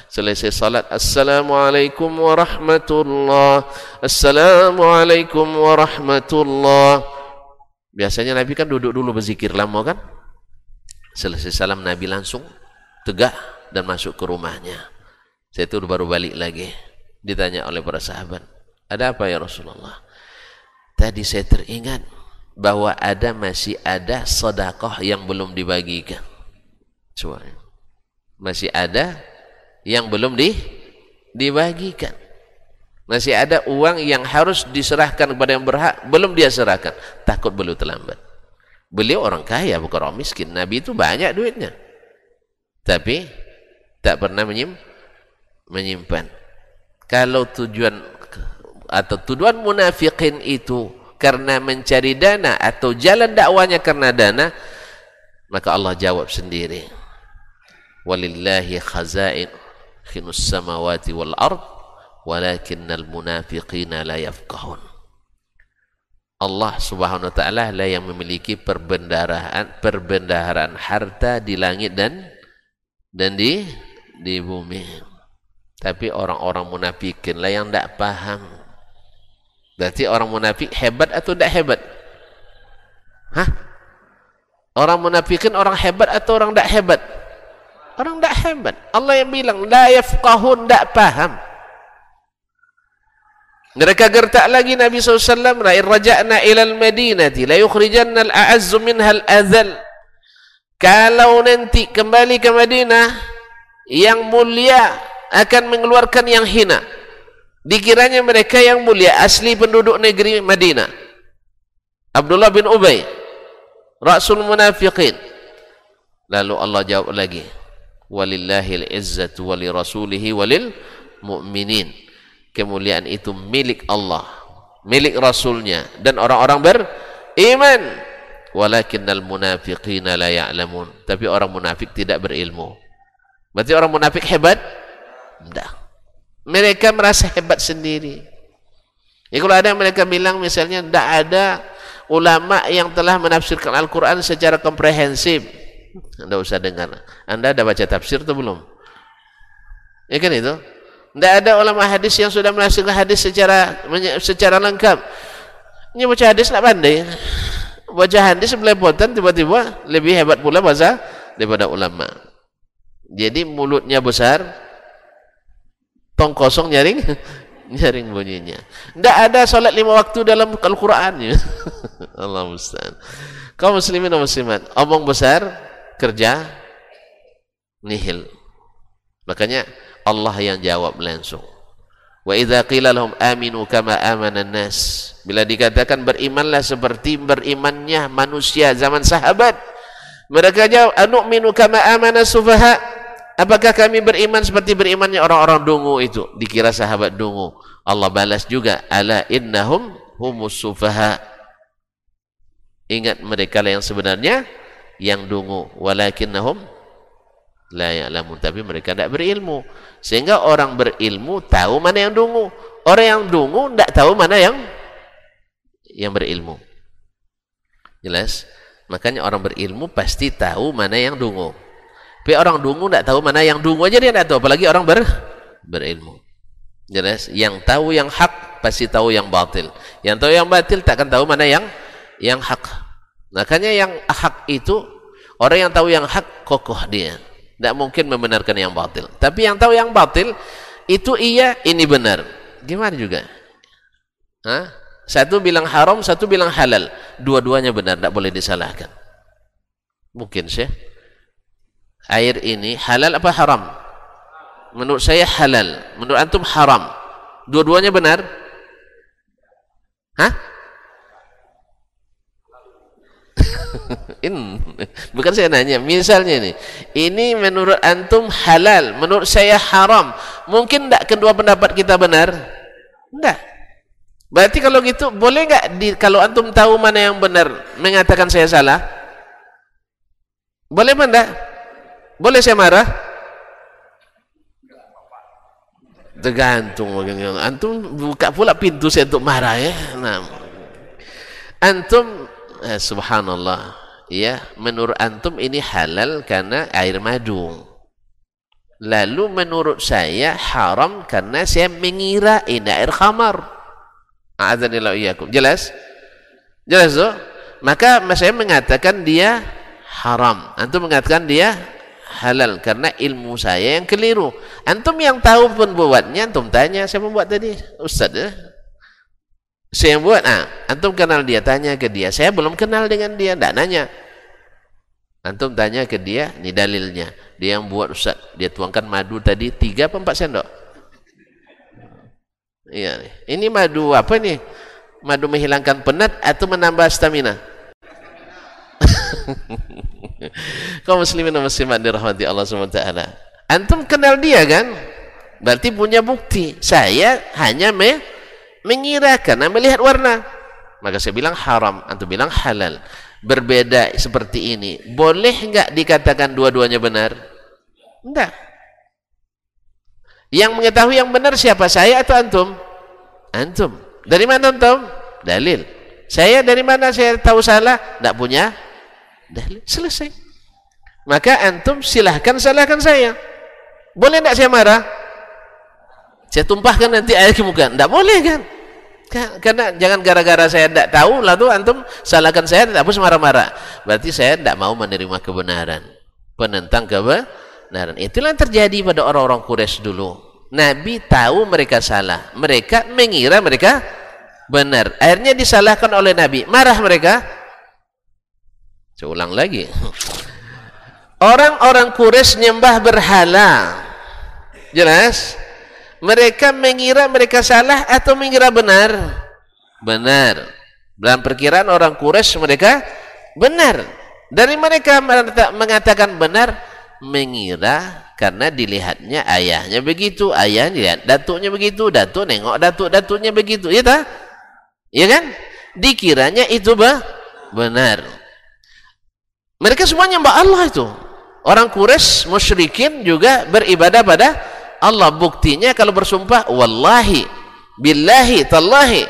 selesai 0.06 0.54
salat 0.54 0.86
Assalamualaikum 0.90 2.06
warahmatullah 2.06 3.66
Assalamualaikum 3.98 5.46
warahmatullah. 5.58 7.02
Biasanya 7.90 8.38
Nabi 8.38 8.54
kan 8.54 8.70
duduk 8.70 8.94
dulu 8.94 9.18
berzikir 9.18 9.50
lama 9.50 9.82
kan? 9.82 9.98
Selesai 11.18 11.50
salam 11.50 11.82
Nabi 11.82 12.06
langsung 12.06 12.46
tegak 13.02 13.34
dan 13.74 13.82
masuk 13.82 14.14
ke 14.14 14.22
rumahnya. 14.22 14.78
Saya 15.50 15.66
itu 15.66 15.82
baru 15.82 16.06
balik 16.06 16.38
lagi 16.38 16.70
ditanya 17.26 17.66
oleh 17.66 17.82
para 17.82 17.98
sahabat 17.98 18.60
ada 18.90 19.14
apa 19.14 19.30
ya 19.30 19.38
Rasulullah? 19.38 20.02
Tadi 20.98 21.22
saya 21.22 21.46
teringat 21.46 22.02
bahwa 22.60 22.92
ada 23.00 23.32
masih 23.32 23.80
ada 23.80 24.28
sedekah 24.28 25.00
yang 25.00 25.24
belum 25.24 25.56
dibagikan. 25.56 26.20
Cuma 27.16 27.40
masih 28.36 28.68
ada 28.68 29.16
yang 29.88 30.12
belum 30.12 30.36
di 30.36 30.52
dibagikan. 31.32 32.12
Masih 33.08 33.32
ada 33.32 33.64
uang 33.64 34.04
yang 34.04 34.22
harus 34.22 34.68
diserahkan 34.68 35.32
kepada 35.32 35.56
yang 35.56 35.64
berhak 35.64 36.04
belum 36.12 36.36
dia 36.36 36.52
serahkan. 36.52 36.92
Takut 37.24 37.50
beliau 37.50 37.74
terlambat. 37.74 38.20
Beliau 38.92 39.24
orang 39.24 39.42
kaya 39.42 39.80
bukan 39.80 40.12
orang 40.12 40.20
miskin. 40.20 40.52
Nabi 40.52 40.84
itu 40.84 40.92
banyak 40.92 41.32
duitnya. 41.32 41.72
Tapi 42.84 43.24
tak 44.04 44.20
pernah 44.20 44.44
menyim, 44.44 44.76
menyimpan. 45.72 46.28
Kalau 47.08 47.48
tujuan 47.50 47.98
atau 48.86 49.16
tujuan 49.32 49.58
munafikin 49.58 50.38
itu 50.44 50.99
karena 51.20 51.60
mencari 51.60 52.16
dana 52.16 52.56
atau 52.56 52.96
jalan 52.96 53.36
dakwanya 53.36 53.78
karena 53.78 54.08
dana 54.10 54.46
maka 55.52 55.76
Allah 55.76 55.92
jawab 55.92 56.32
sendiri 56.32 56.88
walillahi 58.08 58.80
khazain 58.80 59.52
khinus 60.08 60.48
samawati 60.48 61.12
wal 61.12 61.36
ard 61.36 61.60
walakinnal 62.24 63.04
munafiqina 63.04 64.00
la 64.02 64.16
yafqahun 64.16 64.90
Allah 66.40 66.80
Subhanahu 66.80 67.28
wa 67.28 67.36
taala 67.36 67.68
lah 67.68 67.84
yang 67.84 68.08
memiliki 68.08 68.56
perbendaharaan 68.56 69.76
perbendaharaan 69.84 70.72
harta 70.72 71.36
di 71.36 71.52
langit 71.60 71.92
dan 71.92 72.32
dan 73.12 73.36
di 73.36 73.60
di 74.24 74.40
bumi. 74.40 74.84
Tapi 75.76 76.08
orang-orang 76.08 76.64
munafikin 76.64 77.40
lah 77.40 77.52
yang 77.52 77.68
tidak 77.68 78.00
paham. 78.00 78.40
Berarti 79.80 80.04
orang 80.04 80.28
munafik 80.28 80.68
hebat 80.76 81.08
atau 81.08 81.32
tidak 81.32 81.48
hebat? 81.56 81.80
Hah? 83.32 83.48
Orang 84.76 85.00
munafikin 85.00 85.56
orang 85.56 85.72
hebat 85.72 86.12
atau 86.12 86.36
orang 86.36 86.52
tidak 86.52 86.68
hebat? 86.68 87.00
Orang 87.96 88.20
tidak 88.20 88.36
hebat. 88.44 88.76
Allah 88.92 89.24
yang 89.24 89.32
bilang 89.32 89.64
la 89.64 89.88
yafqahun 89.88 90.68
tidak 90.68 90.84
paham. 90.92 91.32
Mereka 93.80 94.12
gertak 94.12 94.50
lagi 94.52 94.76
Nabi 94.76 95.00
SAW, 95.00 95.62
Ra'in 95.62 95.86
raja'na 95.86 96.42
ilal 96.44 96.74
madinati, 96.76 97.48
la 97.48 97.56
yukhrijanna 97.56 98.28
al-a'azzu 98.28 98.82
minha 98.84 99.16
al-azal. 99.16 99.78
Kalau 100.76 101.40
nanti 101.40 101.88
kembali 101.88 102.36
ke 102.36 102.50
Madinah, 102.52 103.08
yang 103.88 104.28
mulia 104.28 104.96
akan 105.32 105.72
mengeluarkan 105.72 106.26
yang 106.26 106.44
hina. 106.44 106.99
Dikiranya 107.60 108.24
mereka 108.24 108.56
yang 108.56 108.80
mulia, 108.84 109.20
asli 109.20 109.52
penduduk 109.52 110.00
negeri 110.00 110.40
Madinah. 110.40 110.88
Abdullah 112.16 112.50
bin 112.50 112.66
Ubay, 112.66 113.04
Rasul 114.00 114.42
Munafiqin. 114.42 115.14
Lalu 116.30 116.54
Allah 116.56 116.82
jawab 116.86 117.12
lagi, 117.12 117.44
Walillahil 118.10 118.90
izzatu 118.90 119.54
wali 119.54 119.70
rasulihi 119.70 120.34
walil 120.34 120.74
mu'minin. 121.22 121.94
Kemuliaan 122.50 123.06
itu 123.06 123.30
milik 123.30 123.86
Allah 123.86 124.40
milik 124.84 125.16
Rasulnya 125.20 125.86
dan 126.00 126.18
orang-orang 126.18 126.58
beriman. 126.60 127.80
Walakinnal 128.50 129.22
munafiqina 129.22 130.18
la 130.18 130.26
ya'lamun. 130.26 131.06
Tapi 131.06 131.30
orang 131.30 131.54
munafik 131.54 131.94
tidak 131.94 132.18
berilmu. 132.18 132.74
Berarti 133.54 133.72
orang 133.78 133.94
munafik 133.94 134.26
hebat? 134.26 134.58
Tidak 135.46 135.79
mereka 136.46 136.90
merasa 136.90 137.28
hebat 137.32 137.60
sendiri 137.60 138.24
ya 139.28 139.38
kalau 139.38 139.54
ada 139.54 139.72
mereka 139.72 140.04
bilang 140.04 140.40
misalnya 140.40 140.84
tidak 140.84 141.06
ada 141.26 141.44
ulama 142.10 142.66
yang 142.66 142.90
telah 142.90 143.16
menafsirkan 143.16 143.70
Al-Quran 143.74 144.20
secara 144.24 144.58
komprehensif 144.58 145.46
anda 146.18 146.38
usah 146.38 146.58
dengar 146.58 147.02
anda 147.26 147.52
ada 147.54 147.62
baca 147.62 147.84
tafsir 147.86 148.22
atau 148.22 148.34
belum 148.34 148.58
ya 150.10 150.18
kan 150.18 150.32
itu 150.34 150.54
tidak 151.10 151.42
ada 151.42 151.58
ulama 151.58 151.82
hadis 151.90 152.14
yang 152.22 152.30
sudah 152.30 152.54
menafsirkan 152.54 152.94
hadis 152.94 153.18
secara 153.18 153.82
secara 154.22 154.62
lengkap. 154.62 155.02
Ini 155.98 156.06
baca 156.06 156.24
hadis 156.30 156.54
nak 156.54 156.62
pandai. 156.62 157.02
Baca 157.90 158.18
hadis 158.22 158.54
belepotan 158.54 159.10
tiba-tiba 159.10 159.82
lebih 159.90 160.14
hebat 160.14 160.38
pula 160.38 160.62
bahasa 160.62 161.02
daripada 161.34 161.66
ulama. 161.66 162.06
Jadi 163.10 163.42
mulutnya 163.42 163.98
besar, 163.98 164.54
tong 166.20 166.36
kosong 166.36 166.68
nyaring 166.68 167.00
nyaring 167.80 168.12
bunyinya. 168.12 168.60
Tidak 168.92 169.16
ada 169.30 169.48
solat 169.48 169.72
lima 169.72 169.96
waktu 169.96 170.20
dalam 170.28 170.52
Al-Quran. 170.60 171.32
Allah 172.22 172.44
mustahil. 172.44 172.92
Kau 173.56 173.72
muslimin 173.72 174.12
dan 174.12 174.20
muslimat, 174.20 174.68
omong 174.76 175.08
besar, 175.08 175.44
kerja 175.96 176.44
nihil. 177.80 178.28
Makanya 179.24 179.64
Allah 180.04 180.34
yang 180.40 180.58
jawab 180.60 181.00
langsung. 181.00 181.44
Wa 182.24 182.36
idza 182.36 182.60
qila 182.68 182.92
lahum 182.92 183.16
aminu 183.16 183.64
kama 183.64 183.96
amana 183.96 184.44
nas. 184.44 185.12
Bila 185.24 185.44
dikatakan 185.44 186.04
berimanlah 186.04 186.60
seperti 186.60 187.16
berimannya 187.16 188.08
manusia 188.12 188.76
zaman 188.76 189.04
sahabat. 189.04 189.56
Mereka 190.32 190.68
jawab 190.68 190.92
anu'minu 190.96 191.52
kama 191.52 191.80
amana 191.80 192.24
sufaha. 192.24 192.99
Apakah 193.40 193.72
kami 193.72 194.04
beriman 194.04 194.44
seperti 194.44 194.76
berimannya 194.76 195.16
orang-orang 195.16 195.64
dungu 195.64 195.96
itu? 196.04 196.28
Dikira 196.36 196.76
sahabat 196.76 197.16
dungu. 197.16 197.56
Allah 197.88 198.12
balas 198.12 198.44
juga 198.44 198.84
ala 198.92 199.24
innahum 199.32 199.96
humus 200.20 200.60
sufaha. 200.60 201.16
Ingat 202.92 203.24
mereka 203.24 203.64
lah 203.64 203.80
yang 203.80 203.84
sebenarnya 203.86 204.44
yang 205.00 205.24
dungu 205.24 205.72
walakinnahum 205.80 206.60
la 207.72 207.88
ya'lamun 207.96 208.36
tapi 208.42 208.60
mereka 208.60 208.92
tidak 208.92 209.14
berilmu 209.14 209.62
sehingga 210.02 210.42
orang 210.42 210.74
berilmu 210.74 211.38
tahu 211.46 211.78
mana 211.78 212.10
yang 212.10 212.12
dungu 212.12 212.50
orang 212.82 213.06
yang 213.06 213.22
dungu 213.30 213.70
tidak 213.72 213.90
tahu 213.94 214.12
mana 214.18 214.36
yang 214.36 214.58
yang 215.88 216.12
berilmu. 216.12 216.60
Jelas? 218.04 218.44
Makanya 218.92 219.24
orang 219.24 219.48
berilmu 219.48 219.88
pasti 219.88 220.28
tahu 220.28 220.76
mana 220.76 221.00
yang 221.00 221.16
dungu. 221.16 221.69
Tapi 222.20 222.36
orang 222.36 222.60
dungu 222.60 222.86
tidak 222.86 223.08
tahu 223.08 223.18
mana 223.24 223.40
yang 223.40 223.58
dungu 223.58 223.88
aja 223.88 223.96
dia 223.96 224.12
tidak 224.12 224.28
tahu. 224.28 224.38
Apalagi 224.38 224.68
orang 224.68 224.84
ber, 224.84 225.00
berilmu. 225.64 226.20
Jelas? 226.90 227.30
Yang 227.32 227.64
tahu 227.64 227.96
yang 227.96 228.10
hak 228.10 228.60
pasti 228.60 228.86
tahu 228.86 229.10
yang 229.10 229.32
batil. 229.32 229.72
Yang 230.04 230.16
tahu 230.26 230.32
yang 230.34 230.46
batil 230.46 230.78
takkan 230.84 231.08
tahu 231.08 231.24
mana 231.24 231.48
yang 231.48 231.64
yang 232.20 232.38
hak. 232.38 232.60
Makanya 233.32 233.72
yang 233.72 233.90
hak 234.06 234.46
itu 234.50 234.84
orang 235.40 235.68
yang 235.68 235.72
tahu 235.72 235.88
yang 235.88 236.04
hak 236.04 236.44
kokoh 236.44 236.86
dia. 236.90 237.16
Tidak 237.56 237.74
mungkin 237.76 238.08
membenarkan 238.08 238.56
yang 238.56 238.72
batil. 238.72 239.08
Tapi 239.16 239.48
yang 239.48 239.56
tahu 239.56 239.72
yang 239.72 239.92
batil 239.92 240.36
itu 240.90 241.14
iya, 241.16 241.54
ini 241.62 241.86
benar. 241.86 242.26
Gimana 242.66 242.92
juga? 242.98 243.24
Hah? 244.44 244.68
Satu 245.06 245.42
bilang 245.42 245.66
haram, 245.66 246.02
satu 246.02 246.26
bilang 246.26 246.50
halal. 246.50 246.90
Dua-duanya 247.18 247.74
benar, 247.74 247.98
tidak 247.98 248.14
boleh 248.14 248.30
disalahkan. 248.30 248.90
Mungkin 250.14 250.50
sih. 250.50 250.66
Air 252.10 252.42
ini 252.42 252.74
halal 252.74 253.14
apa 253.14 253.30
haram? 253.30 253.70
Menurut 254.74 254.98
saya 254.98 255.22
halal. 255.22 255.78
Menurut 255.94 256.18
antum 256.18 256.42
haram. 256.42 256.90
Dua-duanya 257.46 257.94
benar? 257.94 258.18
Hah? 260.18 260.32
In, 264.26 264.60
bukan 265.14 265.32
saya 265.32 265.48
nanya, 265.48 265.80
misalnya 265.80 266.36
ini, 266.42 266.52
ini 266.92 267.32
menurut 267.38 267.78
antum 267.80 268.28
halal, 268.28 268.98
menurut 268.98 269.24
saya 269.24 269.56
haram. 269.56 270.12
Mungkin 270.50 270.90
tidak 270.90 271.08
kedua 271.08 271.32
pendapat 271.32 271.72
kita 271.72 271.96
benar? 271.96 272.34
Tidak. 273.10 273.38
Berarti 274.30 274.58
kalau 274.62 274.78
gitu 274.86 275.10
boleh 275.10 275.42
nggak 275.50 275.98
kalau 275.98 276.22
antum 276.22 276.54
tahu 276.54 276.78
mana 276.78 277.10
yang 277.10 277.18
benar 277.18 277.50
mengatakan 277.82 278.30
saya 278.30 278.46
salah? 278.46 278.78
Boleh 280.70 280.94
enggak? 280.94 281.49
Boleh 282.20 282.44
saya 282.44 282.52
marah? 282.52 282.84
Tergantung 286.20 287.00
antum 287.40 287.96
buka 287.96 288.28
pula 288.28 288.52
pintu 288.52 288.92
saya 288.92 289.08
untuk 289.08 289.24
marah 289.24 289.56
ya. 289.56 289.72
Nah. 289.96 290.20
Antum 291.64 292.28
eh, 292.60 292.76
subhanallah 292.76 293.72
ya 294.12 294.36
menurut 294.60 294.92
antum 295.00 295.40
ini 295.40 295.64
halal 295.64 296.20
karena 296.28 296.68
air 296.76 297.00
madu. 297.00 297.64
Lalu 298.84 299.40
menurut 299.40 299.80
saya 299.80 300.36
haram 300.36 301.08
karena 301.08 301.48
saya 301.48 301.72
mengira 301.72 302.44
ini 302.44 302.68
air 302.68 302.92
khamar. 302.92 303.40
A'adzanillahu 304.36 304.96
iyyakum. 304.96 305.28
Jelas? 305.32 305.72
Jelas 306.68 306.96
tuh? 306.96 307.12
Maka 307.64 308.04
saya 308.12 308.32
mengatakan 308.36 309.04
dia 309.08 309.40
haram. 310.04 310.52
Antum 310.56 310.84
mengatakan 310.84 311.24
dia 311.24 311.56
halal 312.10 312.58
karena 312.58 312.90
ilmu 312.98 313.38
saya 313.38 313.78
yang 313.78 313.86
keliru. 313.86 314.34
Antum 314.66 314.98
yang 314.98 315.22
tahu 315.22 315.54
pun 315.54 315.70
buatnya, 315.72 316.26
antum 316.26 316.50
tanya 316.50 316.84
siapa 316.90 317.06
buat 317.06 317.30
tadi? 317.30 317.54
Ustaz 317.78 318.10
ya? 318.10 318.28
Saya 319.70 319.96
yang 319.96 320.02
buat, 320.02 320.26
ah, 320.26 320.50
antum 320.66 320.90
kenal 320.90 321.22
dia, 321.22 321.38
tanya 321.38 321.78
ke 321.78 321.86
dia. 321.86 322.10
Saya 322.10 322.34
belum 322.34 322.58
kenal 322.58 322.90
dengan 322.90 323.14
dia, 323.14 323.38
tidak 323.38 323.54
nanya. 323.54 323.86
Antum 325.22 325.54
tanya 325.54 325.86
ke 325.86 325.94
dia, 325.94 326.34
ini 326.42 326.50
dalilnya. 326.50 327.14
Dia 327.38 327.56
yang 327.56 327.70
buat 327.70 327.94
Ustaz, 327.94 328.18
dia 328.34 328.50
tuangkan 328.50 328.82
madu 328.82 329.22
tadi 329.22 329.54
tiga 329.54 329.86
apa 329.86 330.02
empat 330.02 330.16
sendok? 330.18 330.48
Iya 332.70 333.02
Ini 333.26 333.50
madu 333.50 333.98
apa 333.98 334.14
nih? 334.18 334.38
Madu 335.02 335.26
menghilangkan 335.26 335.82
penat 335.82 336.18
atau 336.22 336.46
menambah 336.50 336.86
stamina? 336.90 337.38
Kau 340.84 341.00
muslimin 341.00 341.32
dan 341.32 341.44
muslimat 341.44 341.80
dirahmati 341.80 342.24
Allah 342.28 342.44
SWT. 342.44 342.80
Antum 343.50 343.82
kenal 343.88 344.20
dia 344.20 344.44
kan? 344.46 344.70
Berarti 345.40 345.72
punya 345.72 346.04
bukti. 346.04 346.60
Saya 346.60 347.32
hanya 347.40 347.72
me 347.72 347.98
mengira 348.62 349.16
karena 349.18 349.48
melihat 349.48 349.80
warna. 349.80 350.22
Maka 350.80 350.96
saya 350.96 351.12
bilang 351.12 351.36
haram, 351.36 351.84
antum 351.88 352.08
bilang 352.08 352.28
halal. 352.28 352.80
Berbeda 353.20 353.92
seperti 354.00 354.56
ini. 354.56 354.80
Boleh 354.96 355.34
enggak 355.44 355.76
dikatakan 355.76 356.32
dua-duanya 356.32 356.80
benar? 356.80 357.12
Enggak. 358.00 358.32
Yang 360.30 360.50
mengetahui 360.56 360.96
yang 360.96 361.10
benar 361.10 361.36
siapa? 361.36 361.68
Saya 361.68 362.00
atau 362.00 362.16
antum? 362.16 362.48
Antum. 363.34 363.76
Dari 364.08 364.24
mana 364.24 364.54
antum? 364.54 364.88
Dalil. 365.20 365.66
Saya 366.08 366.40
dari 366.40 366.64
mana 366.64 366.94
saya 366.94 367.18
tahu 367.20 367.44
salah? 367.44 367.76
Tidak 367.76 368.14
punya 368.16 368.54
dalil. 369.32 369.60
Selesai. 369.64 370.10
Maka 371.08 371.42
antum 371.48 371.80
silahkan 371.80 372.36
salahkan 372.36 372.78
saya. 372.78 373.16
Boleh 373.96 374.22
tidak 374.22 374.34
saya 374.36 374.48
marah? 374.52 374.80
Saya 376.30 376.46
tumpahkan 376.46 376.86
nanti 376.86 377.18
air 377.18 377.34
ke 377.34 377.42
muka. 377.42 377.66
Tidak 377.72 377.90
boleh 377.90 378.18
kan? 378.22 378.40
Karena 379.42 379.74
jangan 379.74 380.06
gara-gara 380.06 380.46
saya 380.46 380.70
tidak 380.70 380.94
tahu 380.94 381.18
lalu 381.18 381.50
antum 381.50 381.82
salahkan 382.06 382.46
saya 382.46 382.70
tidak 382.70 382.86
harus 382.86 383.00
marah-marah. 383.02 383.50
Berarti 383.82 384.14
saya 384.14 384.38
tidak 384.38 384.54
mau 384.54 384.70
menerima 384.78 385.18
kebenaran. 385.18 385.82
Penentang 386.38 386.86
kebenaran. 386.86 387.98
Itulah 387.98 388.30
yang 388.30 388.38
terjadi 388.38 388.78
pada 388.86 389.02
orang-orang 389.02 389.42
Quraisy 389.42 389.82
dulu. 389.82 390.14
Nabi 390.54 391.02
tahu 391.02 391.42
mereka 391.50 391.82
salah. 391.82 392.30
Mereka 392.38 392.94
mengira 392.94 393.42
mereka 393.42 393.82
benar. 394.46 394.94
Akhirnya 395.02 395.34
disalahkan 395.34 395.90
oleh 395.90 396.14
Nabi. 396.14 396.46
Marah 396.46 396.78
mereka. 396.78 397.39
Saya 399.00 399.16
ulang 399.16 399.32
lagi. 399.32 399.64
Orang-orang 401.24 401.96
Quraisy 401.96 402.36
nyembah 402.36 402.84
berhala. 402.84 403.80
Jelas? 404.76 405.40
Mereka 406.04 406.52
mengira 406.52 407.08
mereka 407.08 407.40
salah 407.40 407.88
atau 407.88 408.12
mengira 408.12 408.52
benar? 408.52 408.92
Benar. 409.80 410.52
Dalam 411.00 411.24
perkiraan 411.24 411.72
orang 411.72 411.96
Quraisy 411.96 412.36
mereka 412.44 412.84
benar. 413.40 413.80
Dari 414.28 414.60
mereka 414.60 415.00
mengatakan 415.56 416.20
benar, 416.20 416.60
mengira 417.00 418.04
karena 418.20 418.52
dilihatnya 418.52 419.24
ayahnya 419.24 419.80
begitu, 419.80 420.28
ayah 420.36 420.68
lihat 420.68 421.08
datuknya 421.08 421.48
begitu, 421.48 421.88
datuk 421.88 422.28
nengok 422.28 422.60
datuk 422.60 422.92
datuknya 422.92 423.32
begitu, 423.32 423.72
ya 423.72 423.80
tak? 423.80 424.04
Ya 424.92 425.08
kan? 425.08 425.24
Dikiranya 425.72 426.44
itu 426.52 426.76
bah, 426.76 427.00
benar. 427.56 428.19
Mereka 429.60 429.84
semuanya 429.84 430.16
mbak 430.16 430.36
Allah 430.40 430.62
itu. 430.72 430.86
Orang 431.44 431.68
Quraisy 431.68 432.28
musyrikin 432.32 433.04
juga 433.04 433.44
beribadah 433.44 434.00
pada 434.00 434.40
Allah. 434.80 435.12
Buktinya 435.12 435.76
kalau 435.76 435.92
bersumpah 435.92 436.48
wallahi, 436.48 437.28
billahi, 437.76 438.48
tallahi. 438.48 439.04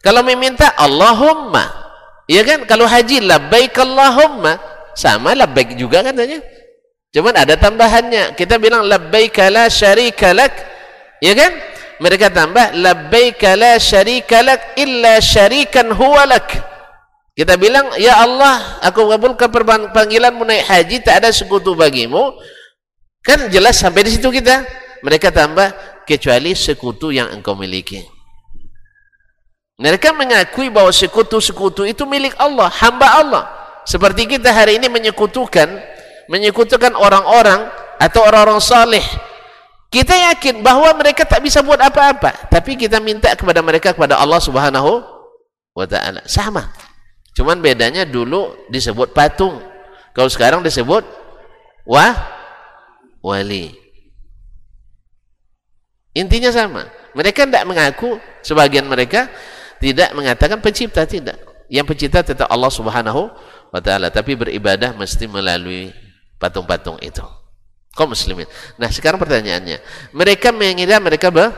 Kalau 0.00 0.24
meminta 0.24 0.72
Allahumma. 0.80 1.68
Ya 2.24 2.40
kan? 2.42 2.64
Kalau 2.64 2.88
haji 2.88 3.20
labbaik 3.20 3.76
Allahumma. 3.76 4.56
Sama 4.96 5.36
labbaik 5.36 5.76
juga 5.76 6.00
katanya. 6.00 6.40
Cuman 7.12 7.36
ada 7.36 7.54
tambahannya. 7.60 8.32
Kita 8.32 8.56
bilang 8.56 8.88
labbaika 8.88 9.52
la 9.52 9.68
syarika 9.68 10.32
lak. 10.32 10.52
Ya 11.20 11.36
kan? 11.36 11.52
Mereka 12.00 12.32
tambah 12.32 12.72
labbaika 12.74 13.54
la 13.54 13.76
syarika 13.76 14.40
lak 14.40 14.74
illa 14.80 15.20
syarikan 15.20 15.92
huwa 15.92 16.24
lak. 16.24 16.71
Kita 17.32 17.56
bilang, 17.56 17.96
ya 17.96 18.20
Allah, 18.20 18.80
aku 18.84 19.08
kabulkan 19.08 19.88
panggilanmu 19.88 20.44
naik 20.44 20.68
haji, 20.68 20.96
tak 21.00 21.24
ada 21.24 21.32
sekutu 21.32 21.72
bagimu. 21.72 22.36
Kan 23.24 23.48
jelas 23.48 23.80
sampai 23.80 24.04
di 24.04 24.12
situ 24.12 24.28
kita. 24.28 24.64
Mereka 25.00 25.32
tambah, 25.32 25.72
kecuali 26.04 26.52
sekutu 26.52 27.08
yang 27.08 27.32
engkau 27.32 27.56
miliki. 27.56 28.04
Mereka 29.80 30.12
mengakui 30.12 30.68
bahwa 30.68 30.92
sekutu-sekutu 30.92 31.88
itu 31.88 32.04
milik 32.04 32.36
Allah, 32.36 32.68
hamba 32.68 33.08
Allah. 33.18 33.44
Seperti 33.88 34.28
kita 34.28 34.52
hari 34.52 34.78
ini 34.78 34.86
menyekutukan 34.86 35.66
menyekutukan 36.30 36.94
orang-orang 36.94 37.66
atau 37.98 38.22
orang-orang 38.22 38.62
saleh 38.62 39.02
kita 39.92 40.16
yakin 40.32 40.64
bahwa 40.64 40.88
mereka 40.96 41.26
tak 41.28 41.42
bisa 41.42 41.60
buat 41.60 41.76
apa-apa 41.76 42.48
tapi 42.48 42.78
kita 42.78 43.02
minta 43.02 43.28
kepada 43.34 43.60
mereka 43.60 43.92
kepada 43.92 44.16
Allah 44.16 44.40
subhanahu 44.40 45.02
wa 45.76 45.86
ta'ala 45.86 46.22
sama 46.24 46.70
cuman 47.32 47.60
bedanya 47.60 48.04
dulu 48.04 48.68
disebut 48.68 49.16
patung. 49.16 49.60
Kalau 50.12 50.28
sekarang 50.28 50.60
disebut 50.60 51.04
wah 51.88 52.12
wali. 53.24 53.72
Intinya 56.12 56.52
sama. 56.52 56.88
Mereka 57.16 57.48
tidak 57.48 57.64
mengaku 57.64 58.20
sebagian 58.44 58.84
mereka 58.84 59.32
tidak 59.80 60.12
mengatakan 60.12 60.60
pencipta 60.60 61.08
tidak. 61.08 61.40
Yang 61.72 61.96
pencipta 61.96 62.20
tetap 62.20 62.52
Allah 62.52 62.68
subhanahu 62.68 63.32
wa 63.72 63.80
ta'ala 63.80 64.12
tapi 64.12 64.36
beribadah 64.36 64.92
mesti 64.92 65.24
melalui 65.24 65.88
patung-patung 66.36 67.00
itu. 67.00 67.24
Kaum 67.96 68.12
muslimin. 68.12 68.48
Nah 68.76 68.88
sekarang 68.88 69.20
pertanyaannya. 69.20 69.80
Mereka 70.12 70.52
mengira 70.52 71.00
mereka 71.00 71.28
be 71.32 71.48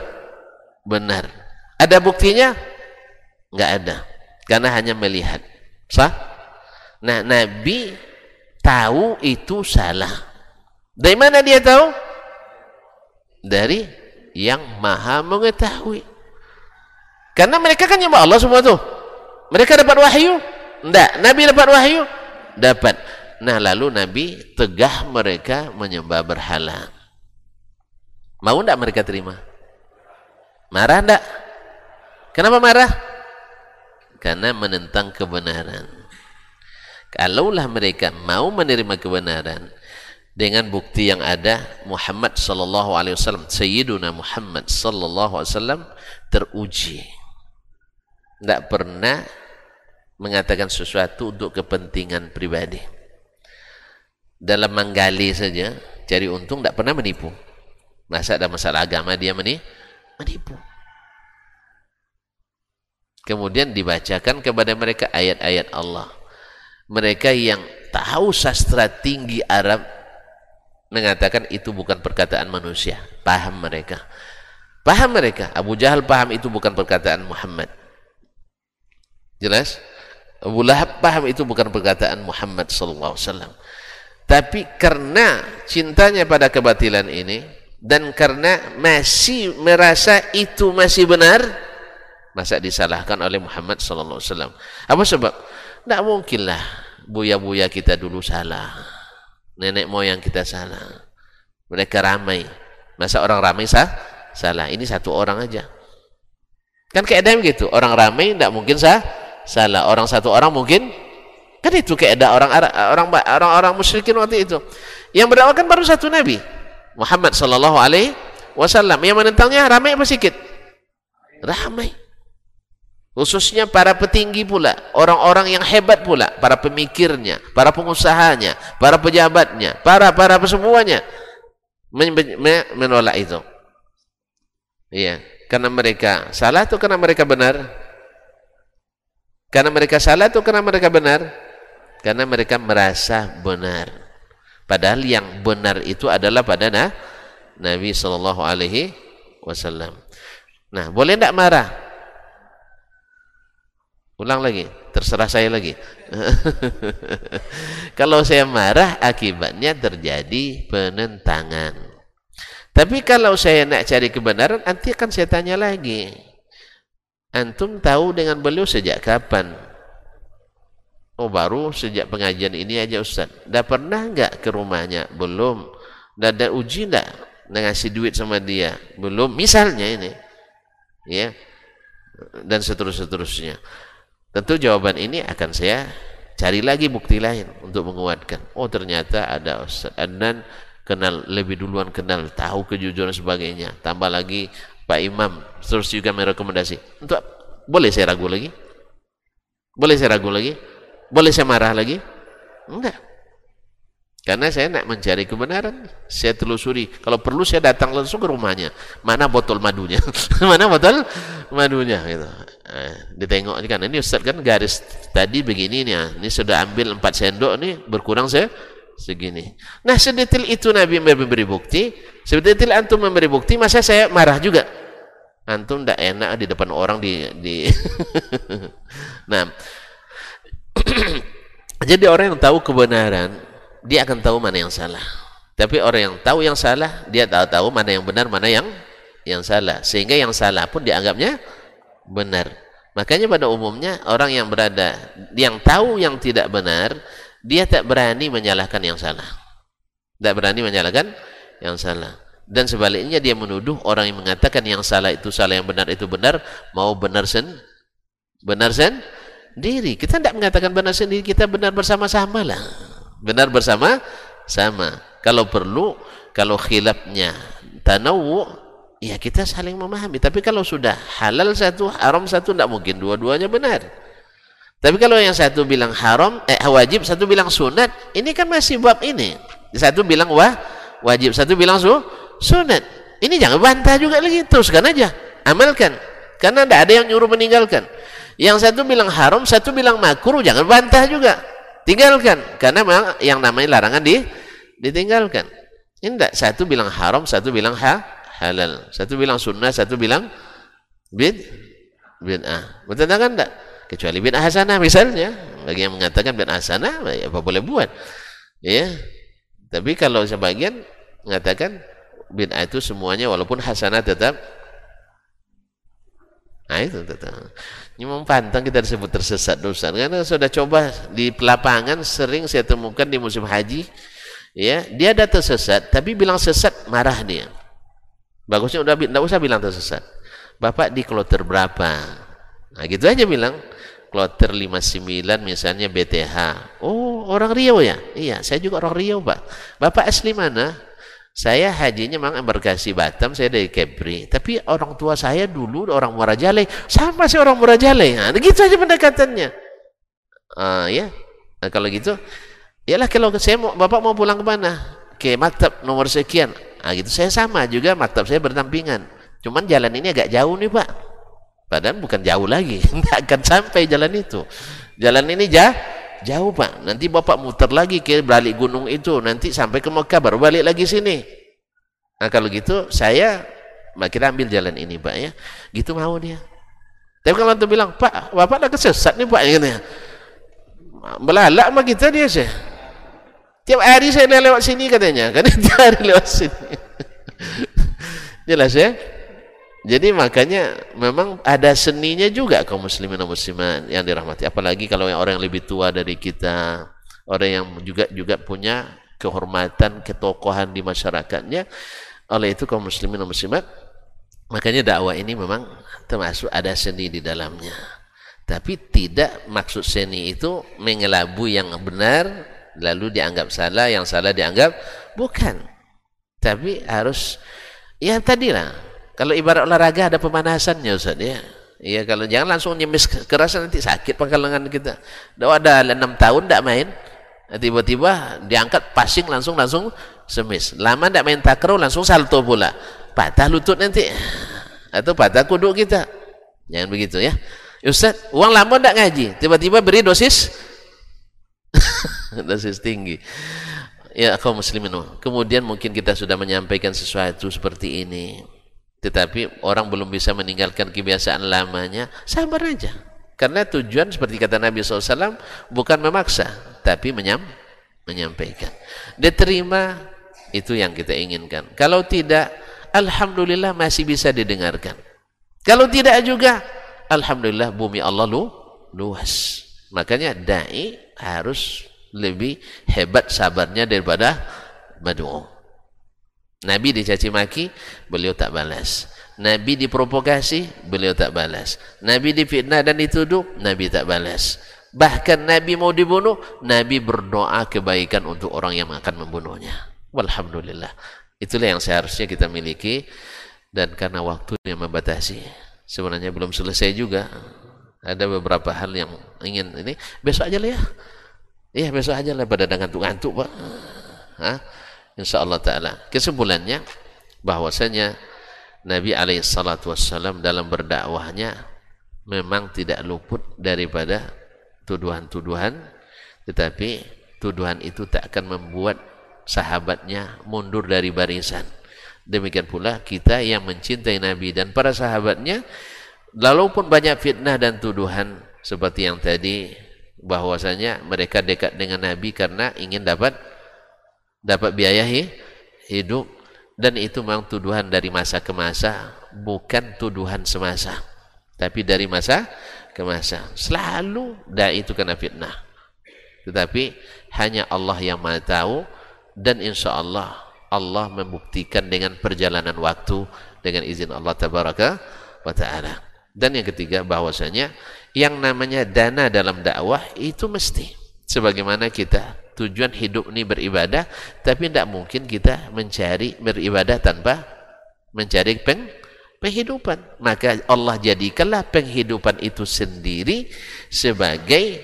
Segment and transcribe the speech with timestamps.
[0.87, 1.27] benar.
[1.75, 2.55] Ada buktinya?
[3.51, 3.95] Enggak ada.
[4.47, 5.43] Karena hanya melihat
[5.89, 6.11] sah?
[7.05, 7.93] Nah nabi
[8.65, 10.11] tahu itu salah.
[10.95, 11.91] Dari mana dia tahu?
[13.45, 13.85] Dari
[14.33, 16.01] yang maha mengetahui.
[17.35, 18.79] Karena mereka kan nyembah Allah semua tuh.
[19.53, 20.39] Mereka dapat wahyu?
[20.81, 22.01] Enggak nabi dapat wahyu?
[22.57, 22.95] Dapat.
[23.43, 24.25] Nah lalu nabi
[24.55, 26.89] tegah mereka menyembah berhala.
[28.41, 29.37] Mau enggak mereka terima?
[30.73, 31.23] Marah enggak
[32.33, 32.89] kenapa marah
[34.25, 35.85] karena menentang kebenaran.
[37.13, 39.69] Kalaulah mereka mau menerima kebenaran
[40.33, 45.81] dengan bukti yang ada Muhammad sallallahu alaihi wasallam Sayyiduna Muhammad sallallahu alaihi wasallam
[46.33, 47.05] teruji.
[48.41, 49.21] Tidak pernah
[50.17, 52.81] mengatakan sesuatu untuk kepentingan pribadi.
[54.41, 55.77] Dalam menggali saja
[56.09, 57.29] cari untung tidak pernah menipu.
[58.09, 60.57] Masa ada masalah agama dia menipu
[63.25, 66.07] kemudian dibacakan kepada mereka ayat-ayat Allah.
[66.85, 67.59] Mereka yang
[67.89, 69.81] tahu sastra tinggi Arab
[70.93, 73.01] mengatakan itu bukan perkataan manusia.
[73.25, 74.05] Paham mereka.
[74.85, 75.49] Paham mereka.
[75.57, 77.67] Abu Jahal paham itu bukan perkataan Muhammad.
[79.41, 79.81] Jelas?
[80.45, 83.49] Abu Lahab paham itu bukan perkataan Muhammad wasallam.
[84.25, 87.45] Tapi karena cintanya pada kebatilan ini
[87.81, 91.41] dan karena masih merasa itu masih benar
[92.35, 94.51] masa disalahkan oleh Muhammad sallallahu alaihi wasallam.
[94.91, 95.33] Apa sebab?
[95.87, 96.61] Tidak mungkinlah
[97.07, 98.75] buya-buya kita dulu salah.
[99.55, 101.07] Nenek moyang kita salah.
[101.71, 102.43] Mereka ramai.
[102.99, 103.87] Masa orang ramai sah
[104.35, 104.67] salah?
[104.67, 105.63] Ini satu orang aja.
[106.91, 108.99] Kan keadaan gitu orang ramai tidak mungkin sah
[109.47, 109.87] salah.
[109.87, 110.91] Orang satu orang mungkin
[111.63, 114.59] kan itu keadaan orang orang orang orang musyrikin waktu itu.
[115.15, 116.35] Yang berdakwakan baru satu nabi
[116.99, 118.11] Muhammad sallallahu alaihi
[118.59, 118.99] wasallam.
[118.99, 120.35] Yang menentangnya ramai apa sedikit
[121.43, 122.04] ramai
[123.15, 130.11] khususnya para petinggi pula orang-orang yang hebat pula para pemikirnya para pengusahanya para pejabatnya para
[130.11, 130.99] para semuanya
[132.75, 133.39] menolak itu.
[134.91, 137.55] Iya karena mereka salah atau karena mereka benar?
[139.47, 141.31] Karena mereka salah atau karena mereka benar?
[142.03, 143.87] Karena mereka merasa benar.
[144.67, 146.67] Padahal yang benar itu adalah pada
[147.55, 148.91] Nabi sallallahu alaihi
[149.45, 149.95] wasallam.
[150.75, 151.84] Nah boleh tidak marah
[154.15, 154.63] Ulang lagi,
[154.95, 155.75] terserah saya lagi.
[157.99, 161.75] kalau saya marah, akibatnya terjadi penentangan.
[162.71, 166.15] Tapi kalau saya nak cari kebenaran, nanti akan saya tanya lagi.
[167.35, 169.51] Antum tahu dengan beliau sejak kapan?
[171.15, 173.31] Oh baru sejak pengajian ini aja Ustaz.
[173.47, 175.07] Dah pernah enggak ke rumahnya?
[175.15, 175.67] Belum.
[176.15, 177.07] Dah ada uji enggak?
[177.51, 178.75] Ngasih duit sama dia?
[178.99, 179.31] Belum.
[179.31, 180.11] Misalnya ini.
[181.07, 181.31] Ya.
[182.43, 183.59] Dan seterus-seterusnya.
[184.35, 185.87] Tentu jawaban ini akan saya
[186.35, 188.43] cari lagi bukti lain untuk menguatkan.
[188.59, 190.43] Oh ternyata ada Ustaz Adnan
[190.83, 193.79] kenal lebih duluan kenal, tahu kejujuran sebagainya.
[193.79, 194.51] Tambah lagi
[194.83, 196.99] Pak Imam terus juga merekomendasi.
[196.99, 197.23] Untuk
[197.63, 198.51] boleh saya ragu lagi?
[199.71, 200.51] Boleh saya ragu lagi?
[201.07, 201.95] Boleh saya marah lagi?
[202.67, 203.14] Enggak.
[204.25, 206.89] Karena saya nak mencari kebenaran, saya telusuri.
[206.89, 208.73] Kalau perlu saya datang langsung ke rumahnya.
[209.05, 210.01] Mana botol madunya?
[210.49, 211.05] Mana botol
[211.53, 212.01] madunya?
[212.01, 212.25] Gitu.
[212.65, 213.85] Eh, ditengok kan.
[213.85, 214.81] Ini Ustaz kan garis
[215.13, 215.93] tadi begini nih.
[215.93, 216.03] Ya.
[216.17, 218.49] Ini sudah ambil empat sendok nih, berkurang saya
[218.97, 219.53] segini.
[219.85, 221.93] Nah, sedetil itu Nabi memberi bukti.
[222.25, 224.65] Sedetil antum memberi bukti, masa saya marah juga?
[225.45, 227.29] Antum tidak enak di depan orang di.
[227.45, 227.55] di
[229.29, 229.45] nah,
[231.93, 233.44] jadi orang yang tahu kebenaran
[233.85, 235.01] dia akan tahu mana yang salah.
[235.55, 238.67] Tapi orang yang tahu yang salah, dia tahu tahu mana yang benar, mana yang
[239.23, 239.79] yang salah.
[239.85, 241.39] Sehingga yang salah pun dianggapnya
[242.03, 242.51] benar.
[242.97, 244.99] Makanya pada umumnya orang yang berada,
[245.37, 246.97] yang tahu yang tidak benar,
[247.39, 249.25] dia tak berani menyalahkan yang salah.
[250.19, 251.15] Tak berani menyalahkan
[251.63, 252.19] yang salah.
[252.45, 256.43] Dan sebaliknya dia menuduh orang yang mengatakan yang salah itu salah, yang benar itu benar,
[256.75, 257.47] mau benar sen,
[258.43, 259.01] benar sen,
[259.57, 259.97] diri.
[259.97, 262.94] Kita tidak mengatakan benar sendiri, kita benar bersama-sama lah
[263.25, 263.97] benar bersama?
[264.45, 265.01] Sama.
[265.25, 265.97] Kalau perlu
[266.37, 267.33] kalau khilafnya
[267.81, 268.45] tanawu
[269.01, 270.21] ya kita saling memahami.
[270.21, 273.81] Tapi kalau sudah halal satu haram satu tidak mungkin dua-duanya benar.
[274.77, 279.01] Tapi kalau yang satu bilang haram eh wajib satu bilang sunat ini kan masih bab
[279.01, 279.33] ini.
[279.73, 280.53] Satu bilang wah
[281.01, 281.89] wajib satu bilang su
[282.37, 282.85] sunat.
[283.17, 285.09] Ini jangan bantah juga lagi teruskan aja.
[285.41, 285.97] Amalkan.
[286.37, 287.81] Karena tidak ada yang nyuruh meninggalkan.
[288.37, 291.54] Yang satu bilang haram satu bilang makruh jangan bantah juga
[291.85, 294.25] tinggalkan karena memang yang namanya larangan di
[294.81, 295.47] ditinggalkan.
[296.01, 296.31] Ini enggak.
[296.35, 298.03] Satu bilang haram satu bilang ha,
[298.41, 298.89] halal.
[298.91, 300.27] Satu bilang sunnah satu bilang
[301.13, 301.39] bid
[302.19, 302.85] bid'ah.
[302.89, 303.51] Bertentangan enggak.
[303.85, 305.31] Kecuali bid'ah hasanah misalnya.
[305.63, 307.89] Bagi yang mengatakan bid'ah hasanah ya apa boleh buat?
[308.59, 308.89] Ya
[309.75, 310.87] tapi kalau sebagian
[311.27, 311.83] mengatakan
[312.31, 314.39] bid'ah itu semuanya walaupun hasanah tetap
[316.65, 317.53] nah itu tetap
[317.95, 323.21] ini pantang kita disebut tersesat dosa karena sudah coba di lapangan sering saya temukan di
[323.21, 323.85] musim haji
[324.55, 327.51] ya dia ada tersesat tapi bilang sesat marah dia.
[328.47, 330.01] Bagusnya udah tidak usah bilang tersesat.
[330.55, 331.91] Bapak di kloter berapa?
[332.73, 333.59] Nah gitu aja bilang.
[334.05, 335.03] Kloter 59
[335.43, 336.37] misalnya BTH
[336.79, 337.99] oh orang Riau ya?
[338.15, 339.43] Iya saya juga orang Riau pak.
[339.75, 340.71] Bapak asli mana
[341.35, 346.63] saya hajinya memang embarkasi Batam saya dari Kepri tapi orang tua saya dulu orang Murajale
[346.87, 349.51] sama sih orang Murajale nah, gitu aja pendekatannya
[350.55, 351.11] uh, ya
[351.59, 352.15] nah, kalau gitu
[352.85, 354.71] Yalah kalau saya mau, bapak mau pulang ke mana?
[355.17, 356.53] Ke maktab nomor sekian.
[356.85, 359.09] Nah gitu saya sama juga maktab saya berdampingan.
[359.41, 360.89] Cuman jalan ini agak jauh nih pak.
[361.65, 364.45] Padahal bukan jauh lagi, nggak akan sampai jalan itu.
[365.01, 365.73] Jalan ini jah,
[366.25, 366.81] jauh pak.
[366.81, 370.89] Nanti bapak muter lagi ke balik gunung itu, nanti sampai ke Mekah baru balik lagi
[370.89, 371.21] sini.
[372.17, 373.45] Nah kalau gitu saya
[374.09, 375.31] kita ambil jalan ini pak ya.
[375.69, 376.41] Gitu mau dia.
[377.25, 379.71] Tapi kalau tuh bilang pak, bapak udah kesesat nih pak, ini.
[381.21, 382.45] Belalak mah kita dia sih.
[383.65, 385.33] Tiap hari saya lewat sini katanya.
[385.33, 386.77] Kan tiap hari lewat sini.
[388.45, 388.93] Jelas ya?
[389.85, 394.49] Jadi makanya memang ada seninya juga kaum muslimin dan muslimat yang dirahmati.
[394.49, 396.89] Apalagi kalau yang orang yang lebih tua dari kita,
[397.29, 401.69] orang yang juga juga punya kehormatan, ketokohan di masyarakatnya.
[402.33, 403.61] Oleh itu kaum muslimin dan muslimat,
[404.49, 405.69] makanya dakwah ini memang
[406.09, 407.77] termasuk ada seni di dalamnya.
[408.45, 412.25] Tapi tidak maksud seni itu mengelabu yang benar
[412.81, 414.73] lalu dianggap salah, yang salah dianggap
[415.13, 415.61] bukan.
[416.41, 417.37] Tapi harus
[418.01, 418.94] ya tadilah.
[419.15, 421.39] Kalau ibarat olahraga ada pemanasannya Ustaz ya.
[421.75, 424.99] Iya kalau jangan langsung nyemis keras nanti sakit pangkalangan kita.
[425.35, 426.87] Dah ada enam tahun tak main,
[427.59, 429.91] tiba-tiba diangkat passing langsung langsung
[430.27, 430.75] semis.
[430.79, 432.71] Lama tak main takraw langsung salto pula.
[433.15, 434.07] Patah lutut nanti.
[434.91, 436.07] Atau patah kuduk kita.
[436.71, 437.35] Jangan begitu ya.
[437.85, 440.49] Ustaz, uang lama tak ngaji, tiba-tiba beri dosis
[442.49, 443.19] dosis tinggi
[444.15, 448.41] ya kaum muslimin kemudian mungkin kita sudah menyampaikan sesuatu seperti ini
[449.03, 452.91] tetapi orang belum bisa meninggalkan kebiasaan lamanya sabar aja.
[453.35, 455.35] Karena tujuan seperti kata Nabi SAW
[455.67, 456.47] bukan memaksa
[456.81, 457.43] tapi menyam,
[458.07, 458.71] menyampaikan.
[459.19, 459.99] Diterima
[460.55, 461.67] itu yang kita inginkan.
[461.75, 462.53] Kalau tidak
[462.95, 464.95] Alhamdulillah masih bisa didengarkan.
[465.67, 466.63] Kalau tidak juga
[467.11, 468.47] Alhamdulillah bumi Allah lu,
[468.95, 469.65] luas.
[469.91, 471.83] Makanya da'i harus
[472.15, 474.39] lebih hebat sabarnya daripada
[475.03, 475.54] mad'u.
[476.65, 477.69] Nabi dicaci maki,
[478.09, 479.05] beliau tak balas.
[479.37, 481.77] Nabi diprovokasi, beliau tak balas.
[482.01, 484.57] Nabi difitnah dan dituduh, Nabi tak balas.
[484.95, 489.91] Bahkan Nabi mau dibunuh, Nabi berdoa kebaikan untuk orang yang akan membunuhnya.
[490.15, 490.89] Walhamdulillah.
[491.35, 493.03] Itulah yang seharusnya kita miliki
[493.75, 495.43] dan karena waktu yang membatasi.
[495.83, 497.27] Sebenarnya belum selesai juga.
[497.99, 499.11] Ada beberapa hal yang
[499.43, 500.79] ingin ini besok aja lah ya.
[501.75, 503.51] Iya besok aja lah pada ngantuk-ngantuk pak.
[504.39, 504.57] Hah?
[505.15, 505.91] Insya Allah Taala.
[506.11, 506.83] Kesimpulannya
[507.39, 508.15] bahwasanya
[508.85, 511.55] Nabi alaihissalatu wassalam dalam berdakwahnya
[512.29, 514.29] memang tidak luput daripada
[514.85, 515.77] tuduhan-tuduhan
[516.45, 517.01] tetapi
[517.41, 519.01] tuduhan itu tak akan membuat
[519.45, 521.65] sahabatnya mundur dari barisan
[522.25, 525.65] demikian pula kita yang mencintai Nabi dan para sahabatnya
[526.33, 529.73] walaupun banyak fitnah dan tuduhan seperti yang tadi
[530.21, 533.37] bahwasanya mereka dekat dengan Nabi karena ingin dapat
[534.45, 535.01] dapat biaya
[535.89, 536.29] hidup.
[536.77, 541.15] Dan itu memang tuduhan dari masa ke masa bukan tuduhan semasa
[541.55, 542.47] tapi dari masa
[542.91, 543.51] ke masa.
[543.55, 545.55] Selalu dah itu kena fitnah.
[546.43, 546.93] Tetapi
[547.41, 548.85] hanya Allah yang maha tahu
[549.33, 550.35] dan insya Allah
[550.69, 553.25] Allah membuktikan dengan perjalanan waktu
[553.63, 554.99] dengan izin Allah tabaraka
[555.41, 556.03] wa ta'ala.
[556.35, 557.71] Dan yang ketiga bahwasanya
[558.11, 560.91] yang namanya dana dalam dakwah itu mesti.
[561.25, 564.07] Sebagaimana kita tujuan hidup ini beribadah
[564.41, 567.43] tapi tidak mungkin kita mencari beribadah tanpa
[568.15, 568.87] mencari peng,
[569.43, 570.23] penghidupan.
[570.23, 573.51] Maka Allah jadikanlah penghidupan itu sendiri
[573.91, 574.81] sebagai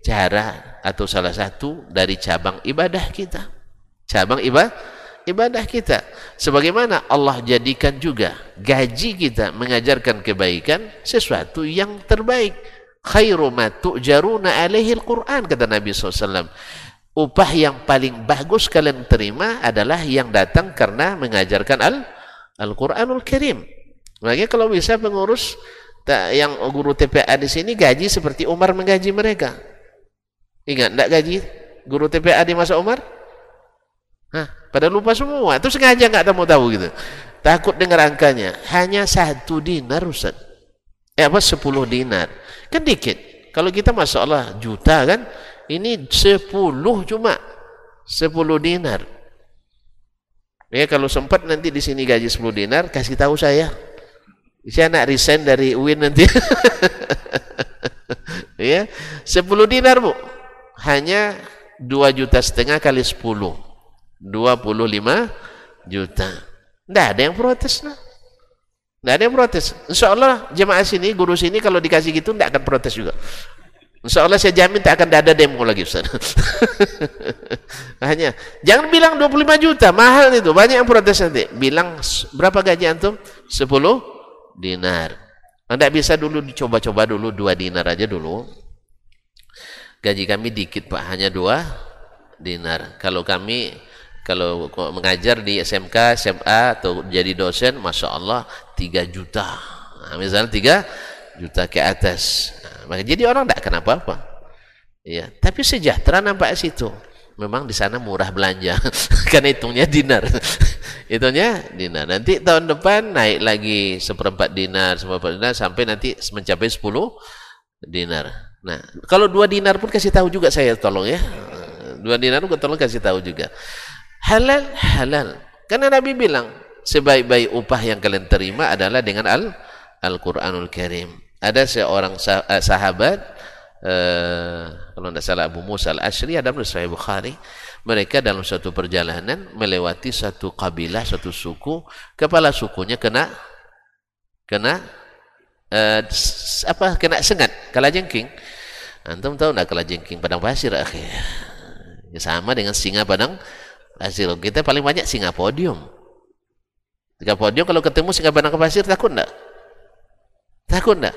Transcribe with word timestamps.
cara 0.00 0.78
atau 0.80 1.04
salah 1.04 1.34
satu 1.34 1.84
dari 1.90 2.14
cabang 2.16 2.62
ibadah 2.62 3.10
kita. 3.10 3.50
Cabang 4.06 4.40
ibadah 4.40 4.96
ibadah 5.28 5.68
kita. 5.68 6.00
Sebagaimana 6.40 7.04
Allah 7.12 7.44
jadikan 7.44 8.00
juga 8.00 8.32
gaji 8.56 9.28
kita 9.28 9.52
mengajarkan 9.52 10.24
kebaikan 10.24 10.88
sesuatu 11.04 11.68
yang 11.68 12.00
terbaik. 12.08 12.56
Khairu 13.04 13.52
ma 13.52 13.68
tu'jaruna 13.68 14.64
alaihi 14.64 14.96
al-Quran 14.96 15.46
kata 15.46 15.68
Nabi 15.68 15.92
SAW 15.94 16.48
upah 17.18 17.50
yang 17.50 17.82
paling 17.82 18.22
bagus 18.22 18.70
kalian 18.70 19.02
terima 19.10 19.58
adalah 19.58 19.98
yang 20.06 20.30
datang 20.30 20.70
karena 20.70 21.18
mengajarkan 21.18 21.78
al 21.82 21.96
Al-Quranul 22.58 23.26
Karim 23.26 23.66
makanya 24.22 24.46
kalau 24.46 24.70
bisa 24.70 24.94
pengurus 24.98 25.58
yang 26.32 26.56
guru 26.72 26.96
TPA 26.96 27.36
di 27.36 27.48
sini 27.50 27.76
gaji 27.76 28.08
seperti 28.08 28.48
Umar 28.48 28.72
menggaji 28.72 29.12
mereka. 29.12 29.52
Ingat 30.64 30.96
tidak 30.96 31.08
gaji 31.12 31.36
guru 31.84 32.06
TPA 32.08 32.40
di 32.44 32.54
masa 32.56 32.80
Umar? 32.80 33.00
Hah, 34.32 34.48
pada 34.72 34.88
lupa 34.88 35.12
semua. 35.12 35.56
Itu 35.56 35.68
sengaja 35.72 36.08
nggak 36.08 36.24
tahu 36.24 36.44
tahu 36.44 36.64
gitu. 36.76 36.88
Takut 37.40 37.76
dengar 37.76 38.04
angkanya. 38.04 38.56
Hanya 38.72 39.04
satu 39.08 39.60
dinar 39.60 40.04
Ustaz. 40.04 40.36
Eh 41.16 41.24
apa? 41.24 41.40
Sepuluh 41.40 41.88
dinar. 41.88 42.28
Kan 42.68 42.84
dikit. 42.84 43.16
Kalau 43.52 43.72
kita 43.72 43.92
masya 43.92 44.24
Allah 44.24 44.44
juta 44.60 45.04
kan. 45.08 45.24
Ini 45.68 46.08
sepuluh 46.08 47.04
cuma. 47.04 47.36
Sepuluh 48.08 48.56
dinar. 48.56 49.04
Ya 50.68 50.84
kalau 50.88 51.08
sempat 51.08 51.44
nanti 51.44 51.68
di 51.68 51.80
sini 51.84 52.08
gaji 52.08 52.28
sepuluh 52.28 52.56
dinar. 52.56 52.88
Kasih 52.88 53.16
tahu 53.16 53.36
saya. 53.36 53.68
Saya 54.68 54.92
nak 54.92 55.08
resign 55.08 55.44
dari 55.44 55.72
UIN 55.72 56.00
nanti. 56.02 56.28
ya, 58.60 58.84
10 59.24 59.48
dinar 59.64 59.96
bu. 59.96 60.12
Hanya 60.84 61.32
2 61.80 61.88
juta 62.12 62.36
setengah 62.42 62.76
kali 62.76 63.00
10. 63.00 63.16
25 63.22 64.20
juta. 65.88 66.28
Tidak 66.84 67.06
ada 67.16 67.20
yang 67.20 67.32
protes 67.32 67.80
nah. 67.80 67.96
Tidak 68.98 69.14
ada 69.14 69.22
yang 69.24 69.32
protes. 69.32 69.72
Insya 69.86 70.10
Allah 70.12 70.50
jemaah 70.52 70.82
sini, 70.82 71.14
guru 71.14 71.38
sini 71.38 71.62
kalau 71.62 71.78
dikasih 71.78 72.10
gitu 72.12 72.34
tidak 72.34 72.50
akan 72.52 72.62
protes 72.66 72.92
juga. 72.92 73.14
Insya 73.98 74.22
Allah 74.22 74.38
saya 74.38 74.54
jamin 74.54 74.78
tak 74.78 75.02
akan 75.02 75.10
ada 75.10 75.34
demo 75.34 75.58
lagi 75.66 75.82
Ustaz. 75.82 76.06
Hanya 78.04 78.30
jangan 78.62 78.86
bilang 78.94 79.18
25 79.18 79.58
juta, 79.58 79.90
mahal 79.90 80.30
itu. 80.30 80.54
Banyak 80.54 80.78
yang 80.78 80.88
protes 80.88 81.18
nanti. 81.18 81.50
Bilang 81.50 81.98
berapa 82.30 82.62
gaji 82.62 82.84
antum? 82.86 83.18
10 83.50 83.66
dinar. 84.58 85.18
Anda 85.68 85.92
bisa 85.92 86.16
dulu 86.16 86.40
dicoba-coba 86.40 87.04
dulu 87.04 87.28
dua 87.34 87.52
dinar 87.52 87.84
aja 87.84 88.08
dulu. 88.08 88.46
Gaji 90.00 90.24
kami 90.24 90.54
dikit 90.54 90.88
Pak, 90.88 91.02
hanya 91.12 91.28
dua 91.28 91.60
dinar. 92.40 92.96
Kalau 92.96 93.20
kami 93.26 93.76
kalau 94.24 94.68
mengajar 94.92 95.40
di 95.40 95.60
SMK, 95.60 96.16
SMA 96.16 96.60
atau 96.76 97.04
jadi 97.08 97.32
dosen, 97.32 97.80
masya 97.80 98.08
Allah 98.12 98.44
tiga 98.76 99.04
juta. 99.04 99.56
Nah, 100.04 100.16
misalnya 100.20 100.52
tiga 100.52 100.76
juta 101.38 101.70
ke 101.70 101.78
atas. 101.78 102.52
Nah, 102.60 102.92
maka 102.92 103.02
jadi 103.06 103.30
orang 103.30 103.46
tidak 103.46 103.62
kenapa 103.62 103.90
apa. 103.96 104.16
Ya, 105.06 105.30
tapi 105.40 105.64
sejahtera 105.64 106.20
nampak 106.20 106.52
situ. 106.58 106.90
Memang 107.38 107.70
di 107.70 107.72
sana 107.72 108.02
murah 108.02 108.34
belanja. 108.34 108.76
Karena 109.30 109.54
hitungnya 109.54 109.86
dinar. 109.86 110.26
Hitungnya 111.12 111.64
dinar. 111.72 112.04
Nanti 112.04 112.42
tahun 112.42 112.68
depan 112.68 113.14
naik 113.14 113.38
lagi 113.40 113.80
seperempat 113.96 114.52
dinar 114.52 115.00
seperempat 115.00 115.40
dinar 115.40 115.54
sampai 115.56 115.88
nanti 115.88 116.12
mencapai 116.12 116.68
10 116.68 116.84
dinar. 117.88 118.28
Nah 118.60 118.82
kalau 119.08 119.24
dua 119.24 119.48
dinar 119.48 119.80
pun 119.80 119.88
kasih 119.88 120.12
tahu 120.12 120.28
juga 120.28 120.52
saya 120.52 120.76
tolong 120.76 121.08
ya. 121.08 121.16
Dua 122.04 122.20
dinar 122.20 122.44
pun 122.44 122.60
tolong 122.60 122.76
kasih 122.76 123.00
tahu 123.00 123.24
juga. 123.24 123.48
Halal 124.28 124.68
halal. 124.76 125.40
Karena 125.64 125.88
Nabi 125.88 126.12
bilang 126.12 126.52
sebaik-baik 126.84 127.56
upah 127.56 127.80
yang 127.80 128.04
kalian 128.04 128.28
terima 128.28 128.68
adalah 128.68 129.00
dengan 129.00 129.24
al 129.24 129.56
Al-Quranul 130.04 130.68
Karim 130.68 131.27
ada 131.38 131.62
seorang 131.66 132.18
eh, 132.18 132.62
sahabat 132.62 133.38
Uh, 133.78 134.74
kalau 134.98 135.14
tidak 135.14 135.22
salah 135.22 135.46
Abu 135.46 135.62
Musa 135.62 135.94
al-Ashri 135.94 136.34
ada 136.34 136.50
menurut 136.50 136.66
Sahih 136.66 136.90
Bukhari. 136.90 137.30
Mereka 137.86 138.18
dalam 138.18 138.42
suatu 138.42 138.74
perjalanan 138.74 139.54
melewati 139.54 140.10
satu 140.10 140.50
kabilah 140.50 141.06
satu 141.06 141.30
suku. 141.30 141.86
Kepala 142.18 142.50
sukunya 142.50 142.98
kena 142.98 143.30
kena 144.50 144.82
uh, 145.70 146.02
apa 146.66 146.98
kena 146.98 147.22
sengat 147.22 147.54
kala 147.70 147.94
jengking 147.94 148.26
antum 149.06 149.38
tahu 149.38 149.54
tidak 149.54 149.66
kala 149.70 149.82
jengking 149.86 150.18
padang 150.18 150.42
pasir 150.42 150.74
akhir 150.74 151.06
ya, 152.10 152.18
sama 152.18 152.58
dengan 152.58 152.74
singa 152.74 153.06
padang 153.06 153.38
pasir. 153.94 154.26
Kita 154.42 154.66
paling 154.66 154.82
banyak 154.82 155.06
singa 155.06 155.30
podium. 155.30 155.86
Jika 157.22 157.38
podium 157.38 157.62
kalau 157.62 157.78
ketemu 157.78 158.10
singa 158.10 158.34
padang 158.34 158.58
pasir 158.58 158.82
takut 158.82 159.14
tidak 159.14 159.30
takut 160.68 161.00
tidak 161.00 161.16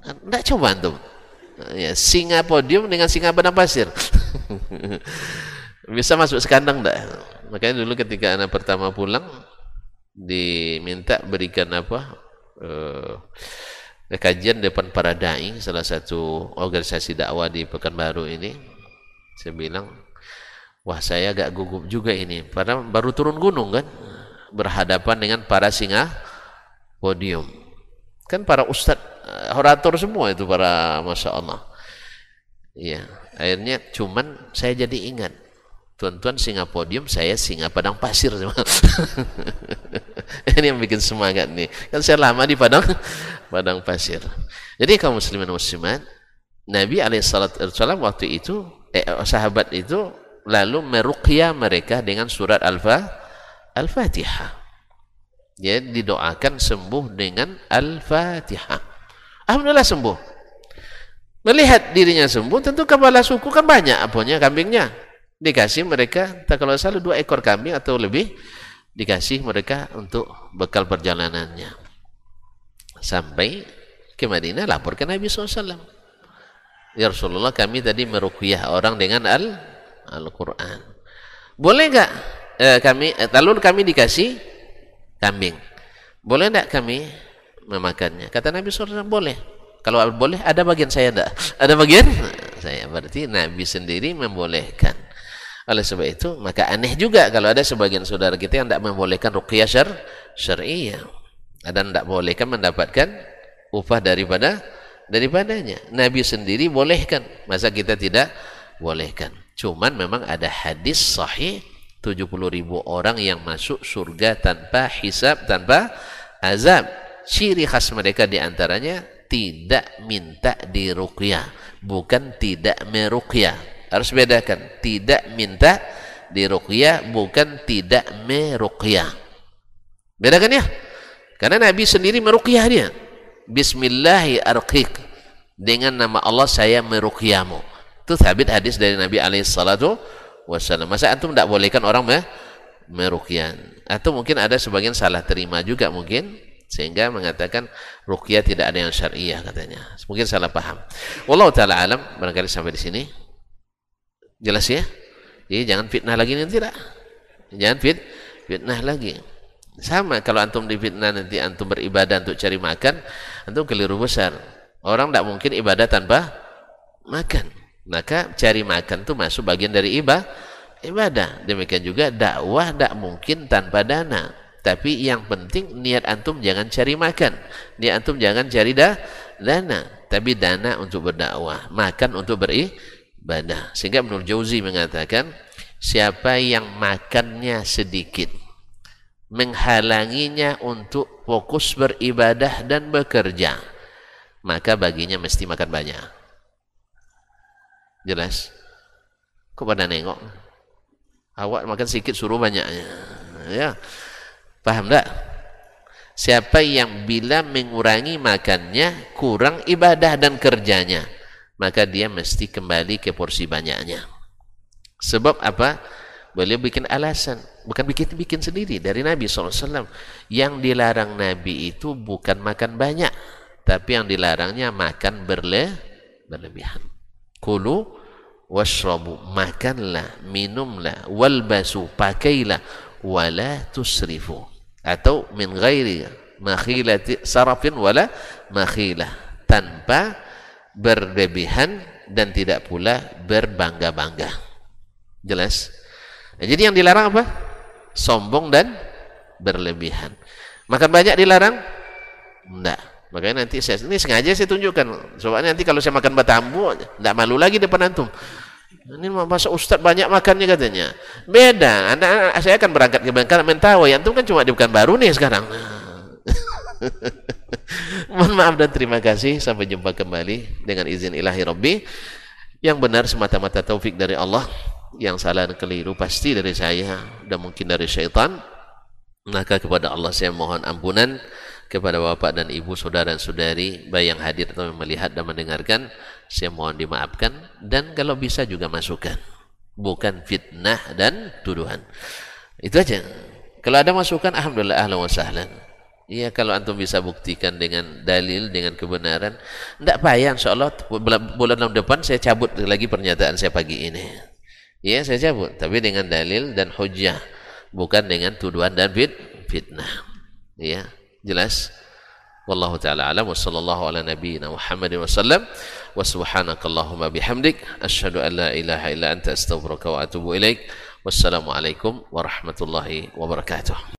tidak 0.00 0.42
coba 0.46 0.66
antum. 0.72 0.96
Ya, 1.76 1.92
singa 1.92 2.40
podium 2.40 2.88
dengan 2.88 3.10
singa 3.10 3.36
padang 3.36 3.52
pasir. 3.52 3.90
Bisa 5.96 6.16
masuk 6.16 6.40
sekandang 6.40 6.80
enggak? 6.80 6.96
Makanya 7.52 7.84
dulu 7.84 7.92
ketika 7.98 8.38
anak 8.38 8.48
pertama 8.48 8.88
pulang 8.94 9.26
diminta 10.16 11.20
berikan 11.26 11.68
apa? 11.74 12.16
Uh, 12.60 13.20
kajian 14.08 14.58
depan 14.58 14.90
para 14.90 15.14
dai 15.14 15.60
salah 15.62 15.86
satu 15.86 16.50
organisasi 16.58 17.14
dakwah 17.14 17.46
di 17.46 17.64
Pekanbaru 17.64 18.26
ini 18.28 18.52
saya 19.38 19.56
bilang 19.56 19.88
wah 20.84 21.00
saya 21.00 21.32
agak 21.32 21.48
gugup 21.54 21.88
juga 21.88 22.12
ini 22.12 22.44
padahal 22.44 22.84
baru 22.84 23.16
turun 23.16 23.40
gunung 23.40 23.72
kan 23.72 23.86
berhadapan 24.52 25.16
dengan 25.16 25.40
para 25.48 25.72
singa 25.72 26.10
podium. 27.00 27.48
Kan 28.28 28.46
para 28.46 28.62
ustadz 28.68 29.02
uh, 29.26 29.58
orator 29.58 29.96
semua 29.98 30.30
itu 30.30 30.46
para 30.46 31.02
masya 31.02 31.34
Allah. 31.34 31.66
Ya 32.76 33.02
akhirnya 33.34 33.80
cuman 33.90 34.52
saya 34.54 34.86
jadi 34.86 35.10
ingat. 35.10 35.32
Tuan-tuan 36.00 36.40
singa 36.40 36.64
podium 36.64 37.04
saya 37.04 37.36
singa 37.36 37.68
padang 37.68 37.92
pasir 38.00 38.32
ini 40.48 40.72
yang 40.72 40.80
bikin 40.80 40.96
semangat 40.96 41.52
nih. 41.52 41.68
Kan 41.92 42.00
saya 42.00 42.16
lama 42.16 42.40
di 42.48 42.56
padang 42.56 42.80
padang 43.52 43.84
pasir. 43.84 44.24
Jadi 44.80 44.96
kaum 44.96 45.20
muslimin 45.20 45.52
muslimat 45.52 46.00
Nabi 46.64 47.04
alaihissalam 47.04 48.00
waktu 48.00 48.32
itu 48.40 48.64
eh, 48.96 49.04
sahabat 49.28 49.76
itu 49.76 50.08
lalu 50.48 50.80
meruqyah 50.80 51.52
mereka 51.52 52.00
dengan 52.00 52.32
surat 52.32 52.64
Al-Fatihah 53.76 54.59
ya 55.60 55.76
didoakan 55.78 56.56
sembuh 56.56 57.04
dengan 57.12 57.52
Al-Fatihah. 57.68 58.80
Alhamdulillah 59.44 59.84
sembuh. 59.84 60.16
Melihat 61.44 61.92
dirinya 61.92 62.24
sembuh, 62.24 62.60
tentu 62.64 62.84
kepala 62.88 63.20
suku 63.20 63.48
kan 63.52 63.64
banyak 63.64 63.96
apanya 63.96 64.40
kambingnya. 64.40 64.88
Dikasih 65.40 65.88
mereka, 65.88 66.44
tak 66.44 66.60
kalau 66.60 66.76
salah 66.76 67.00
dua 67.00 67.16
ekor 67.16 67.40
kambing 67.40 67.72
atau 67.72 67.96
lebih, 67.96 68.36
dikasih 68.92 69.40
mereka 69.40 69.88
untuk 69.96 70.28
bekal 70.52 70.84
perjalanannya. 70.84 71.72
Sampai 73.00 73.64
ke 74.20 74.28
Madinah 74.28 74.68
lapor 74.68 74.92
ke 74.92 75.08
Nabi 75.08 75.32
SAW. 75.32 75.80
Ya 76.92 77.08
Rasulullah 77.08 77.56
kami 77.56 77.80
tadi 77.80 78.04
meruqyah 78.04 78.68
orang 78.68 79.00
dengan 79.00 79.24
Al-Quran. 79.24 80.78
Boleh 81.56 81.88
enggak 81.88 82.10
eh, 82.60 82.78
kami, 82.84 83.16
eh, 83.16 83.28
lalu 83.32 83.56
kami 83.64 83.80
dikasih 83.88 84.36
kambing. 85.20 85.54
Boleh 86.24 86.48
tidak 86.48 86.72
kami 86.72 87.06
memakannya? 87.68 88.32
Kata 88.32 88.50
Nabi 88.50 88.72
SAW, 88.72 89.06
boleh. 89.06 89.36
Kalau 89.80 90.00
boleh, 90.12 90.40
ada 90.44 90.60
bagian 90.60 90.92
saya 90.92 91.08
tidak? 91.08 91.32
Ada 91.62 91.72
bagian 91.72 92.04
saya. 92.60 92.84
Berarti 92.84 93.24
Nabi 93.24 93.64
sendiri 93.64 94.12
membolehkan. 94.12 94.92
Oleh 95.64 95.80
sebab 95.86 96.04
itu, 96.04 96.36
maka 96.36 96.66
aneh 96.66 96.98
juga 96.98 97.30
kalau 97.30 97.46
ada 97.46 97.62
sebagian 97.62 98.02
saudara 98.02 98.34
kita 98.34 98.58
yang 98.58 98.66
tidak 98.66 98.82
membolehkan 98.90 99.30
ruqyah 99.30 99.68
syar, 99.70 99.88
syariah. 100.34 100.98
Dan 101.62 101.94
tidak 101.94 102.10
bolehkan 102.10 102.50
mendapatkan 102.50 103.08
upah 103.70 104.00
daripada 104.02 104.58
daripadanya. 105.08 105.78
Nabi 105.94 106.26
sendiri 106.26 106.66
bolehkan. 106.66 107.22
Masa 107.46 107.70
kita 107.70 107.94
tidak 107.94 108.34
bolehkan. 108.82 109.30
Cuman 109.54 109.94
memang 109.94 110.24
ada 110.24 110.48
hadis 110.48 110.98
sahih 110.98 111.62
70 112.00 112.26
ribu 112.48 112.80
orang 112.88 113.20
yang 113.20 113.44
masuk 113.44 113.84
surga 113.84 114.40
tanpa 114.40 114.88
hisab, 114.88 115.44
tanpa 115.44 115.92
azab. 116.40 116.88
Ciri 117.28 117.68
khas 117.68 117.92
mereka 117.92 118.24
di 118.24 118.40
antaranya 118.40 119.04
tidak 119.28 120.02
minta 120.08 120.56
diruqyah, 120.56 121.78
bukan 121.84 122.34
tidak 122.40 122.80
meruqyah. 122.88 123.86
Harus 123.92 124.10
bedakan, 124.16 124.80
tidak 124.80 125.28
minta 125.36 125.78
diruqyah, 126.32 127.12
bukan 127.12 127.62
tidak 127.68 128.08
meruqyah. 128.24 129.12
Bedakan 130.16 130.58
ya? 130.58 130.64
Karena 131.36 131.70
Nabi 131.70 131.84
sendiri 131.84 132.18
meruqyah 132.18 132.64
dia. 132.66 132.88
Bismillahi 133.44 134.40
arqiq. 134.40 134.90
Dengan 135.60 135.92
nama 135.92 136.24
Allah 136.24 136.48
saya 136.48 136.80
meruqyahmu. 136.80 137.60
Itu 138.08 138.16
sabit 138.16 138.48
hadis 138.48 138.80
dari 138.80 138.96
Nabi 138.96 139.20
alaihi 139.20 139.44
salatu 139.44 140.00
wasallam. 140.46 140.88
Masa 140.88 141.12
antum 141.12 141.32
tidak 141.34 141.50
bolehkan 141.50 141.82
orang 141.84 142.06
me 142.06 142.18
meruqyah? 142.90 143.56
Atau 143.90 144.14
mungkin 144.14 144.38
ada 144.38 144.56
sebagian 144.56 144.94
salah 144.94 145.24
terima 145.26 145.60
juga 145.66 145.90
mungkin 145.90 146.38
sehingga 146.70 147.10
mengatakan 147.10 147.66
ruqyah 148.06 148.46
tidak 148.46 148.70
ada 148.70 148.78
yang 148.86 148.92
syariah 148.94 149.42
katanya. 149.42 149.82
Mungkin 150.06 150.24
salah 150.24 150.48
paham. 150.54 150.78
Wallahu 151.26 151.50
taala 151.50 151.82
alam 151.82 152.00
barangkali 152.22 152.46
sampai 152.46 152.72
di 152.72 152.80
sini. 152.80 153.02
Jelas 154.40 154.64
ya? 154.70 154.86
Jadi 155.50 155.66
jangan 155.66 155.90
fitnah 155.90 156.14
lagi 156.14 156.38
nanti 156.38 156.62
tidak. 156.62 156.74
Jangan 157.50 157.78
fit 157.82 157.98
fitnah 158.46 158.78
lagi. 158.80 159.18
Sama 159.82 160.22
kalau 160.22 160.42
antum 160.42 160.70
difitnah 160.70 161.10
nanti 161.10 161.42
antum 161.42 161.66
beribadah 161.66 162.22
untuk 162.22 162.38
cari 162.38 162.58
makan, 162.58 163.02
antum 163.50 163.66
keliru 163.66 163.98
besar. 163.98 164.30
Orang 164.80 165.10
tidak 165.10 165.26
mungkin 165.26 165.50
ibadah 165.58 165.90
tanpa 165.90 166.30
makan. 167.04 167.59
Maka 167.88 168.32
cari 168.36 168.60
makan 168.60 169.06
itu 169.08 169.12
masuk 169.16 169.48
bagian 169.48 169.72
dari 169.72 169.96
ibadah. 170.00 170.26
Ibadah. 170.80 171.44
Demikian 171.44 171.84
juga 171.84 172.08
dakwah 172.08 172.72
tidak 172.72 172.92
mungkin 172.96 173.44
tanpa 173.48 173.84
dana. 173.84 174.32
Tapi 174.60 175.00
yang 175.00 175.24
penting 175.24 175.80
niat 175.80 176.04
antum 176.04 176.40
jangan 176.40 176.68
cari 176.68 176.96
makan. 176.96 177.32
Niat 177.80 177.92
antum 178.04 178.16
jangan 178.20 178.48
cari 178.48 178.72
dah, 178.76 178.96
dana. 179.40 179.88
Tapi 180.08 180.36
dana 180.36 180.76
untuk 180.80 181.08
berdakwah. 181.12 181.72
Makan 181.72 182.16
untuk 182.16 182.44
beribadah. 182.44 183.72
Sehingga 183.72 184.04
menurut 184.04 184.28
Jauzi 184.28 184.60
mengatakan, 184.60 185.32
siapa 185.80 186.36
yang 186.36 186.76
makannya 186.76 187.64
sedikit, 187.64 188.28
menghalanginya 189.32 190.60
untuk 190.60 191.24
fokus 191.24 191.72
beribadah 191.72 192.66
dan 192.68 192.92
bekerja, 192.92 193.56
maka 194.44 194.76
baginya 194.76 195.16
mesti 195.16 195.48
makan 195.48 195.70
banyak. 195.72 196.19
Jelas? 198.04 198.52
Kok 199.56 199.68
pada 199.68 199.84
nengok? 199.84 200.16
Awak 201.36 201.68
makan 201.68 201.86
sedikit 201.88 202.16
suruh 202.16 202.40
banyaknya. 202.40 202.84
Ya. 203.48 203.76
Paham 204.60 204.92
tak? 204.92 205.08
Siapa 206.20 206.60
yang 206.60 207.08
bila 207.08 207.40
mengurangi 207.40 208.20
makannya, 208.20 209.16
kurang 209.16 209.64
ibadah 209.64 210.20
dan 210.20 210.36
kerjanya, 210.36 211.08
maka 211.56 211.88
dia 211.88 212.12
mesti 212.12 212.44
kembali 212.44 213.00
ke 213.00 213.16
porsi 213.16 213.48
banyaknya. 213.48 214.04
Sebab 215.00 215.40
apa? 215.40 215.80
Beliau 216.36 216.60
bikin 216.60 216.84
alasan, 216.92 217.40
bukan 217.64 217.88
bikin-bikin 217.88 218.44
sendiri 218.44 218.76
dari 218.78 219.00
Nabi 219.00 219.26
SAW. 219.26 219.88
Yang 220.28 220.52
dilarang 220.60 221.16
Nabi 221.16 221.72
itu 221.72 221.96
bukan 221.96 222.36
makan 222.36 222.76
banyak, 222.76 223.10
tapi 223.64 223.96
yang 223.96 224.04
dilarangnya 224.04 224.68
makan 224.70 225.24
berle 225.24 225.72
berlebihan. 226.28 226.89
Kulu 227.40 227.88
washrabu, 228.52 229.16
makanlah, 229.32 230.20
minumlah, 230.28 231.08
walbasu, 231.08 231.88
pakailah, 231.96 232.60
wala 233.00 233.64
tusrifu. 233.72 234.44
Atau 234.84 235.28
min 235.32 235.56
ghairi 235.56 236.04
makhilati 236.40 237.24
sarafin 237.24 237.76
wala 237.76 238.12
makhilah. 238.52 239.42
Tanpa 239.48 240.14
berlebihan 240.76 241.80
dan 242.06 242.30
tidak 242.30 242.68
pula 242.68 243.02
berbangga-bangga. 243.26 244.30
Jelas? 245.24 245.74
Nah, 246.38 246.46
jadi 246.46 246.70
yang 246.70 246.76
dilarang 246.76 247.10
apa? 247.10 247.24
Sombong 247.96 248.52
dan 248.54 248.72
berlebihan. 249.42 250.14
Makan 250.70 250.90
banyak 250.92 251.18
dilarang? 251.18 251.58
Enggak 252.46 252.89
makanya 253.10 253.46
nanti 253.46 253.58
saya 253.58 253.82
ini 253.82 253.98
sengaja 253.98 254.30
saya 254.34 254.46
tunjukkan 254.46 255.18
soalnya 255.18 255.54
nanti 255.54 255.66
kalau 255.66 255.82
saya 255.82 255.94
makan 255.94 256.14
batambu 256.14 256.74
enggak 256.98 257.14
malu 257.14 257.38
lagi 257.38 257.58
depan 257.58 257.90
antum 257.90 258.06
ini 258.90 259.06
masa 259.06 259.46
Ustaz 259.54 259.78
banyak 259.78 260.10
makannya 260.10 260.50
katanya. 260.50 260.90
Beda. 261.28 261.94
Anda, 261.94 262.34
saya 262.42 262.58
akan 262.58 262.70
berangkat 262.74 263.06
ke 263.06 263.12
Bangka 263.14 263.38
Mentawai. 263.46 263.94
Antum 263.94 264.16
kan 264.16 264.26
cuma 264.26 264.42
di 264.42 264.50
baru 264.50 264.98
nih 264.98 265.14
sekarang. 265.14 265.46
Mohon 268.14 268.34
maaf 268.34 268.54
dan 268.58 268.70
terima 268.74 268.98
kasih. 268.98 269.38
Sampai 269.38 269.70
jumpa 269.70 269.94
kembali 269.94 270.66
dengan 270.66 270.90
izin 270.90 271.14
ilahi 271.14 271.42
Rabbi. 271.46 271.74
Yang 272.64 272.76
benar 272.82 273.04
semata-mata 273.06 273.62
taufik 273.62 273.94
dari 273.94 274.18
Allah. 274.18 274.42
Yang 274.98 275.22
salah 275.22 275.46
dan 275.46 275.54
keliru 275.54 275.94
pasti 275.94 276.34
dari 276.34 276.50
saya 276.50 276.98
dan 277.30 277.38
mungkin 277.38 277.70
dari 277.70 277.86
syaitan. 277.86 278.42
Maka 279.30 279.62
kepada 279.62 279.94
Allah 279.94 280.10
saya 280.10 280.34
mohon 280.34 280.66
ampunan 280.66 281.22
kepada 281.70 282.02
bapak 282.02 282.34
dan 282.34 282.50
ibu, 282.50 282.74
saudara 282.74 283.14
dan 283.14 283.22
saudari, 283.22 283.86
baik 283.86 284.06
yang 284.10 284.20
hadir 284.20 284.50
atau 284.50 284.74
yang 284.74 284.78
melihat 284.82 285.14
dan 285.14 285.22
mendengarkan, 285.22 285.86
saya 286.26 286.50
mohon 286.50 286.74
dimaafkan 286.74 287.30
dan 287.62 287.94
kalau 287.94 288.18
bisa 288.18 288.42
juga 288.42 288.66
masukkan. 288.66 289.14
Bukan 289.78 290.26
fitnah 290.26 290.82
dan 290.98 291.30
tuduhan. 291.46 291.86
Itu 292.58 292.82
aja. 292.82 293.00
Kalau 293.62 293.78
ada 293.78 293.94
masukan, 293.94 294.34
Alhamdulillah, 294.34 294.82
ahlan 294.82 294.98
wa 294.98 295.08
sahlan. 295.08 295.48
Iya, 296.10 296.34
kalau 296.34 296.50
antum 296.50 296.74
bisa 296.74 296.98
buktikan 296.98 297.54
dengan 297.54 298.02
dalil, 298.02 298.50
dengan 298.50 298.74
kebenaran, 298.74 299.38
tidak 299.78 300.02
payah, 300.02 300.34
insyaAllah 300.34 300.74
bulan, 300.90 301.38
bulan 301.38 301.70
depan 301.70 302.02
saya 302.02 302.18
cabut 302.18 302.50
lagi 302.58 302.90
pernyataan 302.90 303.38
saya 303.38 303.54
pagi 303.54 303.86
ini. 303.86 304.02
Iya, 304.82 305.06
saya 305.06 305.30
cabut. 305.30 305.54
Tapi 305.54 305.78
dengan 305.78 306.10
dalil 306.10 306.50
dan 306.58 306.74
hujah. 306.74 307.20
Bukan 307.70 308.10
dengan 308.10 308.34
tuduhan 308.34 308.74
dan 308.74 308.90
fit, 308.90 309.14
fitnah. 309.46 310.02
Iya. 310.58 310.99
Jelas? 311.24 311.72
Wallahu 312.44 312.76
taala 312.82 313.08
alam. 313.08 313.30
Wa 313.30 313.36
sallallahu 313.38 313.88
ala 313.88 314.04
nabiyyina 314.04 314.52
Muhammadin 314.52 315.00
wasallam 315.00 315.46
wa 315.94 316.02
subhanakallahumma 316.02 317.08
bihamdik. 317.08 317.56
Asyhadu 317.80 318.20
an 318.20 318.36
la 318.36 318.48
ilaha 318.52 318.92
illa 318.92 319.14
anta 319.14 319.32
astaghfiruka 319.32 319.88
wa 319.88 320.04
atubu 320.04 320.36
ilaik. 320.36 320.68
Wassalamu 321.00 321.48
alaikum 321.48 322.04
warahmatullahi 322.12 323.08
wabarakatuh 323.16 323.80